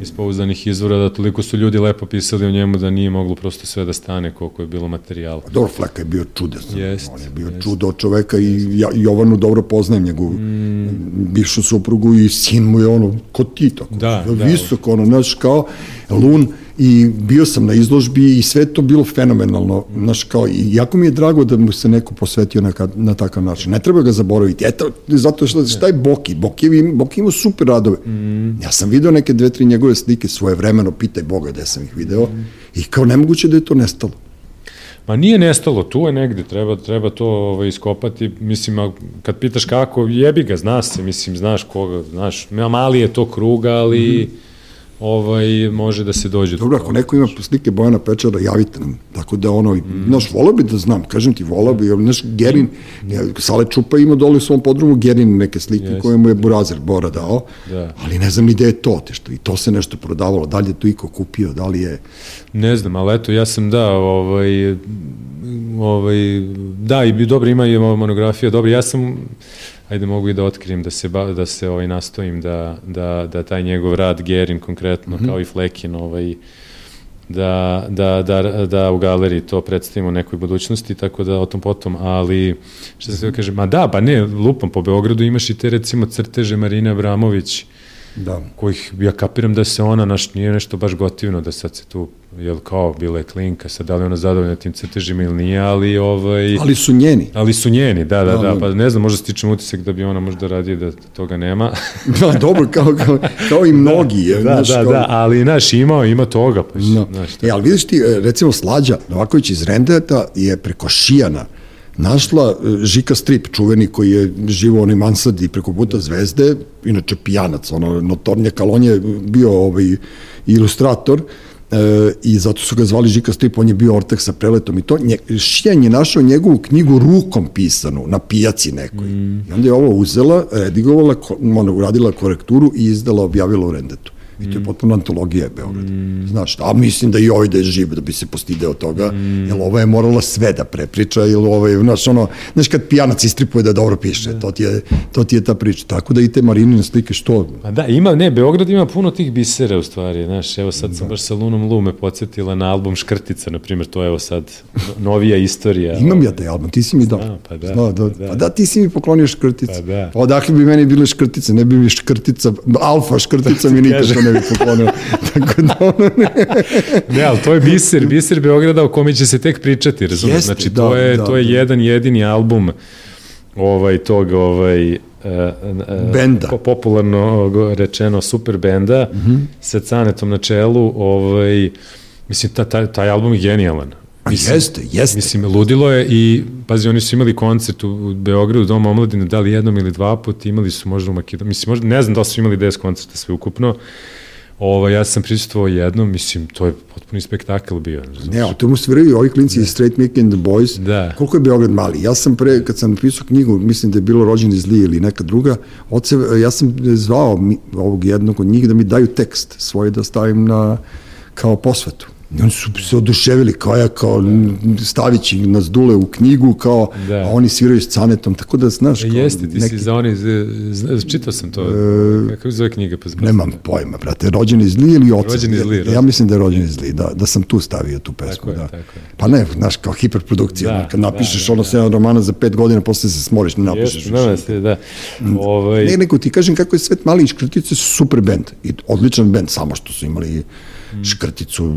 iz 0.00 0.12
pouzdanih 0.12 0.66
izvora 0.66 0.96
da 0.96 1.12
toliko 1.12 1.42
su 1.42 1.56
ljudi 1.56 1.78
lepo 1.78 2.06
pisali 2.06 2.46
o 2.46 2.50
njemu 2.50 2.78
da 2.78 2.90
nije 2.90 3.10
moglo 3.10 3.34
prosto 3.34 3.66
sve 3.66 3.84
da 3.84 3.92
stane 3.92 4.34
koliko 4.34 4.62
je 4.62 4.68
bilo 4.68 4.88
materijala. 4.88 5.42
Dobro, 5.52 5.70
Fleka 5.76 6.02
je 6.02 6.04
bio 6.04 6.24
čudesan. 6.34 6.78
Jest, 6.78 7.10
On 7.14 7.22
je 7.22 7.30
bio 7.30 7.48
jest. 7.48 7.62
čudo 7.62 7.92
čoveka 7.92 8.38
i 8.38 8.78
ja, 8.78 8.88
Jovanu 8.94 9.36
dobro 9.36 9.62
poznajem 9.62 10.04
njegovu 10.04 10.32
mm. 10.32 10.88
bivšu 11.32 11.62
suprugu 11.62 12.14
i 12.14 12.28
sin 12.28 12.64
mu 12.64 12.80
je 12.80 12.86
ono, 12.86 13.16
ko 13.32 13.44
ti 13.44 13.70
tako, 13.70 13.94
da, 13.94 14.24
da, 14.26 14.44
visoko, 14.44 14.92
ono, 14.92 15.06
znaš, 15.06 15.34
kao 15.34 15.66
lun 16.10 16.48
i 16.82 17.08
bio 17.08 17.46
sam 17.46 17.66
na 17.66 17.74
izložbi 17.74 18.38
i 18.38 18.42
sve 18.42 18.64
to 18.66 18.82
bilo 18.82 19.04
fenomenalno, 19.04 19.84
znaš, 19.96 20.24
kao, 20.24 20.48
i 20.48 20.74
jako 20.74 20.98
mi 20.98 21.06
je 21.06 21.10
drago 21.10 21.44
da 21.44 21.56
mu 21.56 21.72
se 21.72 21.88
neko 21.88 22.14
posvetio 22.14 22.60
na, 22.60 22.72
na 22.94 23.14
takav 23.14 23.42
način. 23.42 23.72
Ne 23.72 23.78
treba 23.78 24.02
ga 24.02 24.12
zaboraviti. 24.12 24.64
Eto, 24.64 24.90
zato 25.08 25.46
što 25.46 25.66
šta 25.66 25.86
je 25.86 25.92
Boki? 25.92 26.34
Boki, 26.34 26.68
Boki 26.94 27.20
ima 27.20 27.30
super 27.30 27.68
radove. 27.68 27.96
Mm. 28.06 28.62
Ja 28.62 28.72
sam 28.72 28.90
video 28.90 29.10
neke 29.10 29.32
dve, 29.32 29.50
tri 29.50 29.64
njegove 29.64 29.94
slike 29.94 30.28
svoje 30.28 30.54
vremeno, 30.54 30.90
pitaj 30.90 31.22
Boga 31.22 31.50
gde 31.50 31.66
sam 31.66 31.82
ih 31.82 31.96
video, 31.96 32.24
mm. 32.24 32.46
i 32.74 32.82
kao 32.82 33.04
nemoguće 33.04 33.48
da 33.48 33.56
je 33.56 33.64
to 33.64 33.74
nestalo. 33.74 34.12
Ma 35.06 35.16
nije 35.16 35.38
nestalo, 35.38 35.82
tu 35.82 36.06
je 36.06 36.12
negde, 36.12 36.42
treba, 36.42 36.76
treba 36.76 37.10
to 37.10 37.26
ovaj, 37.26 37.68
iskopati, 37.68 38.30
mislim, 38.40 38.78
a 38.78 38.92
kad 39.22 39.38
pitaš 39.38 39.64
kako, 39.64 40.06
jebi 40.06 40.42
ga, 40.42 40.56
znaš 40.56 40.86
se, 40.86 41.02
mislim, 41.02 41.36
znaš 41.36 41.64
koga, 41.64 42.02
znaš, 42.02 42.48
mali 42.50 43.00
je 43.00 43.12
to 43.12 43.30
kruga, 43.30 43.70
ali... 43.70 44.28
Mm 44.32 44.49
ovaj, 45.00 45.70
može 45.72 46.04
da 46.04 46.12
se 46.12 46.28
dođe. 46.28 46.56
Dobro, 46.56 46.78
ako 46.82 46.92
neko 46.92 47.16
ima 47.16 47.28
slike 47.40 47.70
Bojana 47.70 47.98
Pečara, 47.98 48.40
javite 48.40 48.80
nam. 48.80 48.98
Tako 49.12 49.36
da 49.36 49.50
ono, 49.50 49.74
mm. 49.74 50.04
znaš, 50.06 50.32
volao 50.32 50.52
bi 50.52 50.62
da 50.62 50.78
znam, 50.78 51.04
kažem 51.04 51.34
ti, 51.34 51.44
volao 51.44 51.74
bi, 51.74 51.86
znaš, 51.86 52.22
Gerin, 52.24 52.68
mm. 53.02 53.08
Sale 53.38 53.64
Čupa 53.70 53.98
ima 53.98 54.14
dole 54.14 54.36
u 54.36 54.40
svom 54.40 54.60
podrumu 54.60 54.96
Gerin 54.96 55.36
neke 55.36 55.60
slike 55.60 55.84
yes. 55.84 56.00
koje 56.00 56.16
mu 56.16 56.28
je 56.28 56.34
Burazer 56.34 56.80
Bora 56.80 57.10
dao, 57.10 57.44
da. 57.70 57.94
ali 58.04 58.18
ne 58.18 58.30
znam 58.30 58.46
ni 58.46 58.54
gde 58.54 58.64
je 58.64 58.72
to, 58.72 59.00
te 59.06 59.14
što, 59.14 59.32
i 59.32 59.38
to 59.38 59.56
se 59.56 59.72
nešto 59.72 59.96
prodavalo, 59.96 60.46
da 60.46 60.58
li 60.58 60.70
je 60.70 60.74
to 60.74 60.88
iko 60.88 61.08
kupio, 61.08 61.52
da 61.52 61.66
li 61.66 61.80
je... 61.80 62.00
Ne 62.52 62.76
znam, 62.76 62.96
ali 62.96 63.14
eto, 63.14 63.32
ja 63.32 63.46
sam 63.46 63.70
da, 63.70 63.90
ovaj, 63.90 64.76
ovaj, 65.78 66.16
da, 66.78 67.04
i 67.04 67.26
dobro, 67.26 67.48
ima 67.48 67.66
i 67.66 67.78
monografija, 67.78 68.50
dobro, 68.50 68.70
ja 68.70 68.82
sam 68.82 69.16
ajde 69.90 70.06
mogu 70.06 70.28
i 70.28 70.34
da 70.34 70.44
otkrijem 70.44 70.82
da 70.82 70.90
se 70.90 71.08
da 71.08 71.46
se 71.46 71.68
ovaj 71.68 71.88
nastojim 71.88 72.40
da 72.40 72.78
da 72.86 73.28
da 73.32 73.42
taj 73.42 73.62
njegov 73.62 73.94
rad 73.94 74.22
Gerin 74.22 74.60
konkretno 74.60 75.16
mm 75.16 75.20
-hmm. 75.20 75.26
kao 75.26 75.40
i 75.40 75.44
Flekin 75.44 75.94
ovaj 75.94 76.34
da, 77.28 77.86
da, 77.88 78.22
da, 78.22 78.66
da 78.66 78.90
u 78.90 78.98
galeriji 78.98 79.40
to 79.40 79.60
predstavimo 79.60 80.08
u 80.08 80.12
nekoj 80.12 80.38
budućnosti, 80.38 80.94
tako 80.94 81.24
da 81.24 81.38
o 81.38 81.46
tom 81.46 81.60
potom, 81.60 81.96
ali 81.96 82.56
što 82.98 83.12
se 83.12 83.32
kaže, 83.32 83.52
ma 83.52 83.66
da, 83.66 83.88
pa 83.88 84.00
ne, 84.00 84.22
lupam, 84.22 84.70
po 84.70 84.82
Beogradu 84.82 85.24
imaš 85.24 85.50
i 85.50 85.58
te 85.58 85.70
recimo 85.70 86.06
crteže 86.06 86.56
Marina 86.56 86.90
Abramović, 86.92 87.66
da. 88.16 88.40
kojih 88.56 88.92
ja 88.98 89.12
kapiram 89.12 89.54
da 89.54 89.64
se 89.64 89.82
ona, 89.82 90.04
naš, 90.04 90.34
nije 90.34 90.52
nešto 90.52 90.76
baš 90.76 90.94
gotivno 90.94 91.40
da 91.40 91.52
sad 91.52 91.76
se 91.76 91.84
tu 91.84 92.08
jel 92.38 92.58
kao 92.58 92.92
bila 92.92 93.18
je 93.18 93.24
klinka, 93.24 93.68
sad 93.68 93.86
da 93.86 93.96
li 93.96 94.04
ona 94.04 94.16
zadovoljna 94.16 94.56
tim 94.56 94.72
crtežima 94.72 95.22
ili 95.22 95.34
nije, 95.34 95.60
ali 95.60 95.98
ovaj... 95.98 96.58
Ali 96.60 96.74
su 96.74 96.92
njeni. 96.92 97.30
Ali 97.34 97.52
su 97.52 97.70
njeni, 97.70 98.04
da, 98.04 98.24
da, 98.24 98.36
da, 98.36 98.56
pa 98.60 98.68
ne 98.68 98.90
znam, 98.90 99.02
možda 99.02 99.16
stičem 99.16 99.50
utisak 99.50 99.80
da 99.80 99.92
bi 99.92 100.04
ona 100.04 100.20
možda 100.20 100.46
radije 100.46 100.76
da 100.76 100.92
toga 100.92 101.36
nema. 101.36 101.72
da, 102.20 102.32
dobro, 102.32 102.68
kao, 102.70 102.96
kao, 103.04 103.18
kao 103.48 103.66
i 103.66 103.72
mnogi. 103.72 104.22
Je, 104.22 104.36
da, 104.36 104.42
znaš, 104.42 104.68
da, 104.68 104.82
kao... 104.82 104.92
da, 104.92 105.06
ali, 105.08 105.42
znaš, 105.42 105.72
ima, 105.72 106.06
ima 106.06 106.26
toga. 106.26 106.62
Pa, 106.62 106.78
no. 106.78 107.06
znaš, 107.12 107.30
e, 107.42 107.50
ali 107.50 107.62
vidiš 107.62 107.86
ti, 107.86 107.96
e, 107.96 108.20
recimo, 108.20 108.52
Slađa 108.52 108.98
Novaković 109.08 109.50
iz 109.50 109.62
Rendeta 109.62 110.26
je 110.34 110.56
preko 110.56 110.88
Šijana 110.88 111.44
našla 112.00 112.50
e, 112.50 112.86
Žika 112.86 113.14
Strip, 113.14 113.48
čuveni 113.52 113.86
koji 113.86 114.10
je 114.10 114.32
živo 114.48 114.82
onaj 114.82 114.96
mansadi 114.96 115.48
preko 115.48 115.72
puta 115.72 115.98
zvezde, 116.00 116.56
inače 116.84 117.16
pijanac, 117.16 117.72
ono, 117.72 118.00
notornje 118.00 118.50
kalon 118.50 118.82
je 118.82 119.00
bio 119.22 119.52
ovaj, 119.52 119.96
ilustrator, 120.46 121.22
e, 121.70 122.12
i 122.22 122.38
zato 122.38 122.60
su 122.60 122.76
ga 122.76 122.84
zvali 122.84 123.08
Žika 123.08 123.32
Strip, 123.32 123.58
on 123.58 123.68
je 123.68 123.74
bio 123.74 123.94
ortak 123.96 124.20
sa 124.20 124.32
preletom 124.32 124.78
i 124.78 124.82
to. 124.82 124.98
Nje, 124.98 125.38
Šijan 125.38 125.84
je 125.84 125.90
našao 125.90 126.22
njegovu 126.22 126.58
knjigu 126.58 126.98
rukom 126.98 127.48
pisanu 127.54 128.04
na 128.06 128.18
pijaci 128.18 128.72
nekoj. 128.72 129.08
Mm. 129.08 129.44
I 129.48 129.52
onda 129.52 129.68
je 129.68 129.72
ovo 129.72 129.88
uzela, 129.88 130.46
redigovala, 130.52 131.14
ono, 131.56 131.72
uradila 131.72 132.12
korekturu 132.12 132.72
i 132.76 132.84
izdala, 132.84 133.22
objavila 133.22 133.66
u 133.66 133.72
Rendetu. 133.72 134.12
I 134.42 134.52
to 134.52 134.58
je 134.58 134.64
potpuno 134.64 134.94
antologija 134.94 135.48
Beograd. 135.56 135.86
Znaš, 136.28 136.56
a 136.60 136.72
mislim 136.72 137.10
da 137.10 137.18
i 137.18 137.28
ovaj 137.28 137.48
da 137.48 137.58
je 137.58 137.64
živ, 137.64 137.94
da 137.94 138.00
bi 138.00 138.12
se 138.12 138.26
postideo 138.26 138.74
toga, 138.74 139.12
jer 139.48 139.56
ova 139.60 139.80
je 139.80 139.86
morala 139.86 140.20
sve 140.20 140.52
da 140.52 140.64
prepriča, 140.64 141.26
ili 141.26 141.46
ovaj, 141.46 141.76
znaš, 141.76 142.08
ono, 142.08 142.28
znaš, 142.54 142.68
kad 142.68 142.82
pijanac 142.88 143.24
istripuje 143.24 143.62
da 143.62 143.72
dobro 143.72 143.96
piše, 143.96 144.40
to 144.40 144.50
ti 144.50 144.62
je, 144.62 144.80
to 145.12 145.24
ti 145.24 145.36
je 145.36 145.44
ta 145.44 145.54
priča. 145.54 145.86
Tako 145.86 146.14
da 146.14 146.20
i 146.20 146.28
te 146.28 146.42
Marinine 146.42 146.82
slike, 146.82 147.14
što? 147.14 147.48
Pa 147.62 147.70
da, 147.70 147.86
ima, 147.86 148.14
ne, 148.14 148.30
Beograd 148.30 148.70
ima 148.70 148.86
puno 148.86 149.10
tih 149.10 149.32
bisera 149.32 149.78
u 149.78 149.82
stvari, 149.82 150.24
znaš, 150.24 150.58
evo 150.58 150.72
sad 150.72 150.96
sam 150.96 151.08
baš 151.08 151.20
sa 151.20 151.34
Lunom 151.34 151.68
Lu 151.68 151.80
me 151.80 151.92
podsjetila 151.96 152.54
na 152.54 152.72
album 152.72 152.96
Škrtica, 152.96 153.50
na 153.50 153.58
primjer, 153.58 153.86
to 153.86 154.02
je 154.02 154.06
evo 154.06 154.18
sad 154.18 154.44
no- 154.74 155.10
novija 155.10 155.36
istorija. 155.36 155.98
Imam 155.98 156.22
ja 156.22 156.32
taj 156.32 156.48
album, 156.48 156.70
ti 156.70 156.82
si 156.82 156.96
mi 156.96 157.06
dao. 157.06 157.38
Pa 157.48 157.56
da, 157.56 157.68
da, 157.68 157.92
da, 157.92 158.08
pa 158.10 158.18
da. 158.18 158.28
pa 158.28 158.34
da, 158.34 158.48
ti 158.48 158.66
si 158.66 158.80
mi 158.80 158.88
poklonio 158.88 159.26
škrtice. 159.26 159.72
Pa 159.72 159.80
da. 159.80 160.10
Odakle 160.14 160.54
bi 160.54 160.64
meni 160.64 160.86
bile 160.86 161.06
škrtice, 161.06 161.54
ne 161.54 161.64
bi 161.64 161.76
mi 161.76 161.88
škrtica, 161.88 162.52
alfa 162.80 163.18
škrtica 163.18 163.70
mi 163.70 163.80
nikako 163.82 164.22
ne 164.22 164.29
bi 164.32 164.40
poklonio. 164.48 164.86
Tako 165.34 165.62
da, 165.62 165.76
ono, 165.80 166.10
ne. 166.16 166.28
Ne, 167.08 167.22
ali 167.22 167.38
to 167.44 167.54
je 167.54 167.60
biser, 167.60 168.06
biser 168.06 168.40
Beograda 168.40 168.82
o 168.82 168.88
kome 168.88 169.14
će 169.14 169.26
se 169.26 169.38
tek 169.38 169.60
pričati, 169.60 170.06
razumiješ? 170.06 170.36
Jeste, 170.36 170.46
Znači, 170.46 170.70
da, 170.70 170.82
to 170.82 170.96
je, 170.96 171.16
da, 171.16 171.24
to 171.24 171.36
je 171.36 171.44
da. 171.44 171.50
jedan 171.50 171.80
jedini 171.80 172.24
album 172.24 172.70
ovaj, 173.56 173.98
tog, 173.98 174.32
ovaj, 174.32 174.98
Uh, 175.24 175.30
uh, 175.30 176.12
Benda. 176.12 176.48
po, 176.48 176.58
popularno 176.58 177.52
rečeno 177.76 178.20
super 178.20 178.56
benda 178.56 179.08
mm 179.12 179.18
-hmm. 179.18 179.38
sa 179.60 179.80
Canetom 179.80 180.30
na 180.30 180.38
čelu 180.38 180.92
ovaj, 180.96 181.70
mislim 182.28 182.52
ta, 182.52 182.64
taj, 182.64 182.92
taj 182.92 183.10
album 183.10 183.34
je 183.34 183.40
genijalan 183.40 183.92
A 184.24 184.30
jeste, 184.32 184.82
jeste. 184.92 185.16
Mislim, 185.16 185.44
ludilo 185.44 185.90
je 185.90 186.06
i, 186.10 186.44
pazi, 186.66 186.88
oni 186.88 187.00
su 187.00 187.16
imali 187.16 187.36
koncert 187.36 187.84
u, 187.84 187.88
u 187.88 188.14
Beogradu, 188.14 188.64
Doma 188.64 188.90
omladine, 188.90 189.24
da 189.24 189.40
li 189.40 189.52
jednom 189.52 189.78
ili 189.78 189.90
dva 189.90 190.16
put, 190.16 190.46
imali 190.46 190.70
su 190.70 190.88
možda 190.88 191.10
u 191.10 191.14
Makedoniji, 191.14 191.48
mislim, 191.48 191.70
možda, 191.70 191.86
ne 191.86 192.02
znam 192.02 192.14
da 192.14 192.20
li 192.20 192.24
su 192.24 192.40
imali 192.40 192.56
10 192.56 192.78
koncerta 192.78 193.16
sve 193.16 193.34
ukupno, 193.34 193.76
Ovo, 194.60 194.88
ja 194.88 195.04
sam 195.04 195.22
prisustvovao 195.22 195.68
jednom, 195.68 196.10
mislim, 196.10 196.46
to 196.46 196.66
je 196.66 196.74
potpuni 196.94 197.20
spektakl 197.20 197.78
bio. 197.78 198.02
Ne, 198.32 198.40
a 198.40 198.52
to 198.52 198.68
mu 198.68 198.76
sviraju 198.76 199.18
ovi 199.18 199.30
klinci 199.30 199.60
iz 199.60 199.68
Straight 199.68 199.98
Mickey 199.98 200.20
and 200.20 200.32
the 200.32 200.42
Boys. 200.42 200.78
Da. 200.78 201.14
Koliko 201.18 201.36
je 201.36 201.40
Beograd 201.40 201.70
mali? 201.70 202.02
Ja 202.02 202.14
sam 202.14 202.36
pre, 202.36 202.64
kad 202.64 202.78
sam 202.78 202.90
napisao 202.90 203.26
knjigu, 203.26 203.58
mislim 203.58 203.92
da 203.92 203.98
je 203.98 204.02
bilo 204.02 204.24
rođeni 204.24 204.56
zli 204.56 204.78
ili 204.78 205.00
neka 205.00 205.24
druga, 205.24 205.56
oce, 205.90 206.16
ja 206.42 206.50
sam 206.50 206.76
zvao 206.82 207.36
mi, 207.36 207.58
ovog 207.74 208.04
jednog 208.04 208.40
od 208.40 208.46
njih 208.46 208.68
da 208.68 208.74
mi 208.74 208.84
daju 208.84 209.06
tekst 209.06 209.54
svoj 209.58 209.90
da 209.90 210.04
stavim 210.04 210.44
na, 210.44 210.76
kao 211.34 211.56
posvetu. 211.56 212.06
I 212.30 212.42
oni 212.42 212.50
su 212.50 212.70
se 212.80 212.96
oduševili 212.96 213.52
kao 213.52 213.76
ja, 213.76 213.88
kao 213.88 214.22
stavići 214.80 215.38
nas 215.38 215.64
dule 215.64 215.94
u 215.94 216.06
knjigu, 216.06 216.54
kao, 216.54 216.90
Da. 217.08 217.14
a 217.16 217.28
oni 217.28 217.48
sviraju 217.48 217.80
s 217.80 217.88
canetom, 217.88 218.34
tako 218.34 218.56
da, 218.56 218.70
znaš, 218.70 219.00
kao, 219.02 219.10
Jeste, 219.10 219.48
ti 219.48 219.60
si 219.60 219.78
za 219.78 219.94
oni, 219.94 220.16
čitao 221.02 221.32
sam 221.32 221.50
to, 221.50 221.62
e, 221.62 222.28
kako 222.30 222.50
zove 222.50 222.70
knjiga? 222.70 222.96
Pa 222.96 223.08
zbog- 223.08 223.24
Nemam 223.24 223.50
pojma, 223.62 223.98
brate, 223.98 224.30
rođeni 224.30 224.68
zli 224.68 224.92
ili 224.92 225.12
oca? 225.12 225.28
Rođeni 225.28 225.56
zli, 225.58 225.76
Ja, 225.76 225.78
ja 225.78 225.84
rođeni. 225.84 226.06
mislim 226.06 226.28
da 226.28 226.34
je 226.34 226.38
rođeni 226.38 226.66
zli, 226.68 226.92
da, 226.92 227.10
da 227.14 227.26
sam 227.26 227.42
tu 227.42 227.60
stavio 227.60 227.98
tu 227.98 228.12
pesmu. 228.12 228.34
Tako 228.34 228.50
je, 228.50 228.56
da. 228.56 228.62
tako 228.64 228.76
je. 228.76 229.02
Pa 229.16 229.28
ne, 229.28 229.46
znaš, 229.52 229.76
kao 229.76 229.92
hiperprodukcija, 229.92 230.70
Da, 230.70 230.78
da, 230.78 230.88
kad 230.88 231.00
napišeš 231.00 231.32
da, 231.36 231.44
da, 231.44 231.46
da, 231.46 231.52
ono 231.52 231.64
sedam 231.64 231.92
romana 231.92 232.20
za 232.20 232.32
pet 232.32 232.56
godina, 232.56 232.80
posle 232.80 233.10
se 233.10 233.20
smoriš, 233.20 233.56
ne 233.56 233.64
napišeš 233.64 234.06
Jeste, 234.06 234.10
da, 234.10 234.36
se, 234.36 234.60
da. 234.60 234.76
Ovaj, 235.38 235.84
Ne, 235.84 235.96
nego 235.96 236.18
ti 236.18 236.30
kažem 236.30 236.54
kako 236.54 236.76
je 236.76 236.80
Svet 236.80 237.04
mali 237.04 237.24
i 237.24 237.28
Škrtice 237.28 237.74
su 237.74 237.84
super 237.86 238.20
bend, 238.20 238.44
i 238.64 238.72
odličan 238.86 239.32
bend, 239.32 239.50
samo 239.50 239.74
što 239.74 239.92
su 239.92 240.06
imali 240.06 240.42
Škrticu, 241.04 241.76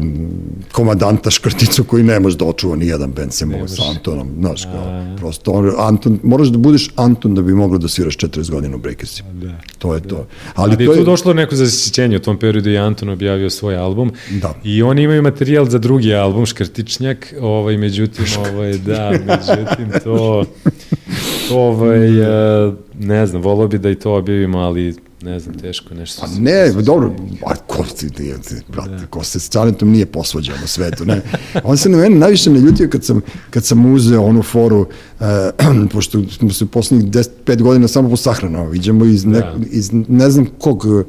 komandanta 0.72 1.32
Škrticu 1.32 1.84
koji 1.84 2.03
ne 2.03 2.20
može 2.20 2.38
da 2.38 2.45
očuva 2.45 2.76
ni 2.76 2.88
jedan 2.88 3.11
bend 3.11 3.34
sem 3.34 3.53
ovo 3.53 3.68
sa 3.68 3.84
Antonom, 3.89 4.28
znaš, 4.39 4.64
kao, 4.64 5.16
prosto, 5.18 5.51
on, 5.51 5.72
Anton, 5.78 6.20
moraš 6.24 6.47
da 6.47 6.57
budeš 6.57 6.89
Anton 6.95 7.36
da 7.36 7.41
bi 7.41 7.53
moglo 7.53 7.78
da 7.78 7.88
sviraš 7.88 8.18
40 8.18 8.51
godina 8.51 8.76
u 8.76 8.80
Breakersima. 8.80 9.30
Da. 9.34 9.57
To 9.78 9.95
je 9.95 10.01
to. 10.01 10.28
Ali, 10.55 10.76
Ali 10.76 10.86
to 10.86 10.91
je 10.93 10.97
tu 10.97 11.05
došlo 11.05 11.34
neko 11.34 11.55
zasjećenje, 11.55 12.18
u 12.18 12.20
tom 12.20 12.39
periodu 12.39 12.70
je 12.70 12.78
Anton 12.78 13.09
objavio 13.09 13.49
svoj 13.49 13.78
album 13.78 14.11
Da. 14.41 14.53
i 14.64 14.84
oni 14.84 15.03
imaju 15.03 15.24
materijal 15.24 15.66
za 15.66 15.78
drugi 15.78 16.16
album, 16.16 16.45
Škrtičnjak, 16.45 17.34
ovaj, 17.41 17.78
međutim, 17.78 18.26
ovaj, 18.49 18.78
da, 18.78 19.09
međutim, 19.09 20.01
to, 20.03 20.45
to 21.49 21.57
ovaj, 21.57 22.20
eh, 22.68 22.74
ne 22.99 23.28
znam, 23.28 23.41
volao 23.41 23.68
bi 23.68 23.78
da 23.78 23.89
i 23.89 23.95
to 23.95 24.14
objavimo, 24.16 24.59
ali 24.59 24.95
ne 25.24 25.40
znam, 25.40 25.56
teško 25.56 25.94
nešto. 25.94 26.22
Pa 26.22 26.28
ne, 26.40 26.72
dobro, 26.72 27.16
a 27.46 27.56
ko 27.56 27.84
ti, 27.84 28.10
ti, 28.10 28.34
ti 28.48 28.56
brate, 28.68 29.06
ko 29.10 29.24
se 29.24 29.40
s 29.40 29.50
Canetom 29.50 29.92
nije 29.92 30.06
posvađao 30.06 30.56
na 30.62 30.68
svetu, 30.68 31.06
ne. 31.06 31.22
On 31.64 31.78
se 31.78 31.90
na 31.90 31.98
mene 31.98 32.16
najviše 32.16 32.50
naljutio 32.50 32.90
kad 32.90 33.04
sam, 33.06 33.22
kad 33.50 33.66
sam 33.66 33.94
uzeo 33.94 34.22
onu 34.22 34.44
foru, 34.44 34.80
uh, 34.80 35.28
pošto 35.94 36.24
smo 36.30 36.50
se 36.50 36.66
poslednjih 36.66 37.12
10-5 37.12 37.62
godina 37.62 37.88
samo 37.88 38.10
posahranao, 38.10 38.70
viđamo 38.70 39.06
iz, 39.06 39.26
ne, 39.26 39.40
Da. 39.40 39.56
iz 39.72 39.90
ne 40.08 40.30
znam 40.30 40.46
kog 40.60 40.86
eh, 40.86 41.04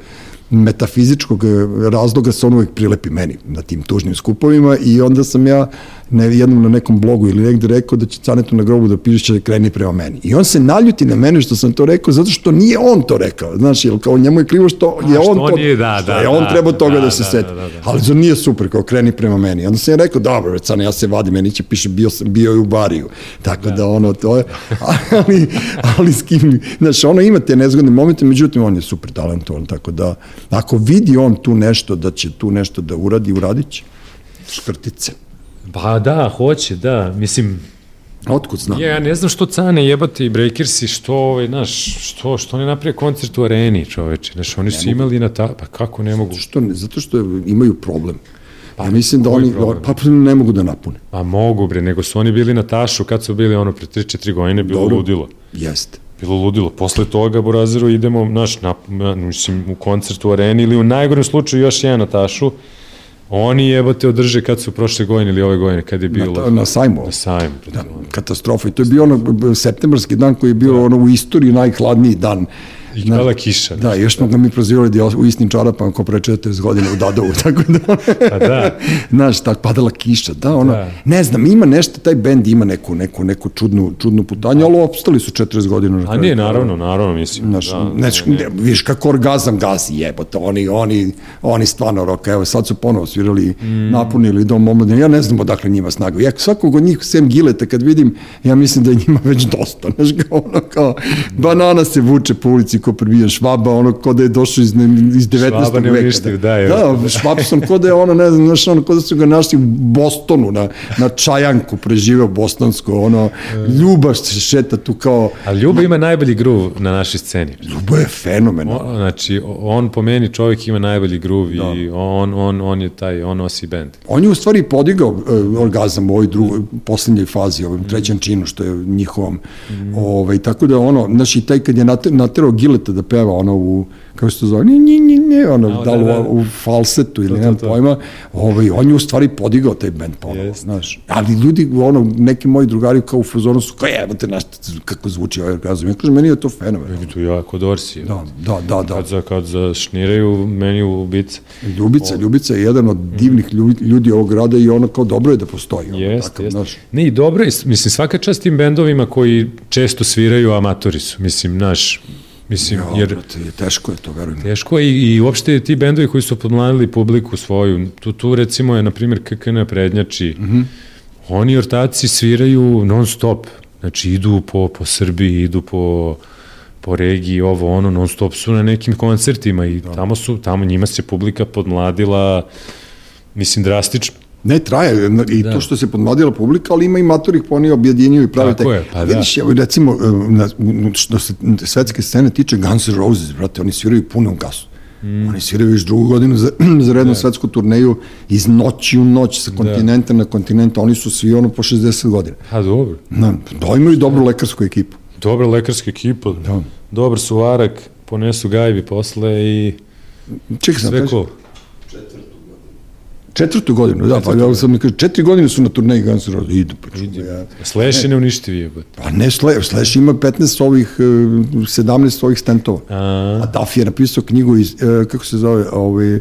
metafizičkog 0.50 1.44
eh, 1.44 1.48
razloga 1.90 2.32
se 2.32 2.46
on 2.46 2.54
uvek 2.54 2.70
prilepi 2.74 3.10
meni 3.10 3.36
na 3.44 3.62
tim 3.62 3.82
tužnim 3.82 4.14
skupovima 4.14 4.76
i 4.76 5.00
onda 5.00 5.24
sam 5.24 5.46
ja 5.46 5.70
ne, 6.10 6.36
jednom 6.36 6.62
na 6.62 6.68
nekom 6.68 7.00
blogu 7.00 7.28
ili 7.28 7.42
negde 7.42 7.66
rekao 7.66 7.98
da 7.98 8.06
će 8.06 8.20
Canetu 8.20 8.56
na 8.56 8.62
grobu 8.62 8.88
da 8.88 8.96
piše 8.96 9.32
da 9.32 9.40
kreni 9.40 9.70
prema 9.70 9.92
meni. 9.92 10.20
I 10.22 10.34
on 10.34 10.44
se 10.44 10.60
naljuti 10.60 11.04
na 11.04 11.16
mene 11.16 11.42
što 11.42 11.56
sam 11.56 11.72
to 11.72 11.84
rekao 11.84 12.12
zato 12.12 12.30
što 12.30 12.52
nije 12.52 12.78
on 12.78 13.02
to 13.02 13.18
rekao. 13.18 13.56
Znaš, 13.56 13.84
jer 13.84 13.98
kao 14.00 14.18
njemu 14.18 14.40
je 14.40 14.46
krivo 14.46 14.68
što 14.68 14.98
je 15.08 15.18
on 15.18 15.36
to, 15.36 15.56
nije, 15.56 15.76
da, 15.76 15.98
što 16.02 16.12
da, 16.12 16.18
je 16.18 16.28
on 16.28 16.44
da, 16.44 16.50
trebao 16.50 16.72
toga 16.72 16.94
da, 16.94 17.00
da, 17.00 17.10
se 17.10 17.22
da, 17.22 17.30
seti. 17.30 17.48
da, 17.48 17.54
da, 17.54 17.60
da. 17.60 17.80
Ali 17.84 18.02
to 18.02 18.14
nije 18.14 18.36
super, 18.36 18.68
kao 18.68 18.82
kreni 18.82 19.12
prema 19.12 19.36
meni. 19.36 19.66
Onda 19.66 19.78
sam 19.78 19.92
ja 19.92 19.96
rekao, 19.96 20.20
dobro, 20.20 20.52
već 20.52 20.62
Cane, 20.62 20.84
ja 20.84 20.92
se 20.92 21.06
vadim, 21.06 21.34
meni 21.34 21.50
će 21.50 21.62
piše 21.62 21.88
bio, 21.88 22.10
sam, 22.10 22.32
bio 22.32 22.52
je 22.52 22.58
u 22.58 22.64
bariju. 22.64 23.08
Tako 23.42 23.70
da, 23.70 23.86
ono, 23.86 24.12
to 24.12 24.36
je, 24.36 24.44
ali, 25.26 25.46
ali 25.98 26.12
s 26.12 26.22
kim, 26.22 26.60
znaš, 26.78 27.04
ono 27.04 27.20
ima 27.20 27.40
te 27.40 27.56
nezgodne 27.56 27.90
momente, 27.90 28.24
međutim, 28.24 28.64
on 28.64 28.76
je 28.76 28.82
super 28.82 29.12
talentovan, 29.12 29.66
tako 29.66 29.90
da, 29.90 30.14
ako 30.50 30.76
vidi 30.76 31.16
on 31.16 31.36
tu 31.42 31.54
nešto, 31.54 31.96
da 31.96 32.10
će 32.10 32.30
tu 32.32 32.50
nešto 32.50 32.82
da 32.82 32.96
uradi, 32.96 33.32
uradit 33.32 33.70
će. 33.70 33.82
Škrtice. 34.50 35.23
Pa 35.72 35.98
da, 35.98 36.28
hoće, 36.36 36.76
da, 36.76 37.12
mislim, 37.16 37.60
Otkud 38.28 38.58
znam? 38.58 38.80
Ja, 38.80 38.88
ja 38.88 39.00
ne 39.00 39.14
znam 39.14 39.28
što 39.28 39.46
Cane 39.46 39.86
jebate 39.86 40.26
i 40.26 40.28
Breakersi, 40.28 40.88
što, 40.88 41.14
ovaj, 41.14 41.46
znaš, 41.46 41.98
što, 42.00 42.38
što 42.38 42.58
ne 42.58 42.66
naprije 42.66 42.92
koncert 42.92 43.38
u 43.38 43.44
areni, 43.44 43.86
čoveče, 43.86 44.32
znaš, 44.32 44.58
oni 44.58 44.70
su 44.70 44.88
imali 44.88 45.18
na 45.18 45.28
ta, 45.28 45.48
pa 45.58 45.66
kako 45.66 46.02
ne 46.02 46.16
mogu, 46.16 46.34
Što 46.34 46.60
ne? 46.60 46.74
Zato 46.74 47.00
što 47.00 47.18
imaju 47.46 47.74
problem. 47.74 48.18
Pa, 48.76 48.84
ja 48.84 48.90
mislim 48.90 49.22
da 49.22 49.30
oni 49.30 49.52
problem? 49.52 49.82
pa 49.82 50.10
ne 50.10 50.34
mogu 50.34 50.52
da 50.52 50.62
napune. 50.62 50.96
pa 51.10 51.22
mogu 51.22 51.66
bre, 51.66 51.82
nego 51.82 52.02
su 52.02 52.18
oni 52.18 52.32
bili 52.32 52.54
na 52.54 52.62
tašu 52.62 53.04
kad 53.04 53.24
su 53.24 53.34
bili 53.34 53.54
ono 53.54 53.72
pre 53.72 53.86
3-4 53.86 54.32
godine, 54.32 54.62
bilo 54.62 54.80
Dobro. 54.80 54.96
ludilo. 54.96 55.28
Jeste. 55.52 55.98
Bilo 56.20 56.34
ludilo. 56.34 56.70
Posle 56.70 57.04
toga, 57.04 57.42
Burazeru, 57.42 57.88
idemo, 57.88 58.24
naš, 58.24 58.60
na, 58.62 58.74
na, 58.88 59.14
mislim, 59.14 59.64
u 59.70 59.74
koncert 59.74 60.24
u 60.24 60.30
areni 60.30 60.62
ili 60.62 60.76
u 60.76 60.84
najgorem 60.84 61.24
slučaju 61.24 61.62
još 61.62 61.84
jedan 61.84 62.00
na 62.00 62.06
tašu. 62.06 62.50
Oni 63.36 63.68
jebote 63.68 64.08
održe 64.08 64.42
kad 64.42 64.60
su 64.60 64.72
prošle 64.72 65.06
godine 65.06 65.30
ili 65.30 65.42
ove 65.42 65.56
godine, 65.56 65.82
kad 65.82 66.02
je 66.02 66.08
bilo... 66.08 66.44
Na, 66.44 66.50
na 66.50 66.64
sajmu. 66.64 67.02
Na 67.06 67.12
sajmu. 67.12 67.54
Da, 67.72 67.84
katastrofa. 68.10 68.68
I 68.68 68.70
to 68.70 68.82
je 68.82 68.86
bio 68.86 69.02
ono 69.02 69.54
septembarski 69.54 70.16
dan 70.16 70.34
koji 70.34 70.50
je 70.50 70.54
bio 70.54 70.84
ono 70.84 70.96
u 70.96 71.08
istoriji 71.08 71.52
najhladniji 71.52 72.14
dan. 72.14 72.46
I 72.96 73.10
pala 73.10 73.34
kiša. 73.34 73.76
Da, 73.76 73.94
još 73.94 74.16
smo 74.16 74.26
ga 74.26 74.36
mi 74.36 74.50
prozivali 74.50 74.90
da 74.90 74.98
je 74.98 75.04
u 75.04 75.26
istim 75.26 75.48
čarapama 75.48 75.92
ko 75.92 76.04
pre 76.04 76.18
40 76.18 76.60
godina 76.60 76.86
u 76.92 76.96
Dadovu, 76.96 77.32
tako 77.42 77.62
da, 77.68 77.96
Pa 78.30 78.38
da. 78.38 78.78
znaš, 79.10 79.40
tak 79.40 79.60
padala 79.60 79.90
kiša, 79.90 80.32
da, 80.32 80.54
ono, 80.54 80.72
Da. 80.72 80.90
ne 81.04 81.24
znam, 81.24 81.46
ima 81.46 81.66
nešto, 81.66 82.00
taj 82.00 82.14
bend 82.14 82.46
ima 82.46 82.64
neku, 82.64 82.94
neku, 82.94 83.24
neku 83.24 83.48
čudnu, 83.48 83.92
čudnu 83.98 84.24
putanju, 84.24 84.64
ali 84.64 84.80
opstali 84.80 85.20
su 85.20 85.30
40 85.30 85.68
godina. 85.68 85.98
na 85.98 86.12
A 86.12 86.16
nije, 86.16 86.36
naravno, 86.36 86.76
naravno, 86.76 87.14
mislim. 87.14 87.48
Znaš, 87.50 87.70
da, 87.70 87.92
znači, 87.98 88.30
ne, 88.30 88.46
viš 88.54 88.82
kako 88.82 89.08
orgazam 89.08 89.58
gazi 89.58 89.94
jebote, 89.94 90.38
oni, 90.38 90.68
oni, 90.68 91.12
oni 91.42 91.66
stvarno 91.66 92.04
roka, 92.04 92.32
evo 92.32 92.44
sad 92.44 92.66
su 92.66 92.74
ponovo 92.74 93.06
svirali, 93.06 93.54
mm. 93.62 93.90
napunili 93.90 94.44
dom 94.44 94.68
omladine, 94.68 94.98
ja 94.98 95.08
ne 95.08 95.22
znam 95.22 95.40
odakle 95.40 95.70
njima 95.70 95.90
snaga. 95.90 96.22
Ja 96.22 96.30
svakog 96.36 96.74
od 96.74 96.82
njih, 96.82 96.98
sem 97.00 97.28
Gileta, 97.28 97.66
kad 97.66 97.82
vidim, 97.82 98.16
ja 98.44 98.54
mislim 98.54 98.84
da 98.84 98.90
je 98.90 98.96
njima 99.06 99.20
već 99.24 99.44
dosta, 99.44 99.88
znaš, 99.96 100.08
kao 100.28 100.38
ono, 100.38 100.60
kao, 100.60 100.94
banana 101.38 101.84
se 101.84 102.00
vuče 102.00 102.34
po 102.34 102.48
ulici 102.48 102.78
ko 102.84 102.92
prebijan 102.92 103.28
švaba, 103.28 103.70
ono, 103.70 103.92
ko 103.92 104.12
da 104.12 104.22
je 104.22 104.28
došao 104.28 104.62
iz, 104.62 104.72
iz 105.16 105.28
19. 105.28 105.48
Švaba 105.48 105.78
veka. 105.78 105.80
neuništiv, 105.80 106.38
da, 106.40 106.56
je. 106.56 106.68
Da, 106.68 107.08
Švabson, 107.08 107.60
ko 107.60 107.78
da 107.78 107.88
je 107.88 107.94
ono, 107.94 108.14
ne 108.14 108.30
znam, 108.30 108.46
znaš, 108.46 108.68
ono, 108.68 108.82
ko 108.82 108.94
da 108.94 109.00
su 109.00 109.16
ga 109.16 109.26
našli 109.26 109.58
u 109.58 109.62
Bostonu, 109.66 110.52
na, 110.52 110.68
na 110.98 111.08
Čajanku, 111.08 111.76
preživeo 111.76 112.28
bostansko, 112.28 113.00
ono, 113.00 113.30
Ljubaš 113.80 114.22
se 114.22 114.40
šeta 114.40 114.76
tu 114.76 114.94
kao, 114.94 115.30
A 115.44 115.52
Ljuba 115.52 115.82
ima 115.82 115.98
najbolji 115.98 116.34
gruv 116.34 116.70
na 116.78 116.92
našoj 116.92 117.18
sceni. 117.18 117.52
Ljubo 117.62 117.96
je 117.96 118.06
fenomen. 118.06 118.68
O, 118.68 118.96
znači, 118.96 119.40
on 119.58 119.88
po 119.88 120.02
meni 120.02 120.32
čovjek 120.32 120.68
ima 120.68 120.78
najbolji 120.78 121.18
gruv 121.18 121.48
da. 121.48 121.72
i 121.76 121.88
on, 121.88 122.34
on, 122.34 122.60
on 122.60 122.82
je 122.82 122.88
taj, 122.88 123.22
on 123.22 123.36
nosi 123.36 123.66
bend. 123.66 123.90
On 124.08 124.24
je 124.24 124.28
u 124.28 124.34
stvari 124.34 124.62
podigao 124.62 125.08
uh, 125.08 125.60
orgazam 125.60 126.10
u 126.10 126.14
ovoj 126.14 126.26
drugoj, 126.26 126.60
poslednjoj 126.84 127.26
fazi, 127.26 127.64
ovom 127.64 127.84
trećem 127.84 128.18
činu, 128.18 128.46
što 128.46 128.64
je 128.64 128.76
njihovom. 128.76 129.40
Mm. 129.70 129.94
Ovaj, 129.98 130.38
tako 130.38 130.66
da 130.66 130.78
ono, 130.78 131.08
znaš, 131.14 131.36
i 131.36 131.40
taj 131.40 131.58
kad 131.58 131.78
je 131.78 131.84
nater- 131.84 132.12
naterao 132.12 132.50
Gile 132.50 132.73
Mileta 132.74 132.92
da 132.92 133.02
peva 133.04 133.32
ono 133.32 133.54
u, 133.54 133.86
kako 134.16 134.30
se 134.30 134.40
to 134.40 134.46
zove, 134.46 134.64
ni, 134.64 134.78
ni, 134.78 135.00
ni, 135.00 135.18
ni, 135.18 135.44
ono, 135.44 135.82
da, 135.84 135.94
li 135.94 136.04
da, 136.04 136.12
da. 136.12 136.20
u, 136.20 136.44
falsetu 136.54 137.22
ili 137.22 137.28
To, 137.28 137.34
to, 137.34 137.40
nemam 137.40 137.56
to. 137.56 137.68
pojma, 137.68 137.98
ovaj, 138.32 138.70
on 138.70 138.88
je 138.88 138.94
u 138.94 138.98
stvari 138.98 139.28
podigao 139.28 139.74
taj 139.74 139.90
band 139.90 140.14
ponovo, 140.16 140.40
Jest. 140.40 140.62
znaš. 140.62 141.00
Ali 141.08 141.34
ljudi, 141.34 141.70
ono, 141.76 142.12
neki 142.16 142.48
moji 142.48 142.66
drugari 142.66 143.00
kao 143.00 143.18
u 143.18 143.24
fazonu 143.24 143.60
su, 143.60 143.74
kao 143.74 143.88
evo 144.00 144.14
te, 144.14 144.26
znaš, 144.26 144.42
kako 144.84 145.08
zvuči 145.08 145.40
ovaj 145.40 145.52
orgazam. 145.52 145.88
Ja 145.88 145.94
kažem, 145.94 146.14
meni 146.14 146.28
je 146.28 146.36
to 146.36 146.48
fenomenalno. 146.48 147.06
Tu 147.06 147.20
jako 147.20 147.58
Dorsi. 147.58 148.02
Da, 148.02 148.24
da, 148.38 148.60
da, 148.60 148.82
da. 148.82 148.94
Kad, 148.94 149.06
za, 149.06 149.22
kad 149.22 149.44
zašniraju 149.44 150.46
meni 150.46 150.82
u 150.82 151.02
ubice. 151.02 151.40
Ljubica, 151.78 152.14
Ljubica 152.16 152.54
je 152.54 152.62
jedan 152.62 152.88
od 152.88 152.96
divnih 152.96 153.46
lju- 153.46 153.82
ljudi 153.82 154.10
ovog 154.12 154.30
grada 154.30 154.56
i 154.56 154.68
ono 154.68 154.88
kao 154.88 155.04
dobro 155.04 155.30
je 155.30 155.36
da 155.36 155.46
postoji. 155.46 155.88
ono, 155.88 155.98
Jeste, 155.98 156.30
takav, 156.30 156.50
znaš. 156.50 156.76
Ne, 156.92 157.06
i 157.06 157.10
dobro 157.10 157.44
je, 157.44 157.50
mislim, 157.64 157.90
svaka 157.90 158.18
čast 158.18 158.42
tim 158.42 158.56
bendovima 158.56 159.06
koji 159.06 159.50
često 159.68 160.04
sviraju, 160.04 160.52
amatori 160.52 161.00
su, 161.00 161.22
mislim, 161.22 161.58
naš, 161.58 162.02
mislim, 162.48 162.80
Ja, 162.80 162.98
jer 162.98 163.08
brate, 163.08 163.40
je 163.40 163.50
teško 163.50 163.92
je 163.92 163.96
to, 163.96 164.12
verujem. 164.12 164.42
teško 164.42 164.78
je 164.78 164.86
i, 164.90 165.14
i 165.14 165.20
uopšte 165.20 165.60
ti 165.60 165.76
bendovi 165.76 166.08
koji 166.08 166.22
su 166.22 166.38
podmladili 166.38 166.86
publiku 166.90 167.36
svoju, 167.36 167.88
tu, 168.00 168.12
tu 168.12 168.34
recimo 168.34 168.76
je, 168.76 168.82
na 168.82 168.90
primjer, 168.90 169.22
KKN 169.24 169.64
prednjači, 169.68 170.36
mm 170.38 170.44
-hmm. 170.44 170.64
oni 171.28 171.56
ortaci 171.56 172.08
sviraju 172.08 172.84
non 172.84 173.06
stop, 173.06 173.46
znači 173.80 174.10
idu 174.10 174.40
po, 174.40 174.68
po 174.68 174.84
Srbiji, 174.84 175.42
idu 175.42 175.62
po 175.62 176.16
po 176.84 176.96
regiji, 176.96 177.40
ovo, 177.40 177.76
ono, 177.76 177.90
non 177.90 178.08
stop 178.08 178.34
su 178.34 178.52
na 178.52 178.62
nekim 178.62 178.96
koncertima 178.96 179.66
i 179.66 179.82
tamo 179.94 180.14
su, 180.14 180.38
tamo 180.38 180.64
njima 180.64 180.86
se 180.86 181.02
publika 181.02 181.44
podmladila, 181.44 182.48
mislim, 183.34 183.64
drastično. 183.64 184.16
Ne, 184.44 184.58
traje, 184.58 185.10
i 185.28 185.42
da. 185.42 185.52
to 185.52 185.60
što 185.60 185.76
se 185.76 185.90
podmladila 185.90 186.30
publika, 186.30 186.72
ali 186.72 186.84
ima 186.84 186.98
i 186.98 187.02
matori 187.02 187.38
ih 187.38 187.44
oni 187.50 187.70
objedinjuju 187.70 188.22
i 188.22 188.32
prave 188.32 188.56
Tako 188.56 188.72
je, 188.72 188.84
pa 188.92 188.98
da. 188.98 189.04
Vidiš, 189.04 189.38
evo, 189.38 189.52
recimo, 189.52 189.92
e, 189.92 190.32
na, 190.32 190.48
što 190.92 191.18
se 191.18 191.34
svetske 191.64 192.02
scene 192.02 192.30
tiče 192.30 192.56
Guns 192.56 192.88
N' 192.88 192.94
Roses, 192.94 193.32
brate, 193.32 193.60
oni 193.60 193.72
sviraju 193.72 194.08
punom 194.08 194.36
gasu. 194.36 194.66
Mm. 195.02 195.28
Oni 195.28 195.40
sviraju 195.40 195.70
još 195.70 195.84
drugu 195.84 196.08
godinu 196.08 196.36
za, 196.36 196.50
za 196.86 196.92
rednu 196.92 197.12
da. 197.12 197.14
svetsku 197.14 197.48
turneju 197.48 197.96
iz 198.28 198.46
noći 198.46 198.98
u 198.98 199.04
noć 199.04 199.40
sa 199.40 199.50
kontinenta 199.56 200.12
da. 200.12 200.18
na 200.18 200.24
kontinenta, 200.24 200.80
oni 200.80 200.94
su 200.94 201.10
svi 201.10 201.34
ono 201.34 201.48
po 201.48 201.62
60 201.62 202.08
godina. 202.08 202.36
A, 202.50 202.62
dobro. 202.62 202.96
Na, 203.10 203.34
da 203.60 203.76
imaju 203.76 203.96
dobru 203.96 204.24
lekarsku 204.24 204.64
ekipu. 204.64 204.96
Dobra 205.22 205.46
lekarska 205.46 205.90
ekipa, 205.90 206.32
Da. 206.46 206.60
dobar 206.90 207.18
suvarak, 207.18 207.82
ponesu 208.04 208.48
gajbi 208.48 208.86
posle 208.86 209.44
i 209.44 209.74
Čekaj 210.60 210.80
sam, 210.80 210.90
sve 210.90 211.00
kaži. 211.00 211.16
Četvrtu 213.34 213.74
godinu, 213.74 214.06
da, 214.06 214.20
pa 214.20 214.34
ja 214.34 214.54
sam 214.54 214.70
mi 214.70 214.78
kaže, 214.78 214.94
četiri 214.94 215.22
godine 215.22 215.48
su 215.48 215.62
na 215.62 215.68
turneji 215.68 216.02
Guns 216.02 216.28
N' 216.28 216.34
Roses, 216.34 216.54
idu, 216.54 216.74
pa 216.80 216.98
čuva, 216.98 217.26
ja. 217.26 217.46
Slash 217.62 218.04
je 218.04 218.08
neuništivi 218.08 218.58
je, 218.58 218.68
but. 218.68 218.86
Pa 218.96 219.10
ne 219.10 219.30
Slash, 219.30 219.68
Slash 219.68 219.96
ima 219.96 220.14
15 220.14 220.64
ovih, 220.64 220.96
e, 220.98 221.02
17 221.02 222.24
ovih 222.24 222.38
stentova. 222.38 222.80
A, 222.88 222.96
A 223.42 223.46
Duff 223.58 223.76
je 223.76 223.84
napisao 223.84 224.24
knjigu 224.24 224.56
iz, 224.56 224.74
e, 224.74 225.04
kako 225.08 225.24
se 225.24 225.36
zove, 225.36 225.68
ovaj, 225.72 226.20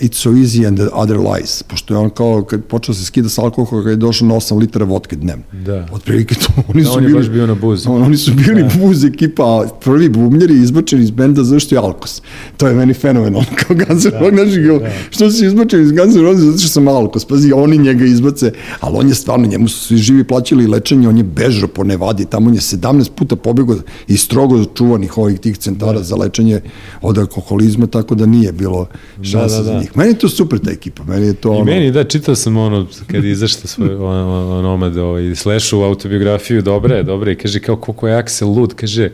It's 0.00 0.16
so 0.16 0.30
easy 0.30 0.66
and 0.68 0.78
the 0.78 0.88
other 0.92 1.16
lies, 1.16 1.62
pošto 1.62 1.94
je 1.94 1.98
on 1.98 2.10
kao, 2.10 2.42
kad 2.42 2.64
počeo 2.64 2.94
se 2.94 3.04
skida 3.04 3.28
s 3.28 3.38
alkohola, 3.38 3.82
kad 3.82 3.90
je 3.90 3.96
došao 3.96 4.28
na 4.28 4.34
8 4.34 4.58
litara 4.58 4.84
vodke 4.84 5.16
dnevno. 5.16 5.44
Da. 5.52 5.88
Otprilike 5.92 6.34
to, 6.34 6.48
oni 6.68 6.82
Da, 6.82 6.88
su 6.88 6.96
on 6.96 7.02
je 7.02 7.06
bili... 7.06 7.18
baš 7.18 7.28
bio 7.28 7.46
na 7.46 7.54
buzi. 7.54 7.88
On, 7.88 8.02
oni 8.02 8.16
su 8.16 8.32
bili 8.34 8.62
da. 8.62 8.70
buz 8.78 9.04
ekipa, 9.04 9.66
prvi 9.80 10.08
bubnjari 10.08 10.54
izbačeni 10.54 11.02
iz 11.02 11.10
benda 11.10 11.44
zašto 11.44 11.74
je 11.74 11.78
Alkos. 11.78 12.22
To 12.56 12.68
je 12.68 12.74
meni 12.74 12.94
fenomenalno, 12.94 13.46
kao 13.66 13.76
Guns 13.76 14.04
N' 14.04 14.12
Roses, 14.20 14.34
znaš, 14.34 14.66
kao, 14.66 14.90
što 15.10 15.30
si 15.30 15.46
izbačen 15.46 15.82
iz 15.82 15.92
Guns 15.92 16.14
N' 16.14 16.22
Roses 16.22 16.44
zato 16.44 16.58
što 16.58 16.68
sam 16.68 16.88
Alkos, 16.88 17.24
pazi, 17.24 17.52
oni 17.52 17.78
njega 17.78 18.04
izbace, 18.04 18.52
ali 18.80 18.96
on 18.98 19.08
je 19.08 19.14
stvarno, 19.14 19.46
njemu 19.46 19.68
su 19.68 19.80
svi 19.80 19.96
živi 19.96 20.24
plaćali 20.24 20.66
lečenje, 20.66 21.08
on 21.08 21.16
je 21.16 21.24
bežao 21.24 21.68
po 21.68 21.84
Nevadi, 21.84 22.24
tamo 22.24 22.48
on 22.48 22.54
je 22.54 22.60
17 22.60 23.10
puta 23.10 23.36
pobegao 23.36 23.76
iz 24.08 24.20
strogo 24.20 24.64
čuvanih 24.64 25.18
ovih 25.18 25.40
tih 25.40 25.58
centara 25.58 25.98
da. 25.98 26.04
za 26.04 26.16
lečenje 26.16 26.60
od 27.02 27.18
alkoholizma, 27.18 27.86
tako 27.86 28.14
da 28.14 28.26
nije 28.26 28.52
bilo 28.52 28.86
šansa 29.22 29.56
da, 29.56 29.61
da. 29.61 29.61
Za 29.62 29.78
njih. 29.78 29.96
Meni 29.96 30.10
je 30.10 30.18
to 30.18 30.28
super 30.28 30.58
ta 30.58 30.70
ekipa, 30.70 31.04
meni 31.04 31.26
je 31.26 31.34
to 31.34 31.48
I 31.48 31.56
ono... 31.56 31.64
meni, 31.64 31.90
da, 31.90 32.04
čitao 32.04 32.34
sam 32.34 32.56
ono, 32.56 32.86
kad 33.06 33.24
je 33.24 33.30
izašla 33.30 33.66
svoj 33.66 33.94
on, 34.10 34.16
on, 34.16 34.52
onomad, 34.52 34.96
ovaj, 34.96 35.34
Slashu 35.34 35.82
autobiografiju, 35.82 36.62
dobra 36.62 36.96
je, 36.96 37.02
dobra 37.02 37.30
je, 37.30 37.38
kaže 37.38 37.60
kao 37.60 37.76
koliko 37.76 38.08
je 38.08 38.22
Axel 38.22 38.56
lud, 38.56 38.74
kaže, 38.74 39.10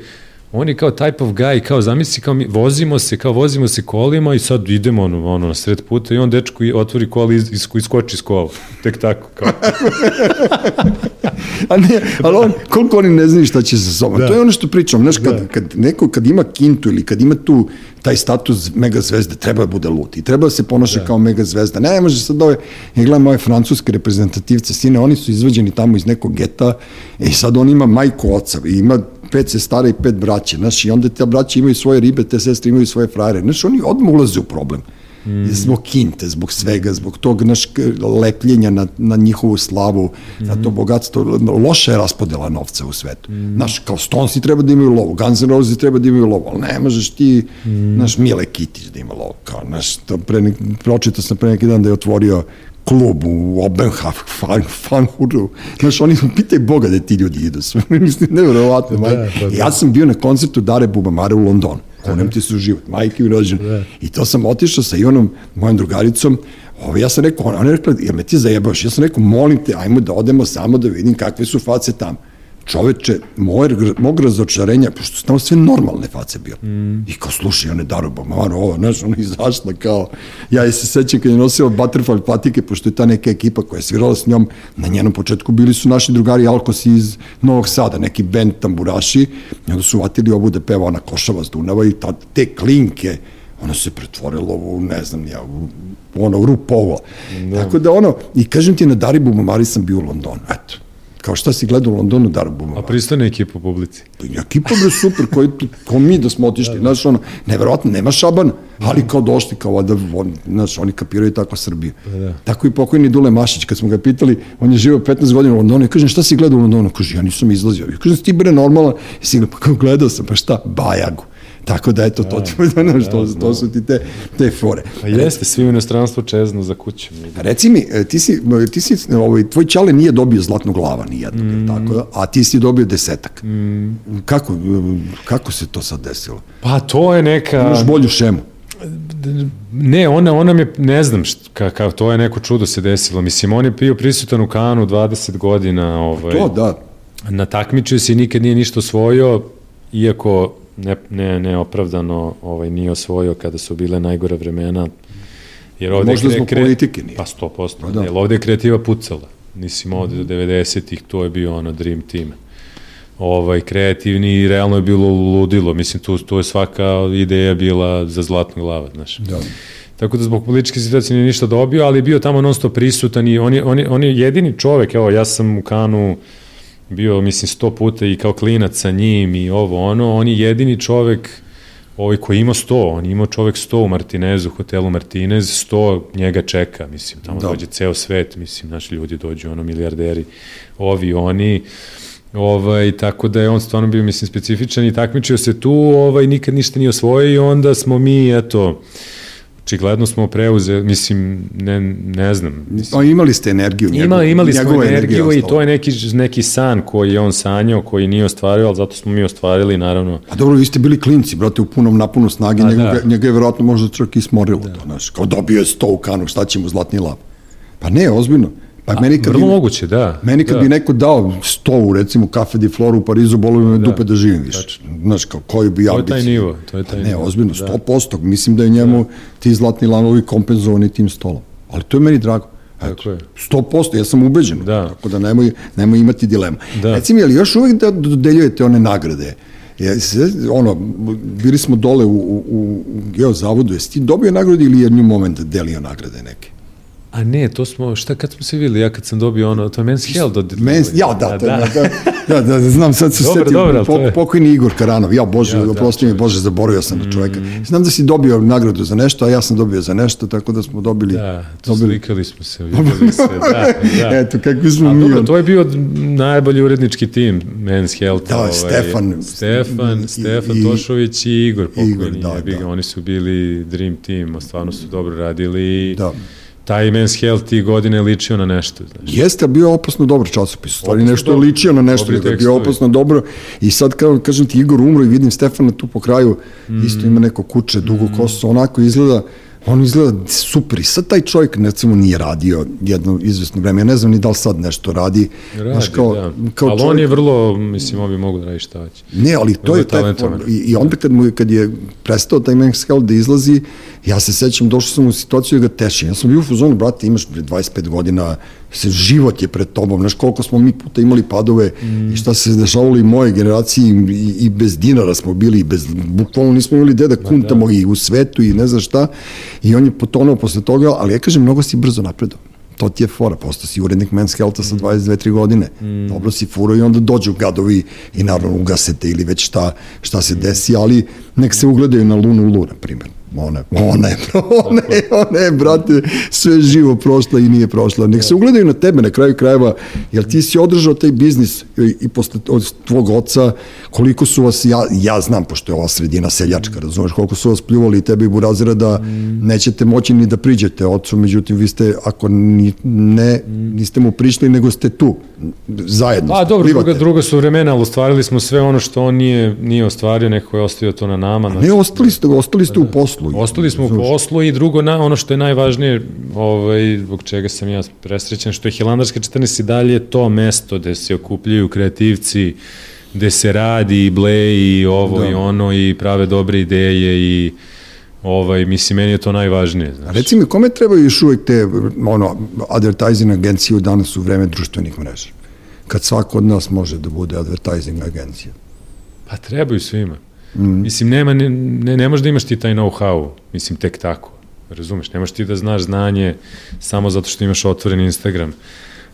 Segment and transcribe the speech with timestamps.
[0.53, 3.82] on je kao type of guy, kao zamisli, kao mi vozimo se, kao vozimo se
[3.82, 7.34] kolima i sad idemo ono, ono na sred puta i on dečko i otvori kola
[7.34, 7.40] i
[7.74, 8.49] iskoči iz kola.
[8.82, 9.53] Tek tako, kao.
[11.68, 14.18] A ne, ali on, koliko oni ne znaju šta će sa sobom.
[14.20, 14.28] Da.
[14.28, 15.47] To je ono što pričam, znaš, kad, da.
[15.47, 17.68] kad neko, kad ima kintu ili kad ima tu
[18.03, 21.07] taj status mega zvezde, treba da bude lut i treba da se ponaša da.
[21.07, 21.80] kao mega zvezda.
[21.80, 22.57] Ne može sad ove,
[22.97, 26.72] ja gledam ove francuske reprezentativce, sine, oni su izvađeni tamo iz nekog geta
[27.18, 28.99] i sad on ima majku oca i ima
[29.30, 32.68] pet sestara i pet braće, znaš, i onda te braće imaju svoje ribe, te sestre
[32.68, 34.82] imaju svoje frajere, znaš, oni odmah ulaze u problem.
[35.27, 35.45] Mm.
[35.53, 37.69] Zbog kinte, zbog svega, zbog tog naš
[38.23, 40.11] lepljenja na, na njihovu slavu,
[40.41, 40.45] mm.
[40.45, 43.33] na to bogatstvo, loša je raspodela novca u svetu.
[43.33, 43.55] Mm.
[43.55, 46.61] Znaš, kao Stonesi treba da imaju lovu, Guns N' Roses treba da imaju lovu, ali
[46.61, 47.97] ne možeš ti, mm.
[47.97, 50.55] naš Mile Kitić da ima lovu, kao, naš, to pre nek,
[50.85, 52.45] pročitao sam pre neki dan da je otvorio
[52.89, 55.49] klub u Obenhaf, fan, Fanhuru.
[55.81, 57.61] Znaš, oni pitaj Boga da ti ljudi idu.
[57.89, 58.97] Mislim, nevjerovatno.
[58.97, 59.57] Da, da, da.
[59.57, 61.81] Ja sam bio na koncertu Dare Bubamare u Londonu.
[62.11, 63.59] Konem ti su život, majke mi rođen.
[63.59, 63.83] Da.
[64.01, 66.39] I to sam otišao sa Ivanom, mojom drugaricom,
[66.83, 68.85] Ovo, ja sam rekao, ona je rekla, jel me ti zajebaš?
[68.85, 72.19] Ja sam rekao, molim te, ajmo da odemo samo da vidim kakve su face tamo
[72.69, 76.57] čoveče, moj, mog razočarenja, pošto su tamo sve normalne face bile.
[76.62, 77.05] Mm.
[77.09, 80.09] I kao, slušaj, one Daru Bamaro, ovo, znaš, ona izašla kao,
[80.51, 83.79] ja je se sećam kad je nosila butterfly patike, pošto je ta neka ekipa koja
[83.79, 87.99] je svirala s njom, na njenom početku bili su naši drugari Alkos iz Novog Sada,
[87.99, 89.27] neki band tamburaši,
[89.69, 93.16] i onda su vatili ovu da peva ona košava s Dunava i ta, te klinke,
[93.62, 95.69] ono se pretvorilo u, ne znam ja, u,
[96.25, 96.99] ono, u rupovo.
[97.51, 97.64] Da.
[97.64, 100.88] Tako da ono, i kažem ti, na Daribu Mamari sam bio u Londonu, eto
[101.29, 102.79] kao šta si gledao u Londonu Darbuma.
[102.79, 104.03] A pristane ekipa publici.
[104.41, 105.49] Ekipa bre super, koji,
[105.85, 106.81] ko mi da smo otišli, da, da.
[106.81, 111.57] znaš, ono, neverovatno, nema šabana, ali kao došli, kao da, on, znaš, oni kapiraju tako
[111.57, 111.93] Srbiju.
[112.07, 112.33] Da, da.
[112.45, 115.57] Tako i pokojni Dule Mašić, kad smo ga pitali, on je živao 15 godina u
[115.57, 116.91] Londonu, i kažem, šta si gledao u Londonu?
[116.91, 117.87] Kaže, ja nisam izlazio.
[117.87, 121.24] I kažem, ti bre normalan, i si pa kao gledao sam, pa šta, Bajagu.
[121.65, 124.01] Tako da eto, to, ti, da, da, to, to su ti te,
[124.39, 124.83] te fore.
[125.05, 127.17] A jeste, svi u inostranstvu čezno za kućom.
[127.37, 128.43] Reci mi, ti si,
[128.73, 131.67] ti si ovaj, tvoj čale nije dobio zlatnu glava nijednog, mm.
[131.67, 133.43] tako, a ti si dobio desetak.
[133.43, 133.97] Mm.
[134.25, 134.57] Kako,
[135.25, 136.43] kako se to sad desilo?
[136.61, 137.61] Pa to je neka...
[137.61, 138.39] Imaš bolju šemu.
[139.73, 143.23] Ne, ona, ona mi, ne znam, ka, ka, to je neko čudo se desilo.
[143.23, 146.01] Mislim, on je bio prisutan u Kanu 20 godina.
[146.01, 146.79] Ovaj, to, da.
[147.31, 149.43] Na takmičio se nikad nije ništa osvojio,
[149.93, 154.89] iako ne, ne, neopravdano ovaj, nije osvojio kada su bile najgore vremena.
[155.81, 156.61] Jer ovde Možda zbog kre...
[156.61, 157.16] politike nije.
[157.16, 157.74] Pa 100%.
[157.81, 158.03] Pa da.
[158.03, 159.29] Jer ovde je kreativa pucala.
[159.55, 162.33] Mislim, ovde do 90-ih to je bio ono dream team.
[163.18, 165.74] ovaj, kreativni i realno je bilo ludilo.
[165.74, 169.18] Mislim, tu, tu je svaka ideja bila za zlatnu glava, znaš.
[169.18, 169.39] Da.
[169.97, 173.29] Tako da zbog političke situacije nije ništa dobio, ali je bio tamo non stop prisutan
[173.29, 176.16] i on je, on je, on je jedini čovek, evo, ja sam u Kanu
[176.89, 180.80] bio, mislim, sto puta i kao klinac sa njim i ovo, ono, on je jedini
[180.80, 181.30] čovek
[181.97, 186.43] ovaj koji ima 100, on je imao čovek 100 u Martinezu, hotelu Martinez, 100 njega
[186.43, 187.49] čeka, mislim, tamo da.
[187.49, 190.24] dođe ceo svet, mislim, naši ljudi dođu, ono, milijarderi,
[190.78, 191.62] ovi, oni,
[192.32, 196.55] Ovaj, tako da je on stvarno bio, mislim, specifičan i takmičio se tu, ovaj, nikad
[196.55, 198.82] ništa nije osvojio i onda smo mi, eto,
[199.69, 201.81] očigledno smo preuze, mislim, ne,
[202.16, 202.66] ne znam.
[202.71, 203.01] Mislim.
[203.01, 203.91] O, imali ste energiju.
[203.91, 207.83] Njegov, imali, imali smo energiju i to je neki, neki san koji je on sanjao,
[207.83, 210.21] koji nije ostvario, ali zato smo mi ostvarili, naravno.
[210.31, 213.09] A dobro, vi ste bili klinci, brate, u punom napunu snage, njega, da.
[213.09, 214.73] njega je verovatno možda čak i smorilo da.
[214.73, 217.16] to, znaš, kao dobio je sto u kanu, šta će mu zlatni lav.
[217.79, 218.51] Pa ne, ozbiljno.
[218.95, 220.20] Pa meni kad vrlo bi, moguće, da.
[220.22, 220.62] Meni kad da.
[220.62, 223.84] bi neko dao sto u, recimo, kafe di floru u Parizu, bolo me da.
[223.84, 224.62] dupe da živim više.
[224.62, 224.84] Tačno.
[225.03, 227.11] Znaš, kao, koji bi ja To je taj nivo, to je taj nivo.
[227.11, 227.66] Ne, ozbiljno, da.
[227.86, 228.18] 100%.
[228.20, 229.11] Mislim da je njemu da.
[229.39, 231.43] ti zlatni lanovi kompenzovani tim stolom.
[231.70, 232.47] Ali to je meni drago.
[232.82, 233.18] Eto, Tako je.
[233.51, 234.64] 100%, ja sam ubeđen.
[234.64, 234.89] Da.
[234.89, 236.57] Tako da nemoj, nemoj imati dilema.
[236.82, 236.95] Da.
[236.95, 239.34] Reci mi, ali još uvek da dodeljujete one nagrade?
[239.78, 240.74] Je, se, ono,
[241.43, 242.82] bili smo dole u, u, u
[243.16, 246.51] geozavodu, jesi ti dobio nagradu ili jednu moment delio nagrade neke?
[247.11, 249.81] A ne, to smo, šta kad smo se videli, ja kad sam dobio ono, to
[249.81, 250.37] je Men's Health.
[250.37, 251.89] Od, Men's, ja, da, da, da,
[252.29, 254.13] da, da, da, znam, sad se dobro, setio, dobro, po, je...
[254.13, 257.13] pokojni Igor Karanov, ja, Bože, ja, oprosti da, mi, Bože, zaboravio sam mm.
[257.13, 257.41] čoveka.
[257.67, 260.63] Znam da si dobio nagradu za nešto, a ja sam dobio za nešto, tako da
[260.63, 261.13] smo dobili...
[261.13, 261.91] Da, to dobili...
[261.91, 263.73] slikali smo se, videli se, da,
[264.11, 264.17] da.
[264.19, 265.09] Eto, kakvi smo mi...
[265.09, 265.67] Dobro, to je bio
[266.17, 268.29] najbolji urednički tim Men's Health.
[268.29, 269.23] Da, ovaj, Stefan.
[269.23, 271.93] Stefan, i, Stefan i, Tošović i Igor pokojni.
[271.93, 272.69] Igor, da, da.
[272.69, 275.95] Oni su bili dream team, stvarno su dobro radili.
[275.99, 276.13] Da
[276.69, 278.85] taj Men's Health ti godine ličio na nešto.
[278.85, 279.21] Znači.
[279.21, 280.73] Jeste, bio opasno dobar časopis.
[280.73, 283.23] Stvari nešto je ličio na nešto, nego bio opasno dobro.
[283.61, 286.37] I sad, kao, kažem ti, Igor umro i vidim Stefana tu po kraju,
[286.69, 286.87] mm.
[286.87, 288.16] isto ima neko kuće, dugo mm.
[288.16, 289.23] kosu, onako izgleda,
[289.66, 293.97] on izgleda super i sad taj čovjek recimo nije radio jedno izvesno vreme, ja ne
[293.97, 295.29] znam ni da li sad nešto radi.
[295.57, 296.33] Radi, znaš, kao, da.
[296.55, 296.91] Kao ali čovjek...
[296.91, 299.05] on je vrlo, mislim, on bi mogu da radi šta hoće.
[299.12, 300.14] Ne, ali to je taj,
[300.49, 301.71] i, i onda kad, mu, kad je
[302.03, 303.61] prestao taj Men's Health da izlazi,
[304.07, 306.09] ja se sećam, došao sam u situaciju da ga tešim.
[306.09, 308.36] Ja sam bio u fuzonu, brate, imaš 25 godina,
[308.72, 312.12] se život je pred tobom, znaš koliko smo mi puta imali padove mm.
[312.12, 316.53] i šta se dešavalo i moje generaciji i, i bez dinara smo bili, bez, bukvalno
[316.53, 317.72] nismo imali gde da kuntamo da.
[317.72, 319.07] i u svetu i ne znam šta
[319.62, 322.38] i on je potonuo posle toga, ali ja kažem, mnogo si brzo napredao
[322.78, 325.32] to ti je fora, postao si urednik Men's Healtha sa 22-3 mm.
[325.32, 326.09] godine, mm.
[326.09, 327.82] dobro si furo i onda dođu gadovi
[328.14, 331.07] i naravno ugasete ili već šta, šta se desi, ali
[331.39, 334.16] nek se ugledaju na Lunu Lu, na primjer ona, ona je,
[334.64, 338.07] ona je, ona je, brate, sve živo prošla i nije prošla.
[338.07, 339.74] Nek se ugledaju na tebe na kraju krajeva,
[340.12, 341.64] jer ti si održao taj biznis
[342.01, 343.53] i, posle od tvog oca,
[343.91, 347.61] koliko su vas, ja, ja znam, pošto je ova sredina seljačka, razumeš, koliko su vas
[347.61, 348.99] pljuvali i tebe i burazira da
[349.43, 354.49] nećete moći ni da priđete ocu, međutim, vi ste, ako ni, ne, niste mu prišli,
[354.49, 355.16] nego ste tu,
[355.68, 356.34] zajedno.
[356.34, 359.84] A, dobro, druga, druga su vremena, ali ostvarili smo sve ono što on nije, nije
[359.84, 361.51] ostvario, neko je ostavio to na nama.
[361.51, 362.93] Znači, ne, ostali ste, ostali ste u pa da.
[362.93, 363.33] poslu.
[363.35, 366.03] Ostali smo u poslu i drugo, na, ono što je najvažnije,
[366.35, 370.95] ovaj, zbog čega sam ja presrećen, što je Hilandarska 14 i dalje to mesto gde
[370.95, 372.55] se okupljaju kreativci,
[373.14, 375.29] gde se radi i bleji i ovo da.
[375.29, 377.53] i ono i prave dobre ideje i
[378.22, 379.95] ovaj, mislim, meni je to najvažnije.
[379.95, 380.16] Znaš.
[380.16, 381.66] Reci mi, kome trebaju još uvek te
[382.07, 382.37] ono,
[382.68, 385.29] advertising agencije danas u vreme društvenih mreža?
[385.89, 388.53] Kad svako od nas može da bude advertising agencija?
[389.31, 390.16] Pa trebaju svima.
[390.55, 390.82] Mm.
[390.82, 394.32] Mislim, nema, ne, ne, ne možeš da imaš ti taj know-how, mislim, tek tako.
[394.70, 396.34] Razumeš, nemaš ti da znaš znanje
[396.80, 398.53] samo zato što imaš otvoren Instagram.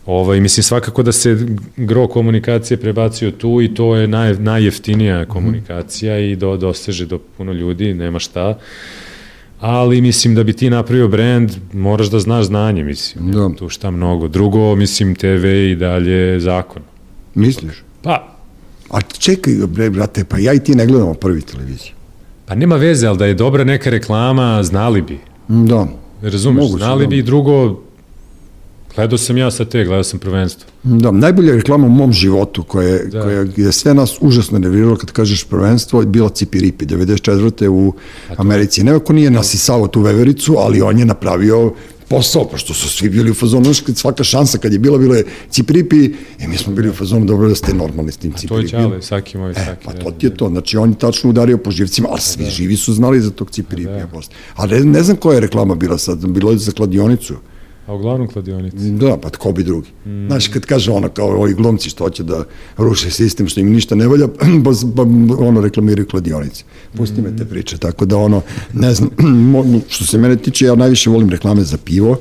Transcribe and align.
Ovaj, 0.05 0.39
mislim, 0.39 0.63
svakako 0.63 1.03
da 1.03 1.11
se 1.11 1.37
gro 1.77 2.07
komunikacije 2.07 2.77
prebacio 2.77 3.31
tu 3.31 3.61
i 3.61 3.73
to 3.73 3.95
je 3.95 4.07
naj, 4.07 4.33
najjeftinija 4.33 5.25
komunikacija 5.25 6.17
mm. 6.17 6.23
i 6.23 6.35
do, 6.35 6.57
doseže 6.57 7.05
do 7.05 7.19
puno 7.37 7.51
ljudi, 7.53 7.93
nema 7.93 8.19
šta. 8.19 8.59
Ali 9.59 10.01
mislim 10.01 10.35
da 10.35 10.43
bi 10.43 10.53
ti 10.53 10.69
napravio 10.69 11.07
brand, 11.07 11.51
moraš 11.73 12.07
da 12.07 12.19
znaš 12.19 12.45
znanje, 12.45 12.83
mislim. 12.83 13.31
Da. 13.31 13.49
Tu 13.57 13.69
šta 13.69 13.91
mnogo. 13.91 14.27
Drugo, 14.27 14.75
mislim, 14.75 15.15
TV 15.15 15.45
i 15.45 15.75
dalje 15.75 16.39
zakon. 16.39 16.81
Misliš? 17.35 17.83
Pa, 18.01 18.34
A 18.89 19.01
čekaj, 19.01 19.53
bre, 19.67 19.89
brate, 19.89 20.23
pa 20.23 20.37
ja 20.37 20.53
i 20.53 20.59
ti 20.59 20.75
ne 20.75 20.85
gledamo 20.85 21.13
prvi 21.13 21.41
televiziju. 21.41 21.91
Pa 22.45 22.55
nema 22.55 22.75
veze, 22.75 23.07
ali 23.07 23.17
da 23.17 23.25
je 23.25 23.33
dobra 23.33 23.63
neka 23.63 23.89
reklama, 23.89 24.63
znali 24.63 25.01
bi. 25.01 25.19
Da. 25.47 25.87
Razumeš, 26.21 26.63
Moguće, 26.63 26.83
znali 26.83 27.05
da. 27.05 27.09
bi 27.09 27.17
i 27.17 27.23
drugo, 27.23 27.81
gledao 28.95 29.17
sam 29.17 29.37
ja 29.37 29.51
sa 29.51 29.65
te, 29.65 29.83
gledao 29.85 30.03
sam 30.03 30.19
prvenstvo. 30.19 30.69
Da, 30.83 31.11
najbolja 31.11 31.55
reklama 31.55 31.87
u 31.87 31.89
mom 31.89 32.13
životu 32.13 32.63
koja, 32.63 33.03
da. 33.03 33.21
koja 33.21 33.45
je 33.55 33.71
sve 33.71 33.93
nas 33.93 34.17
užasno 34.21 34.59
nerviralo 34.59 34.95
kad 34.95 35.11
kažeš 35.11 35.43
prvenstvo 35.43 35.99
je 35.99 36.05
bila 36.05 36.29
Cipiripi, 36.29 36.85
94. 36.85 37.67
u 37.67 37.93
Americi. 38.37 38.83
Nema 38.83 38.99
ko 38.99 39.13
nije 39.13 39.31
nasisao 39.31 39.87
tu 39.87 40.01
vevericu, 40.01 40.55
ali 40.57 40.81
on 40.81 40.99
je 40.99 41.05
napravio 41.05 41.73
posao, 42.09 42.47
pošto 42.47 42.73
su 42.73 42.89
svi 42.89 43.09
bili 43.09 43.31
u 43.31 43.33
fazonu, 43.33 43.73
svaka 43.73 44.23
šansa 44.23 44.57
kad 44.57 44.73
je 44.73 44.79
bila, 44.79 44.97
bilo 44.97 45.15
je 45.15 45.25
Cipripi 45.49 46.05
i 46.39 46.47
mi 46.47 46.57
smo 46.57 46.73
bili 46.73 46.89
u 46.89 46.93
fazonu, 46.93 47.25
dobro 47.25 47.47
da 47.47 47.55
ste 47.55 47.73
normalni 47.73 48.11
s 48.11 48.17
tim 48.17 48.33
Cipripi. 48.33 48.71
To 48.71 48.77
je 48.77 48.83
Čale, 48.83 49.01
svaki 49.01 49.37
moj, 49.37 49.53
svaki. 49.53 49.69
E, 49.69 49.75
pa 49.85 49.93
to 49.93 50.11
ti 50.11 50.25
je 50.25 50.37
to, 50.37 50.49
znači 50.49 50.77
on 50.77 50.89
je 50.89 50.97
tačno 50.97 51.29
udario 51.29 51.57
po 51.57 51.71
živcima, 51.71 52.07
ali 52.11 52.21
svi 52.21 52.43
da. 52.43 52.49
živi 52.49 52.77
su 52.77 52.93
znali 52.93 53.21
za 53.21 53.31
tog 53.31 53.51
Cipripi. 53.51 53.91
Da. 53.91 54.07
Ali 54.55 54.79
ne, 54.79 54.85
ne 54.85 55.03
znam 55.03 55.17
koja 55.17 55.35
je 55.35 55.41
reklama 55.41 55.75
bila 55.75 55.97
sad, 55.97 56.27
bilo 56.27 56.51
je 56.51 56.57
za 56.57 56.71
kladionicu. 56.71 57.35
A 57.87 57.93
uglavnom 57.93 58.27
kladionici. 58.27 58.91
Da, 58.91 59.17
pa 59.21 59.29
tko 59.29 59.51
bi 59.51 59.63
drugi. 59.63 59.89
Mm. 60.05 60.27
Znaš, 60.27 60.47
kad 60.47 60.65
kaže 60.65 60.91
ono 60.91 61.09
kao 61.09 61.27
ovi 61.27 61.53
glumci 61.53 61.89
što 61.89 62.03
hoće 62.03 62.23
da 62.23 62.43
ruše 62.77 63.11
sistem, 63.11 63.47
što 63.47 63.59
im 63.59 63.71
ništa 63.71 63.95
ne 63.95 64.07
valja, 64.07 64.27
pa, 64.65 64.71
pa 64.95 65.01
ono 65.37 65.61
reklamiraju 65.61 66.07
kladionice. 66.07 66.63
Pusti 66.97 67.21
mm. 67.21 67.23
me 67.23 67.37
te 67.37 67.45
priče, 67.45 67.77
tako 67.77 68.05
da 68.05 68.17
ono, 68.17 68.41
ne 68.73 68.93
znam, 68.93 69.09
što 69.93 70.05
se 70.05 70.17
mene 70.17 70.35
tiče, 70.35 70.65
ja 70.65 70.75
najviše 70.75 71.09
volim 71.09 71.29
reklame 71.29 71.63
za 71.63 71.77
pivo, 71.77 72.17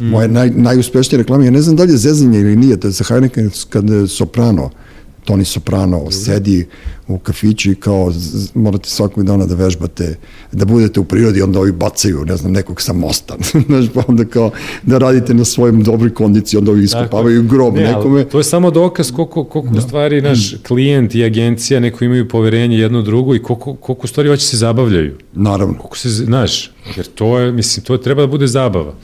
Mm. 0.00 0.06
Moje 0.06 0.28
naj, 0.28 0.50
najuspešnije 0.50 1.18
reklame, 1.18 1.44
ja 1.44 1.50
ne 1.50 1.62
znam 1.62 1.76
da 1.76 1.84
li 1.84 1.92
je 1.92 1.96
zezanje 1.96 2.40
ili 2.40 2.56
nije, 2.56 2.76
da 2.76 2.88
je 2.88 2.92
za 2.92 3.04
Heineken 3.04 3.50
kad 3.70 3.84
Soprano, 4.08 4.70
Toni 5.28 5.44
Soprano 5.44 6.10
sedi 6.10 6.66
u 7.08 7.18
kafiću 7.18 7.70
i 7.70 7.74
kao 7.74 8.12
morate 8.54 8.88
svakog 8.88 9.24
dana 9.24 9.46
da 9.46 9.54
vežbate, 9.54 10.16
da 10.52 10.64
budete 10.64 11.00
u 11.00 11.04
prirodi, 11.04 11.42
onda 11.42 11.60
ovi 11.60 11.72
bacaju, 11.72 12.24
ne 12.24 12.36
znam, 12.36 12.52
nekog 12.52 12.82
sa 12.82 12.92
mosta, 12.92 13.36
znaš, 13.66 13.86
pa 13.94 14.02
onda 14.08 14.24
kao 14.24 14.50
da 14.82 14.98
radite 14.98 15.34
na 15.34 15.44
svojim 15.44 15.82
dobroj 15.82 16.14
kondiciji, 16.14 16.58
onda 16.58 16.70
ovi 16.70 16.84
iskopavaju 16.84 17.42
grob 17.42 17.74
ne, 17.74 17.82
nekome. 17.82 18.24
To 18.24 18.38
je 18.38 18.44
samo 18.44 18.70
dokaz 18.70 19.12
koliko, 19.12 19.44
koliko 19.44 19.74
da. 19.74 19.80
stvari 19.80 20.22
naš 20.22 20.54
klijent 20.66 21.14
i 21.14 21.24
agencija 21.24 21.80
neko 21.80 22.04
imaju 22.04 22.28
poverenje 22.28 22.78
jedno 22.78 23.02
drugo 23.02 23.34
i 23.34 23.42
koliko, 23.42 23.74
koliko 23.74 24.06
stvari 24.06 24.28
hoće 24.28 24.46
se 24.46 24.56
zabavljaju. 24.56 25.14
Naravno. 25.32 25.78
Koliko 25.78 25.96
se, 25.98 26.08
znaš, 26.08 26.70
jer 26.96 27.06
to 27.06 27.38
je, 27.38 27.52
mislim, 27.52 27.84
to 27.84 27.92
je, 27.92 28.02
treba 28.02 28.22
da 28.22 28.26
bude 28.26 28.46
zabava. 28.46 28.94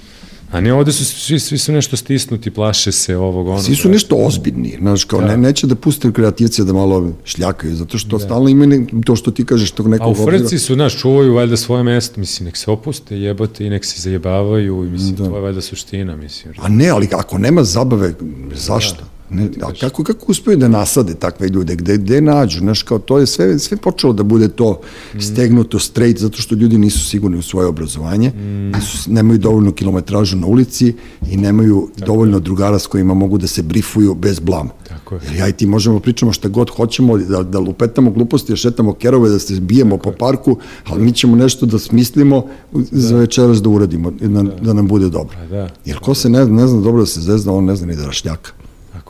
A 0.54 0.60
ne, 0.60 0.72
ovde 0.72 0.92
su 0.92 1.04
svi, 1.04 1.38
svi 1.38 1.58
su 1.58 1.72
nešto 1.72 1.96
stisnuti, 1.96 2.50
plaše 2.50 2.92
se 2.92 3.16
ovog, 3.16 3.48
onog. 3.48 3.62
Svi 3.62 3.74
su 3.74 3.88
nešto 3.88 4.16
ozbiljni, 4.16 4.76
znaš, 4.78 5.04
kao 5.04 5.20
da. 5.20 5.26
ne, 5.26 5.36
neće 5.36 5.66
da 5.66 5.74
puste 5.74 6.12
kreativce 6.12 6.64
da 6.64 6.72
malo 6.72 7.12
šljakaju, 7.24 7.74
zato 7.76 7.98
što 7.98 8.18
da. 8.18 8.24
stalno 8.24 8.48
imaju 8.48 8.86
to 9.06 9.16
što 9.16 9.30
ti 9.30 9.44
kažeš, 9.44 9.70
tog 9.70 9.88
nekog... 9.88 10.06
A 10.06 10.10
u 10.10 10.26
Frci 10.26 10.58
su, 10.58 10.74
znaš, 10.74 10.98
čuvaju 11.00 11.34
valjda 11.34 11.56
svoje 11.56 11.82
mesto, 11.82 12.20
mislim, 12.20 12.46
nek 12.46 12.56
se 12.56 12.70
opuste, 12.70 13.18
jebote 13.18 13.66
i 13.66 13.70
nek 13.70 13.84
se 13.84 14.00
zajebavaju, 14.00 14.84
i 14.84 14.90
mislim, 14.90 15.16
da. 15.16 15.28
to 15.28 15.36
je 15.36 15.42
valjda 15.42 15.60
suština, 15.60 16.16
mislim. 16.16 16.54
A 16.58 16.68
ne, 16.68 16.88
ali 16.88 17.08
ako 17.12 17.38
nema 17.38 17.64
zabave, 17.64 18.14
zašto? 18.54 19.02
Da. 19.02 19.13
Ne, 19.30 19.48
a 19.62 19.72
kako, 19.80 20.04
kako 20.04 20.26
uspeju 20.28 20.56
da 20.56 20.68
nasade 20.68 21.14
takve 21.14 21.48
ljude, 21.48 21.76
gde, 21.76 21.96
gde 21.96 22.20
nađu, 22.20 22.58
znaš, 22.58 22.82
kao 22.82 22.98
to 22.98 23.18
je 23.18 23.26
sve, 23.26 23.58
sve 23.58 23.76
počelo 23.76 24.12
da 24.12 24.22
bude 24.22 24.48
to 24.48 24.80
mm. 25.14 25.20
stegnuto 25.20 25.78
straight, 25.78 26.20
zato 26.20 26.42
što 26.42 26.54
ljudi 26.54 26.78
nisu 26.78 26.98
sigurni 27.08 27.38
u 27.38 27.42
svoje 27.42 27.66
obrazovanje, 27.66 28.28
mm. 28.28 28.70
nisu, 28.70 29.12
nemaju 29.12 29.38
dovoljno 29.38 29.72
kilometražu 29.72 30.36
na 30.36 30.46
ulici 30.46 30.94
i 31.30 31.36
nemaju 31.36 31.88
Tako 31.94 32.06
dovoljno 32.06 32.36
je. 32.36 32.40
drugara 32.40 32.78
s 32.78 32.86
kojima 32.86 33.14
mogu 33.14 33.38
da 33.38 33.46
se 33.46 33.62
brifuju 33.62 34.14
bez 34.14 34.40
blama. 34.40 34.70
Tako 34.88 35.14
je. 35.14 35.20
Jer 35.24 35.36
ja 35.36 35.48
i 35.48 35.52
ti 35.52 35.66
možemo 35.66 35.98
da 35.98 36.02
pričamo 36.02 36.32
šta 36.32 36.48
god 36.48 36.70
hoćemo, 36.70 37.18
da, 37.18 37.42
da 37.42 37.58
lupetamo 37.58 38.10
gluposti, 38.10 38.52
da 38.52 38.56
šetamo 38.56 38.92
kerove, 38.92 39.30
da 39.30 39.38
se 39.38 39.60
bijemo 39.60 39.96
Tako 39.96 40.10
po 40.10 40.16
parku, 40.18 40.58
ali 40.86 41.02
mi 41.02 41.12
ćemo 41.12 41.36
nešto 41.36 41.66
da 41.66 41.78
smislimo 41.78 42.46
da. 42.72 42.80
za 42.90 43.16
večeras 43.16 43.62
da 43.62 43.68
uradimo, 43.68 44.10
da, 44.10 44.42
da. 44.42 44.42
da 44.42 44.72
nam 44.72 44.86
bude 44.86 45.08
dobro. 45.08 45.36
Da. 45.50 45.68
Jer 45.84 45.98
ko 45.98 46.14
se 46.14 46.28
ne, 46.28 46.46
ne 46.46 46.66
zna 46.66 46.80
dobro 46.80 47.02
da 47.02 47.06
se 47.06 47.20
zezna, 47.20 47.52
on 47.52 47.64
ne 47.64 47.76
zna 47.76 47.86
ni 47.86 47.96
da 47.96 48.06
rašljaka. 48.06 48.63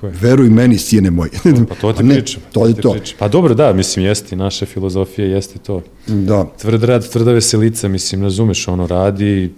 Tako 0.05 0.27
je. 0.27 0.31
Veruj 0.31 0.51
meni, 0.51 0.79
sine 0.79 1.11
moj. 1.11 1.29
Pa 1.69 1.75
to 1.75 1.93
ti 1.93 2.03
ne, 2.05 2.15
pričam. 2.15 2.43
To 2.53 2.67
je 2.67 2.75
to. 2.75 2.93
Pričam. 2.93 3.17
Pa 3.19 3.29
dobro, 3.29 3.55
da, 3.55 3.73
mislim, 3.73 4.05
jeste, 4.05 4.37
naša 4.37 4.67
filozofija 4.67 5.27
jeste 5.27 5.59
to. 5.59 5.83
Da. 6.07 6.47
Tvrd 6.61 6.85
rad, 6.85 7.11
tvrda 7.11 7.33
veselica, 7.33 7.89
mislim, 7.89 8.23
razumeš, 8.23 8.69
ono, 8.69 8.87
radi, 8.87 9.51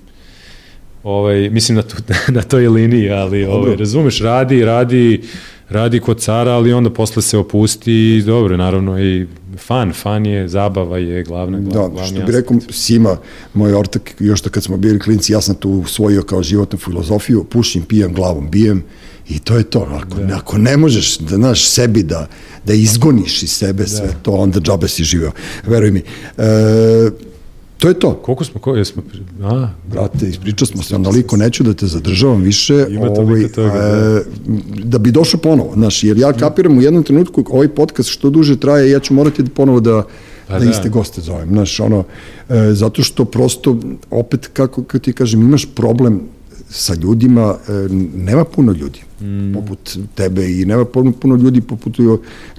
ovaj, 1.02 1.50
mislim 1.50 1.76
na, 1.76 1.82
tu, 1.82 1.96
na 2.36 2.42
toj 2.42 2.68
liniji, 2.68 3.10
ali 3.10 3.44
ovaj, 3.44 3.76
razumeš, 3.76 4.20
radi, 4.20 4.64
radi, 4.64 5.22
radi 5.68 6.00
kod 6.00 6.20
cara, 6.20 6.52
ali 6.52 6.72
onda 6.72 6.90
posle 6.90 7.22
se 7.22 7.38
opusti 7.38 7.92
i 7.92 8.22
dobro, 8.22 8.56
naravno 8.56 9.00
i 9.02 9.26
fan, 9.58 9.92
fan 9.92 10.26
je, 10.26 10.48
zabava 10.48 10.98
je 10.98 11.22
glavna, 11.22 11.60
glavna 11.60 12.00
Da, 12.00 12.06
što 12.06 12.26
bi 12.26 12.32
rekao 12.32 12.56
Sima, 12.70 13.16
moj 13.54 13.74
ortak, 13.74 14.14
još 14.18 14.42
da 14.42 14.50
kad 14.50 14.62
smo 14.62 14.76
bili 14.76 14.98
klinci, 14.98 15.32
ja 15.32 15.40
sam 15.40 15.54
tu 15.54 15.70
usvojio 15.70 16.22
kao 16.22 16.42
životnu 16.42 16.78
filozofiju, 16.78 17.44
pušim, 17.44 17.82
pijem, 17.82 18.14
glavom 18.14 18.50
bijem, 18.50 18.84
I 19.28 19.38
to 19.38 19.56
je 19.56 19.62
to. 19.62 19.88
Ako, 20.02 20.20
da. 20.20 20.36
ako 20.36 20.58
ne 20.58 20.76
možeš 20.76 21.18
da 21.18 21.36
znaš 21.36 21.68
sebi 21.68 22.02
da, 22.02 22.28
da 22.64 22.72
izgoniš 22.72 23.42
iz 23.42 23.50
sebe 23.50 23.82
da. 23.82 23.88
sve 23.88 24.14
to, 24.22 24.32
onda 24.32 24.60
džabe 24.60 24.88
si 24.88 25.04
živeo. 25.04 25.32
Veruj 25.66 25.90
mi. 25.90 26.02
E, 26.38 27.10
To 27.78 27.88
je 27.88 27.94
to. 27.94 28.14
Koliko 28.14 28.44
smo, 28.44 28.60
ko, 28.60 28.76
jesmo, 28.76 29.02
a, 29.42 29.68
brate, 29.90 30.28
ispričao 30.28 30.66
smo 30.66 30.82
se 30.82 30.94
onoliko, 30.94 31.36
neću 31.36 31.64
da 31.64 31.74
te 31.74 31.86
zadržavam 31.86 32.40
više, 32.40 32.86
Ima 32.90 33.10
ovaj, 33.10 33.48
toga, 33.48 33.68
da. 33.68 34.16
E, 34.16 34.22
da 34.84 34.98
bi 34.98 35.12
došao 35.12 35.40
ponovo, 35.40 35.72
znaš, 35.74 36.04
jer 36.04 36.18
ja 36.18 36.32
kapiram 36.32 36.78
u 36.78 36.82
jednom 36.82 37.02
trenutku, 37.02 37.44
ovaj 37.50 37.68
podcast 37.68 38.08
što 38.08 38.30
duže 38.30 38.56
traje, 38.56 38.90
ja 38.90 39.00
ću 39.00 39.14
morati 39.14 39.42
da 39.42 39.50
ponovo 39.50 39.80
da, 39.80 40.02
pa 40.48 40.58
da, 40.58 40.64
da 40.64 40.70
iste 40.70 40.88
goste 40.88 41.20
zovem, 41.20 41.48
znaš, 41.48 41.80
ono, 41.80 42.04
e, 42.48 42.72
zato 42.72 43.02
što 43.02 43.24
prosto, 43.24 43.76
opet, 44.10 44.46
kako, 44.52 44.82
kako 44.82 44.98
ti 44.98 45.12
kažem, 45.12 45.40
imaš 45.40 45.66
problem 45.74 46.20
sa 46.70 46.94
ljudima, 46.94 47.54
e, 47.68 47.72
nema 48.16 48.44
puno 48.44 48.72
ljudi 48.72 49.00
mm. 49.20 49.54
poput 49.54 49.98
tebe 50.14 50.60
i 50.60 50.64
nema 50.64 50.84
puno, 50.84 51.12
puno 51.12 51.36
ljudi 51.36 51.60
poput 51.60 51.96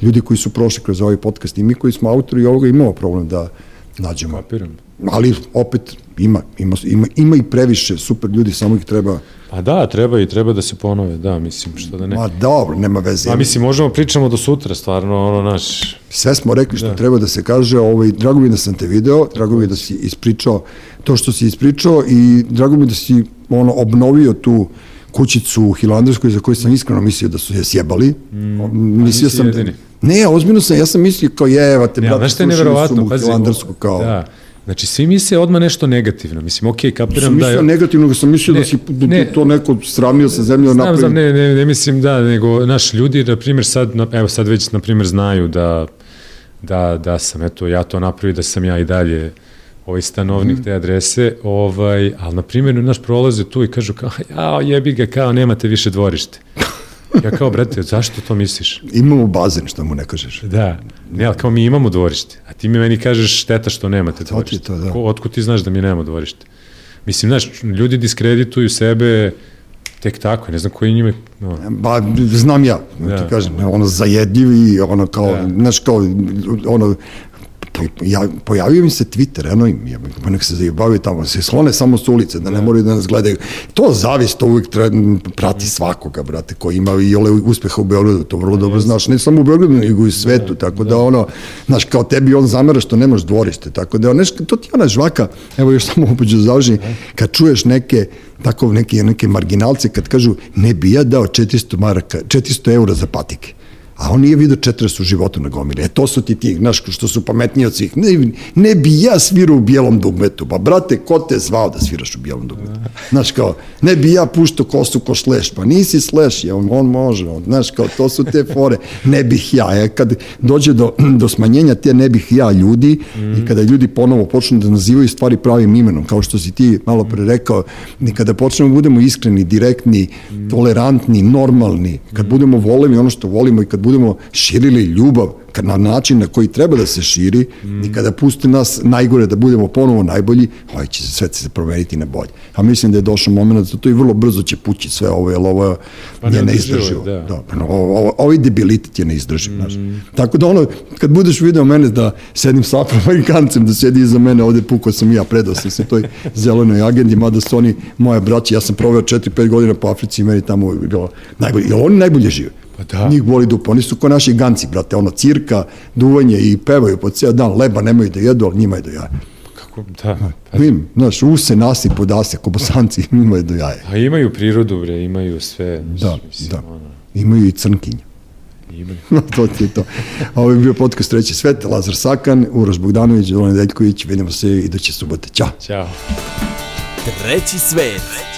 ljudi 0.01 0.21
koji 0.21 0.37
su 0.37 0.49
prošli 0.49 0.83
kroz 0.83 1.01
ovaj 1.01 1.17
podcast 1.17 1.57
i 1.57 1.63
mi 1.63 1.73
koji 1.73 1.93
smo 1.93 2.09
autori 2.09 2.45
ovoga 2.45 2.67
imamo 2.67 2.91
problem 2.91 3.27
da 3.27 3.49
nađemo. 3.97 4.37
Kapiram. 4.37 4.77
Ali 5.11 5.35
opet 5.53 5.97
ima, 6.17 6.41
ima, 6.57 6.75
ima, 6.83 7.07
ima 7.15 7.35
i 7.35 7.43
previše 7.43 7.97
super 7.97 8.29
ljudi, 8.29 8.51
samo 8.51 8.75
ih 8.75 8.85
treba 8.85 9.19
Pa 9.49 9.61
da, 9.61 9.87
treba 9.87 10.19
i 10.21 10.27
treba 10.27 10.53
da 10.53 10.61
se 10.61 10.75
ponove, 10.75 11.17
da, 11.17 11.39
mislim, 11.39 11.77
što 11.77 11.97
da 11.97 12.07
ne. 12.07 12.15
Ma 12.15 12.27
dobro, 12.27 12.75
nema 12.75 12.99
veze. 12.99 13.29
A 13.29 13.35
mislim, 13.35 13.63
možemo 13.63 13.89
pričamo 13.89 14.29
do 14.29 14.37
sutra, 14.37 14.75
stvarno, 14.75 15.27
ono, 15.27 15.41
naš... 15.51 15.95
Sve 16.09 16.35
smo 16.35 16.53
rekli 16.53 16.77
što 16.77 16.87
da. 16.87 16.95
treba 16.95 17.17
da 17.17 17.27
se 17.27 17.43
kaže, 17.43 17.79
ovaj, 17.79 18.11
drago 18.11 18.39
mi 18.39 18.49
da 18.49 18.57
sam 18.57 18.73
te 18.73 18.87
video, 18.87 19.27
drago 19.35 19.57
mi 19.57 19.67
da 19.67 19.75
si 19.75 19.93
ispričao 19.93 20.63
to 21.03 21.17
što 21.17 21.31
si 21.31 21.47
ispričao 21.47 22.03
i 22.07 22.43
drago 22.49 22.75
mi 22.75 22.85
da 22.85 22.93
si 22.93 23.23
ono, 23.49 23.73
obnovio 23.73 24.33
tu 24.33 24.67
kućicu 25.11 25.63
u 25.63 25.73
Hilandarskoj 25.73 26.31
za 26.31 26.39
koju 26.39 26.55
sam 26.55 26.73
iskreno 26.73 27.01
mislio 27.01 27.29
da 27.29 27.37
su 27.37 27.53
je 27.53 27.63
sjebali. 27.63 28.13
Mm, 28.31 29.03
mislio 29.03 29.29
sam 29.29 29.51
da, 29.51 29.63
Ne, 30.01 30.27
ozbiljno 30.27 30.61
sam, 30.61 30.77
ja 30.77 30.85
sam 30.85 31.01
mislio 31.01 31.29
kao 31.35 31.47
je, 31.47 31.73
evo 31.73 31.87
te, 31.87 32.01
brate, 32.01 32.29
slušali 32.29 32.87
su 32.87 32.95
mu 32.95 33.09
Hilandarsku 33.17 33.73
kao... 33.73 33.99
Da. 33.99 34.25
Znači, 34.65 34.87
svi 34.87 35.07
misle 35.07 35.37
odmah 35.37 35.61
nešto 35.61 35.87
negativno. 35.87 36.41
Mislim, 36.41 36.69
okej, 36.69 36.91
okay, 36.91 36.93
kapiram 36.93 37.23
sam 37.23 37.37
da... 37.37 37.45
Sam 37.45 37.51
mislio 37.51 37.61
negativno, 37.61 38.13
sam 38.13 38.29
mislio 38.29 38.53
da 38.53 38.59
ne, 38.59 38.63
da 38.63 38.69
si 38.69 39.07
ne, 39.07 39.31
to 39.33 39.45
neko 39.45 39.77
sramio 39.83 40.29
sa 40.29 40.43
zemljom 40.43 40.77
napravio. 40.77 40.99
Znam, 40.99 41.13
ne, 41.13 41.33
ne, 41.33 41.55
ne 41.55 41.65
mislim 41.65 42.01
da, 42.01 42.21
nego, 42.21 42.65
naš, 42.65 42.93
ljudi, 42.93 43.23
na 43.23 43.35
primjer, 43.35 43.65
sad, 43.65 43.91
evo, 44.11 44.27
sad 44.27 44.47
već, 44.47 44.71
na 44.71 44.79
primjer, 44.79 45.07
znaju 45.07 45.47
da, 45.47 45.87
da, 46.61 46.99
da 47.03 47.19
sam, 47.19 47.41
eto, 47.41 47.67
ja 47.67 47.83
to 47.83 47.99
napravio, 47.99 48.35
da 48.35 48.43
sam 48.43 48.65
ja 48.65 48.79
i 48.79 48.85
dalje 48.85 49.31
ovaj 49.85 50.01
stanovnik 50.01 50.57
mm. 50.57 50.63
te 50.63 50.73
adrese, 50.73 51.35
ovaj, 51.43 52.13
ali 52.19 52.35
na 52.35 52.41
primjer 52.41 52.75
naš 52.75 53.01
prolaze 53.01 53.43
tu 53.43 53.63
i 53.63 53.71
kažu 53.71 53.93
kao, 53.93 54.09
ja 54.35 54.61
jebi 54.61 54.91
ga, 54.91 55.05
kao 55.05 55.33
nemate 55.33 55.67
više 55.67 55.89
dvorište. 55.89 56.39
Ja 57.23 57.31
kao, 57.31 57.49
brate, 57.49 57.81
zašto 57.81 58.21
to 58.27 58.35
misliš? 58.35 58.81
Imamo 58.93 59.27
bazen, 59.27 59.67
što 59.67 59.83
mu 59.83 59.95
ne 59.95 60.05
kažeš. 60.05 60.41
Da, 60.41 60.79
ne, 61.11 61.25
ali 61.25 61.37
kao 61.37 61.49
mi 61.49 61.65
imamo 61.65 61.89
dvorište, 61.89 62.39
a 62.49 62.53
ti 62.53 62.67
mi 62.67 62.79
meni 62.79 62.97
kažeš 62.97 63.41
šteta 63.41 63.69
što 63.69 63.89
nemate 63.89 64.23
dvorište. 64.23 64.67
To, 64.67 64.77
da. 64.77 64.91
Ko, 64.91 65.03
otkud 65.03 65.31
ti 65.31 65.41
znaš 65.41 65.61
da 65.61 65.69
mi 65.69 65.81
nemamo 65.81 66.03
dvorište? 66.03 66.45
Mislim, 67.05 67.29
znaš, 67.29 67.63
ljudi 67.63 67.97
diskredituju 67.97 68.69
sebe 68.69 69.31
tek 69.99 70.19
tako, 70.19 70.51
ne 70.51 70.59
znam 70.59 70.73
koji 70.73 70.93
njime... 70.93 71.13
No. 71.39 71.57
Ba, 71.69 72.01
znam 72.17 72.65
ja, 72.65 72.79
da. 72.99 73.17
ti 73.17 73.29
kažem, 73.29 73.53
ono 73.59 73.85
zajedljivi, 73.85 74.79
ono 74.79 75.07
kao, 75.07 75.31
da. 75.31 75.49
znaš, 75.49 75.79
kao, 75.79 75.95
ono, 76.65 76.95
ja, 78.01 78.27
pojavio 78.45 78.83
mi 78.83 78.89
se 78.89 79.03
Twitter, 79.03 79.51
eno 79.51 79.67
im, 79.67 79.87
ja, 79.87 79.99
pa 80.23 80.29
nek 80.29 80.43
se 80.43 80.55
zajebavaju 80.55 80.99
tamo, 80.99 81.25
se 81.25 81.41
slone 81.41 81.73
samo 81.73 81.97
s 81.97 82.07
ulice, 82.07 82.39
da 82.39 82.49
ne 82.49 82.57
da. 82.57 82.61
moraju 82.61 82.83
da 82.83 82.95
nas 82.95 83.07
gledaju. 83.07 83.37
To 83.73 83.93
zavis, 83.93 84.35
to 84.35 84.45
uvijek 84.45 84.69
treba, 84.69 84.97
prati 85.35 85.67
svakoga, 85.67 86.23
brate, 86.23 86.55
koji 86.55 86.77
ima 86.77 86.91
i 86.91 87.15
ole 87.15 87.31
uspeha 87.31 87.81
u 87.81 87.83
Beogradu, 87.83 88.23
to 88.23 88.37
vrlo 88.37 88.57
dobro 88.57 88.79
znaš, 88.79 89.07
ne 89.07 89.19
samo 89.19 89.41
u 89.41 89.43
Beogradu, 89.43 89.73
nego 89.73 90.05
i 90.05 90.07
u 90.07 90.11
svetu, 90.11 90.53
da, 90.53 90.59
tako 90.59 90.83
da, 90.83 90.89
da 90.89 90.97
ono, 90.97 91.27
znaš, 91.65 91.85
kao 91.85 92.03
tebi 92.03 92.35
on 92.35 92.47
zamera 92.47 92.79
što 92.79 92.95
nemaš 92.95 93.21
dvorište, 93.21 93.71
tako 93.71 93.97
da, 93.97 94.13
neš, 94.13 94.31
to 94.31 94.55
ti 94.55 94.69
ona 94.73 94.87
žvaka, 94.87 95.27
evo 95.57 95.71
još 95.71 95.85
samo 95.85 96.07
upođu 96.13 96.37
završi, 96.37 96.77
kad 97.15 97.31
čuješ 97.31 97.65
neke, 97.65 98.05
tako 98.43 98.73
neke, 98.73 99.03
neke 99.03 99.27
marginalce, 99.27 99.89
kad 99.89 100.07
kažu, 100.07 100.35
ne 100.55 100.73
bi 100.73 100.91
ja 100.91 101.03
dao 101.03 101.23
400 101.23 101.79
maraka, 101.79 102.17
400 102.17 102.73
eura 102.73 102.93
za 102.93 103.07
patike 103.07 103.53
a 103.97 104.11
on 104.11 104.21
nije 104.21 104.35
vidio 104.35 104.55
40 104.55 105.01
u 105.01 105.03
životu 105.03 105.41
na 105.41 105.49
gomili. 105.49 105.81
E, 105.81 105.87
to 105.87 106.07
su 106.07 106.21
ti 106.21 106.35
ti, 106.35 106.55
znaš, 106.55 106.83
što 106.87 107.07
su 107.07 107.25
pametniji 107.25 107.65
od 107.65 107.75
svih. 107.75 107.97
Ne, 107.97 108.31
ne 108.55 108.75
bi 108.75 109.01
ja 109.01 109.19
svirao 109.19 109.57
u 109.57 109.59
bijelom 109.59 109.99
dugmetu. 109.99 110.45
Pa, 110.45 110.57
brate, 110.57 110.97
ko 110.97 111.19
te 111.19 111.39
zvao 111.39 111.69
da 111.69 111.79
sviraš 111.79 112.15
u 112.15 112.19
bijelom 112.19 112.47
dugmetu? 112.47 112.79
Znaš, 113.09 113.31
kao, 113.31 113.55
ne 113.81 113.95
bi 113.95 114.13
ja 114.13 114.25
puštao 114.25 114.65
kosu 114.65 114.99
ko 114.99 115.15
šleš. 115.15 115.51
Pa 115.51 115.65
nisi 115.65 116.01
šleš, 116.01 116.43
je, 116.43 116.53
on, 116.53 116.67
on 116.71 116.85
može. 116.85 117.27
On, 117.29 117.43
znaš, 117.43 117.71
kao, 117.71 117.87
to 117.97 118.09
su 118.09 118.23
te 118.23 118.45
fore. 118.53 118.77
Ne 119.05 119.23
bih 119.23 119.53
ja. 119.53 119.83
E, 119.83 119.89
kad 119.89 120.13
dođe 120.39 120.73
do, 120.73 120.93
do 121.21 121.29
smanjenja 121.29 121.75
te 121.75 121.93
ne 121.93 122.09
bih 122.09 122.27
ja 122.31 122.51
ljudi 122.51 122.99
mm. 123.15 123.33
i 123.33 123.45
kada 123.45 123.61
ljudi 123.61 123.87
ponovo 123.87 124.25
počnu 124.25 124.59
da 124.59 124.69
nazivaju 124.69 125.07
stvari 125.07 125.37
pravim 125.37 125.75
imenom, 125.75 126.05
kao 126.05 126.21
što 126.21 126.39
si 126.39 126.51
ti 126.51 126.79
malo 126.85 127.03
pre 127.03 127.25
rekao, 127.25 127.63
kada 128.13 128.33
počnemo 128.33 128.69
da 128.69 128.75
budemo 128.75 129.01
iskreni, 129.01 129.43
direktni, 129.43 130.07
tolerantni, 130.49 131.21
normalni, 131.21 131.99
kad 132.13 132.27
budemo 132.29 132.57
voleli 132.57 132.97
ono 132.97 133.09
što 133.09 133.27
volimo 133.27 133.61
i 133.61 133.65
kad 133.65 133.79
budemo 133.87 134.17
širili 134.31 134.83
ljubav 134.83 135.33
na 135.61 135.77
način 135.77 136.19
na 136.19 136.27
koji 136.27 136.47
treba 136.47 136.77
da 136.77 136.85
se 136.85 137.01
širi 137.01 137.47
mm. 137.63 137.83
i 137.83 137.93
kada 137.93 138.11
puste 138.11 138.47
nas 138.47 138.79
najgore 138.83 139.25
da 139.27 139.35
budemo 139.35 139.67
ponovo 139.67 140.03
najbolji, 140.03 140.47
ovaj 140.73 140.87
će 140.87 141.03
se 141.03 141.11
sve 141.11 141.27
se 141.31 141.49
promeniti 141.49 141.97
na 141.97 142.05
bolje. 142.05 142.29
A 142.55 142.63
mislim 142.63 142.91
da 142.91 142.97
je 142.97 143.01
došao 143.01 143.33
moment 143.33 143.71
da 143.71 143.77
to 143.77 143.89
i 143.89 143.93
vrlo 143.93 144.13
brzo 144.13 144.43
će 144.43 144.55
pući 144.57 144.89
sve 144.89 145.09
ovo, 145.09 145.29
jer 145.29 145.39
ovo 145.39 145.77
pa 146.21 146.27
je 146.27 146.43
neizdrživo. 146.43 147.03
Da. 147.03 147.19
Da, 147.19 147.43
pa 147.49 147.63
ovo, 147.63 147.99
ovo, 147.99 148.13
ovaj 148.17 148.37
debilitet 148.37 148.99
je 148.99 149.05
neizdrživ. 149.05 149.53
Mm. 149.53 149.55
Znaš. 149.55 149.73
Tako 150.15 150.37
da 150.37 150.47
ono, 150.47 150.65
kad 150.97 151.09
budeš 151.09 151.41
video 151.41 151.65
mene 151.65 151.89
da 151.89 152.15
sedim 152.33 152.63
sa 152.63 152.81
afroamerikancem, 152.81 153.65
da 153.65 153.73
sedi 153.73 154.01
iza 154.01 154.19
mene, 154.19 154.43
ovde 154.43 154.61
pukao 154.61 154.93
sam 154.93 155.11
i 155.11 155.15
ja, 155.15 155.23
predao 155.23 155.55
sam 155.55 155.71
se 155.71 155.83
toj 155.83 156.03
zelenoj 156.35 156.81
agendi, 156.81 157.15
mada 157.15 157.41
su 157.41 157.57
oni 157.57 157.75
moja 157.97 158.19
braća, 158.19 158.55
ja 158.55 158.61
sam 158.61 158.75
proveo 158.75 159.01
4-5 159.01 159.47
godina 159.47 159.73
po 159.73 159.87
Africi 159.87 160.21
i 160.21 160.25
meni 160.25 160.41
tamo 160.41 160.75
bilo 160.75 161.09
najbolje. 161.39 161.67
I 161.67 161.73
oni 161.73 161.97
najbolje 161.97 162.29
žive. 162.29 162.66
Pa 162.77 162.83
da. 162.83 163.07
Njih 163.09 163.23
boli 163.23 163.45
dupo. 163.45 163.71
Oni 163.71 163.81
su 163.81 163.95
ko 163.95 164.09
naši 164.09 164.33
ganci, 164.33 164.67
brate, 164.71 164.95
ono, 164.95 165.09
cirka, 165.09 165.63
duvanje 165.95 166.37
i 166.37 166.57
pevaju 166.57 166.97
po 166.97 167.09
cijel 167.09 167.33
dan, 167.33 167.57
leba 167.57 167.81
nemaju 167.81 168.09
da 168.09 168.19
jedu, 168.19 168.45
ali 168.45 168.57
njima 168.57 168.75
je 168.75 168.81
do 168.81 168.89
jaja. 168.89 169.09
Kako, 169.55 169.83
da. 170.03 170.17
Pa, 170.51 170.63
Im, 170.63 170.87
znaš, 170.95 171.23
use, 171.23 171.55
nasi, 171.55 171.89
podase, 171.97 172.37
ko 172.37 172.49
bosanci, 172.49 173.03
njima 173.11 173.37
je 173.37 173.43
do 173.43 173.55
jaja. 173.55 173.83
A 173.91 173.97
imaju 173.97 174.33
prirodu, 174.33 174.81
bre, 174.81 175.03
imaju 175.03 175.39
sve. 175.39 175.83
Da, 176.01 176.17
mislim, 176.27 176.49
da. 176.49 176.61
Ono. 176.67 176.89
Imaju 177.13 177.45
i 177.45 177.51
crnkinje. 177.51 178.03
Imaju. 178.71 178.97
to 179.35 179.47
ti 179.47 179.63
je 179.63 179.67
to. 179.67 179.83
A 180.33 180.41
ovo 180.41 180.51
je 180.51 180.57
bio 180.57 180.73
podcast 180.73 181.09
Treći 181.09 181.33
svet, 181.33 181.63
Lazar 181.63 181.95
Sakan, 181.95 182.45
Uroš 182.51 182.79
Bogdanović, 182.79 183.27
Dolan 183.27 183.55
Deljković, 183.55 184.05
vidimo 184.05 184.31
se 184.31 184.57
iduće 184.57 184.93
subote. 184.93 185.29
Ćao. 185.29 185.49
Ćao. 185.59 185.87
Treći 187.23 187.59
svet. 187.59 188.36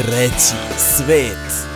Treći 0.00 0.56
svet. 0.78 1.69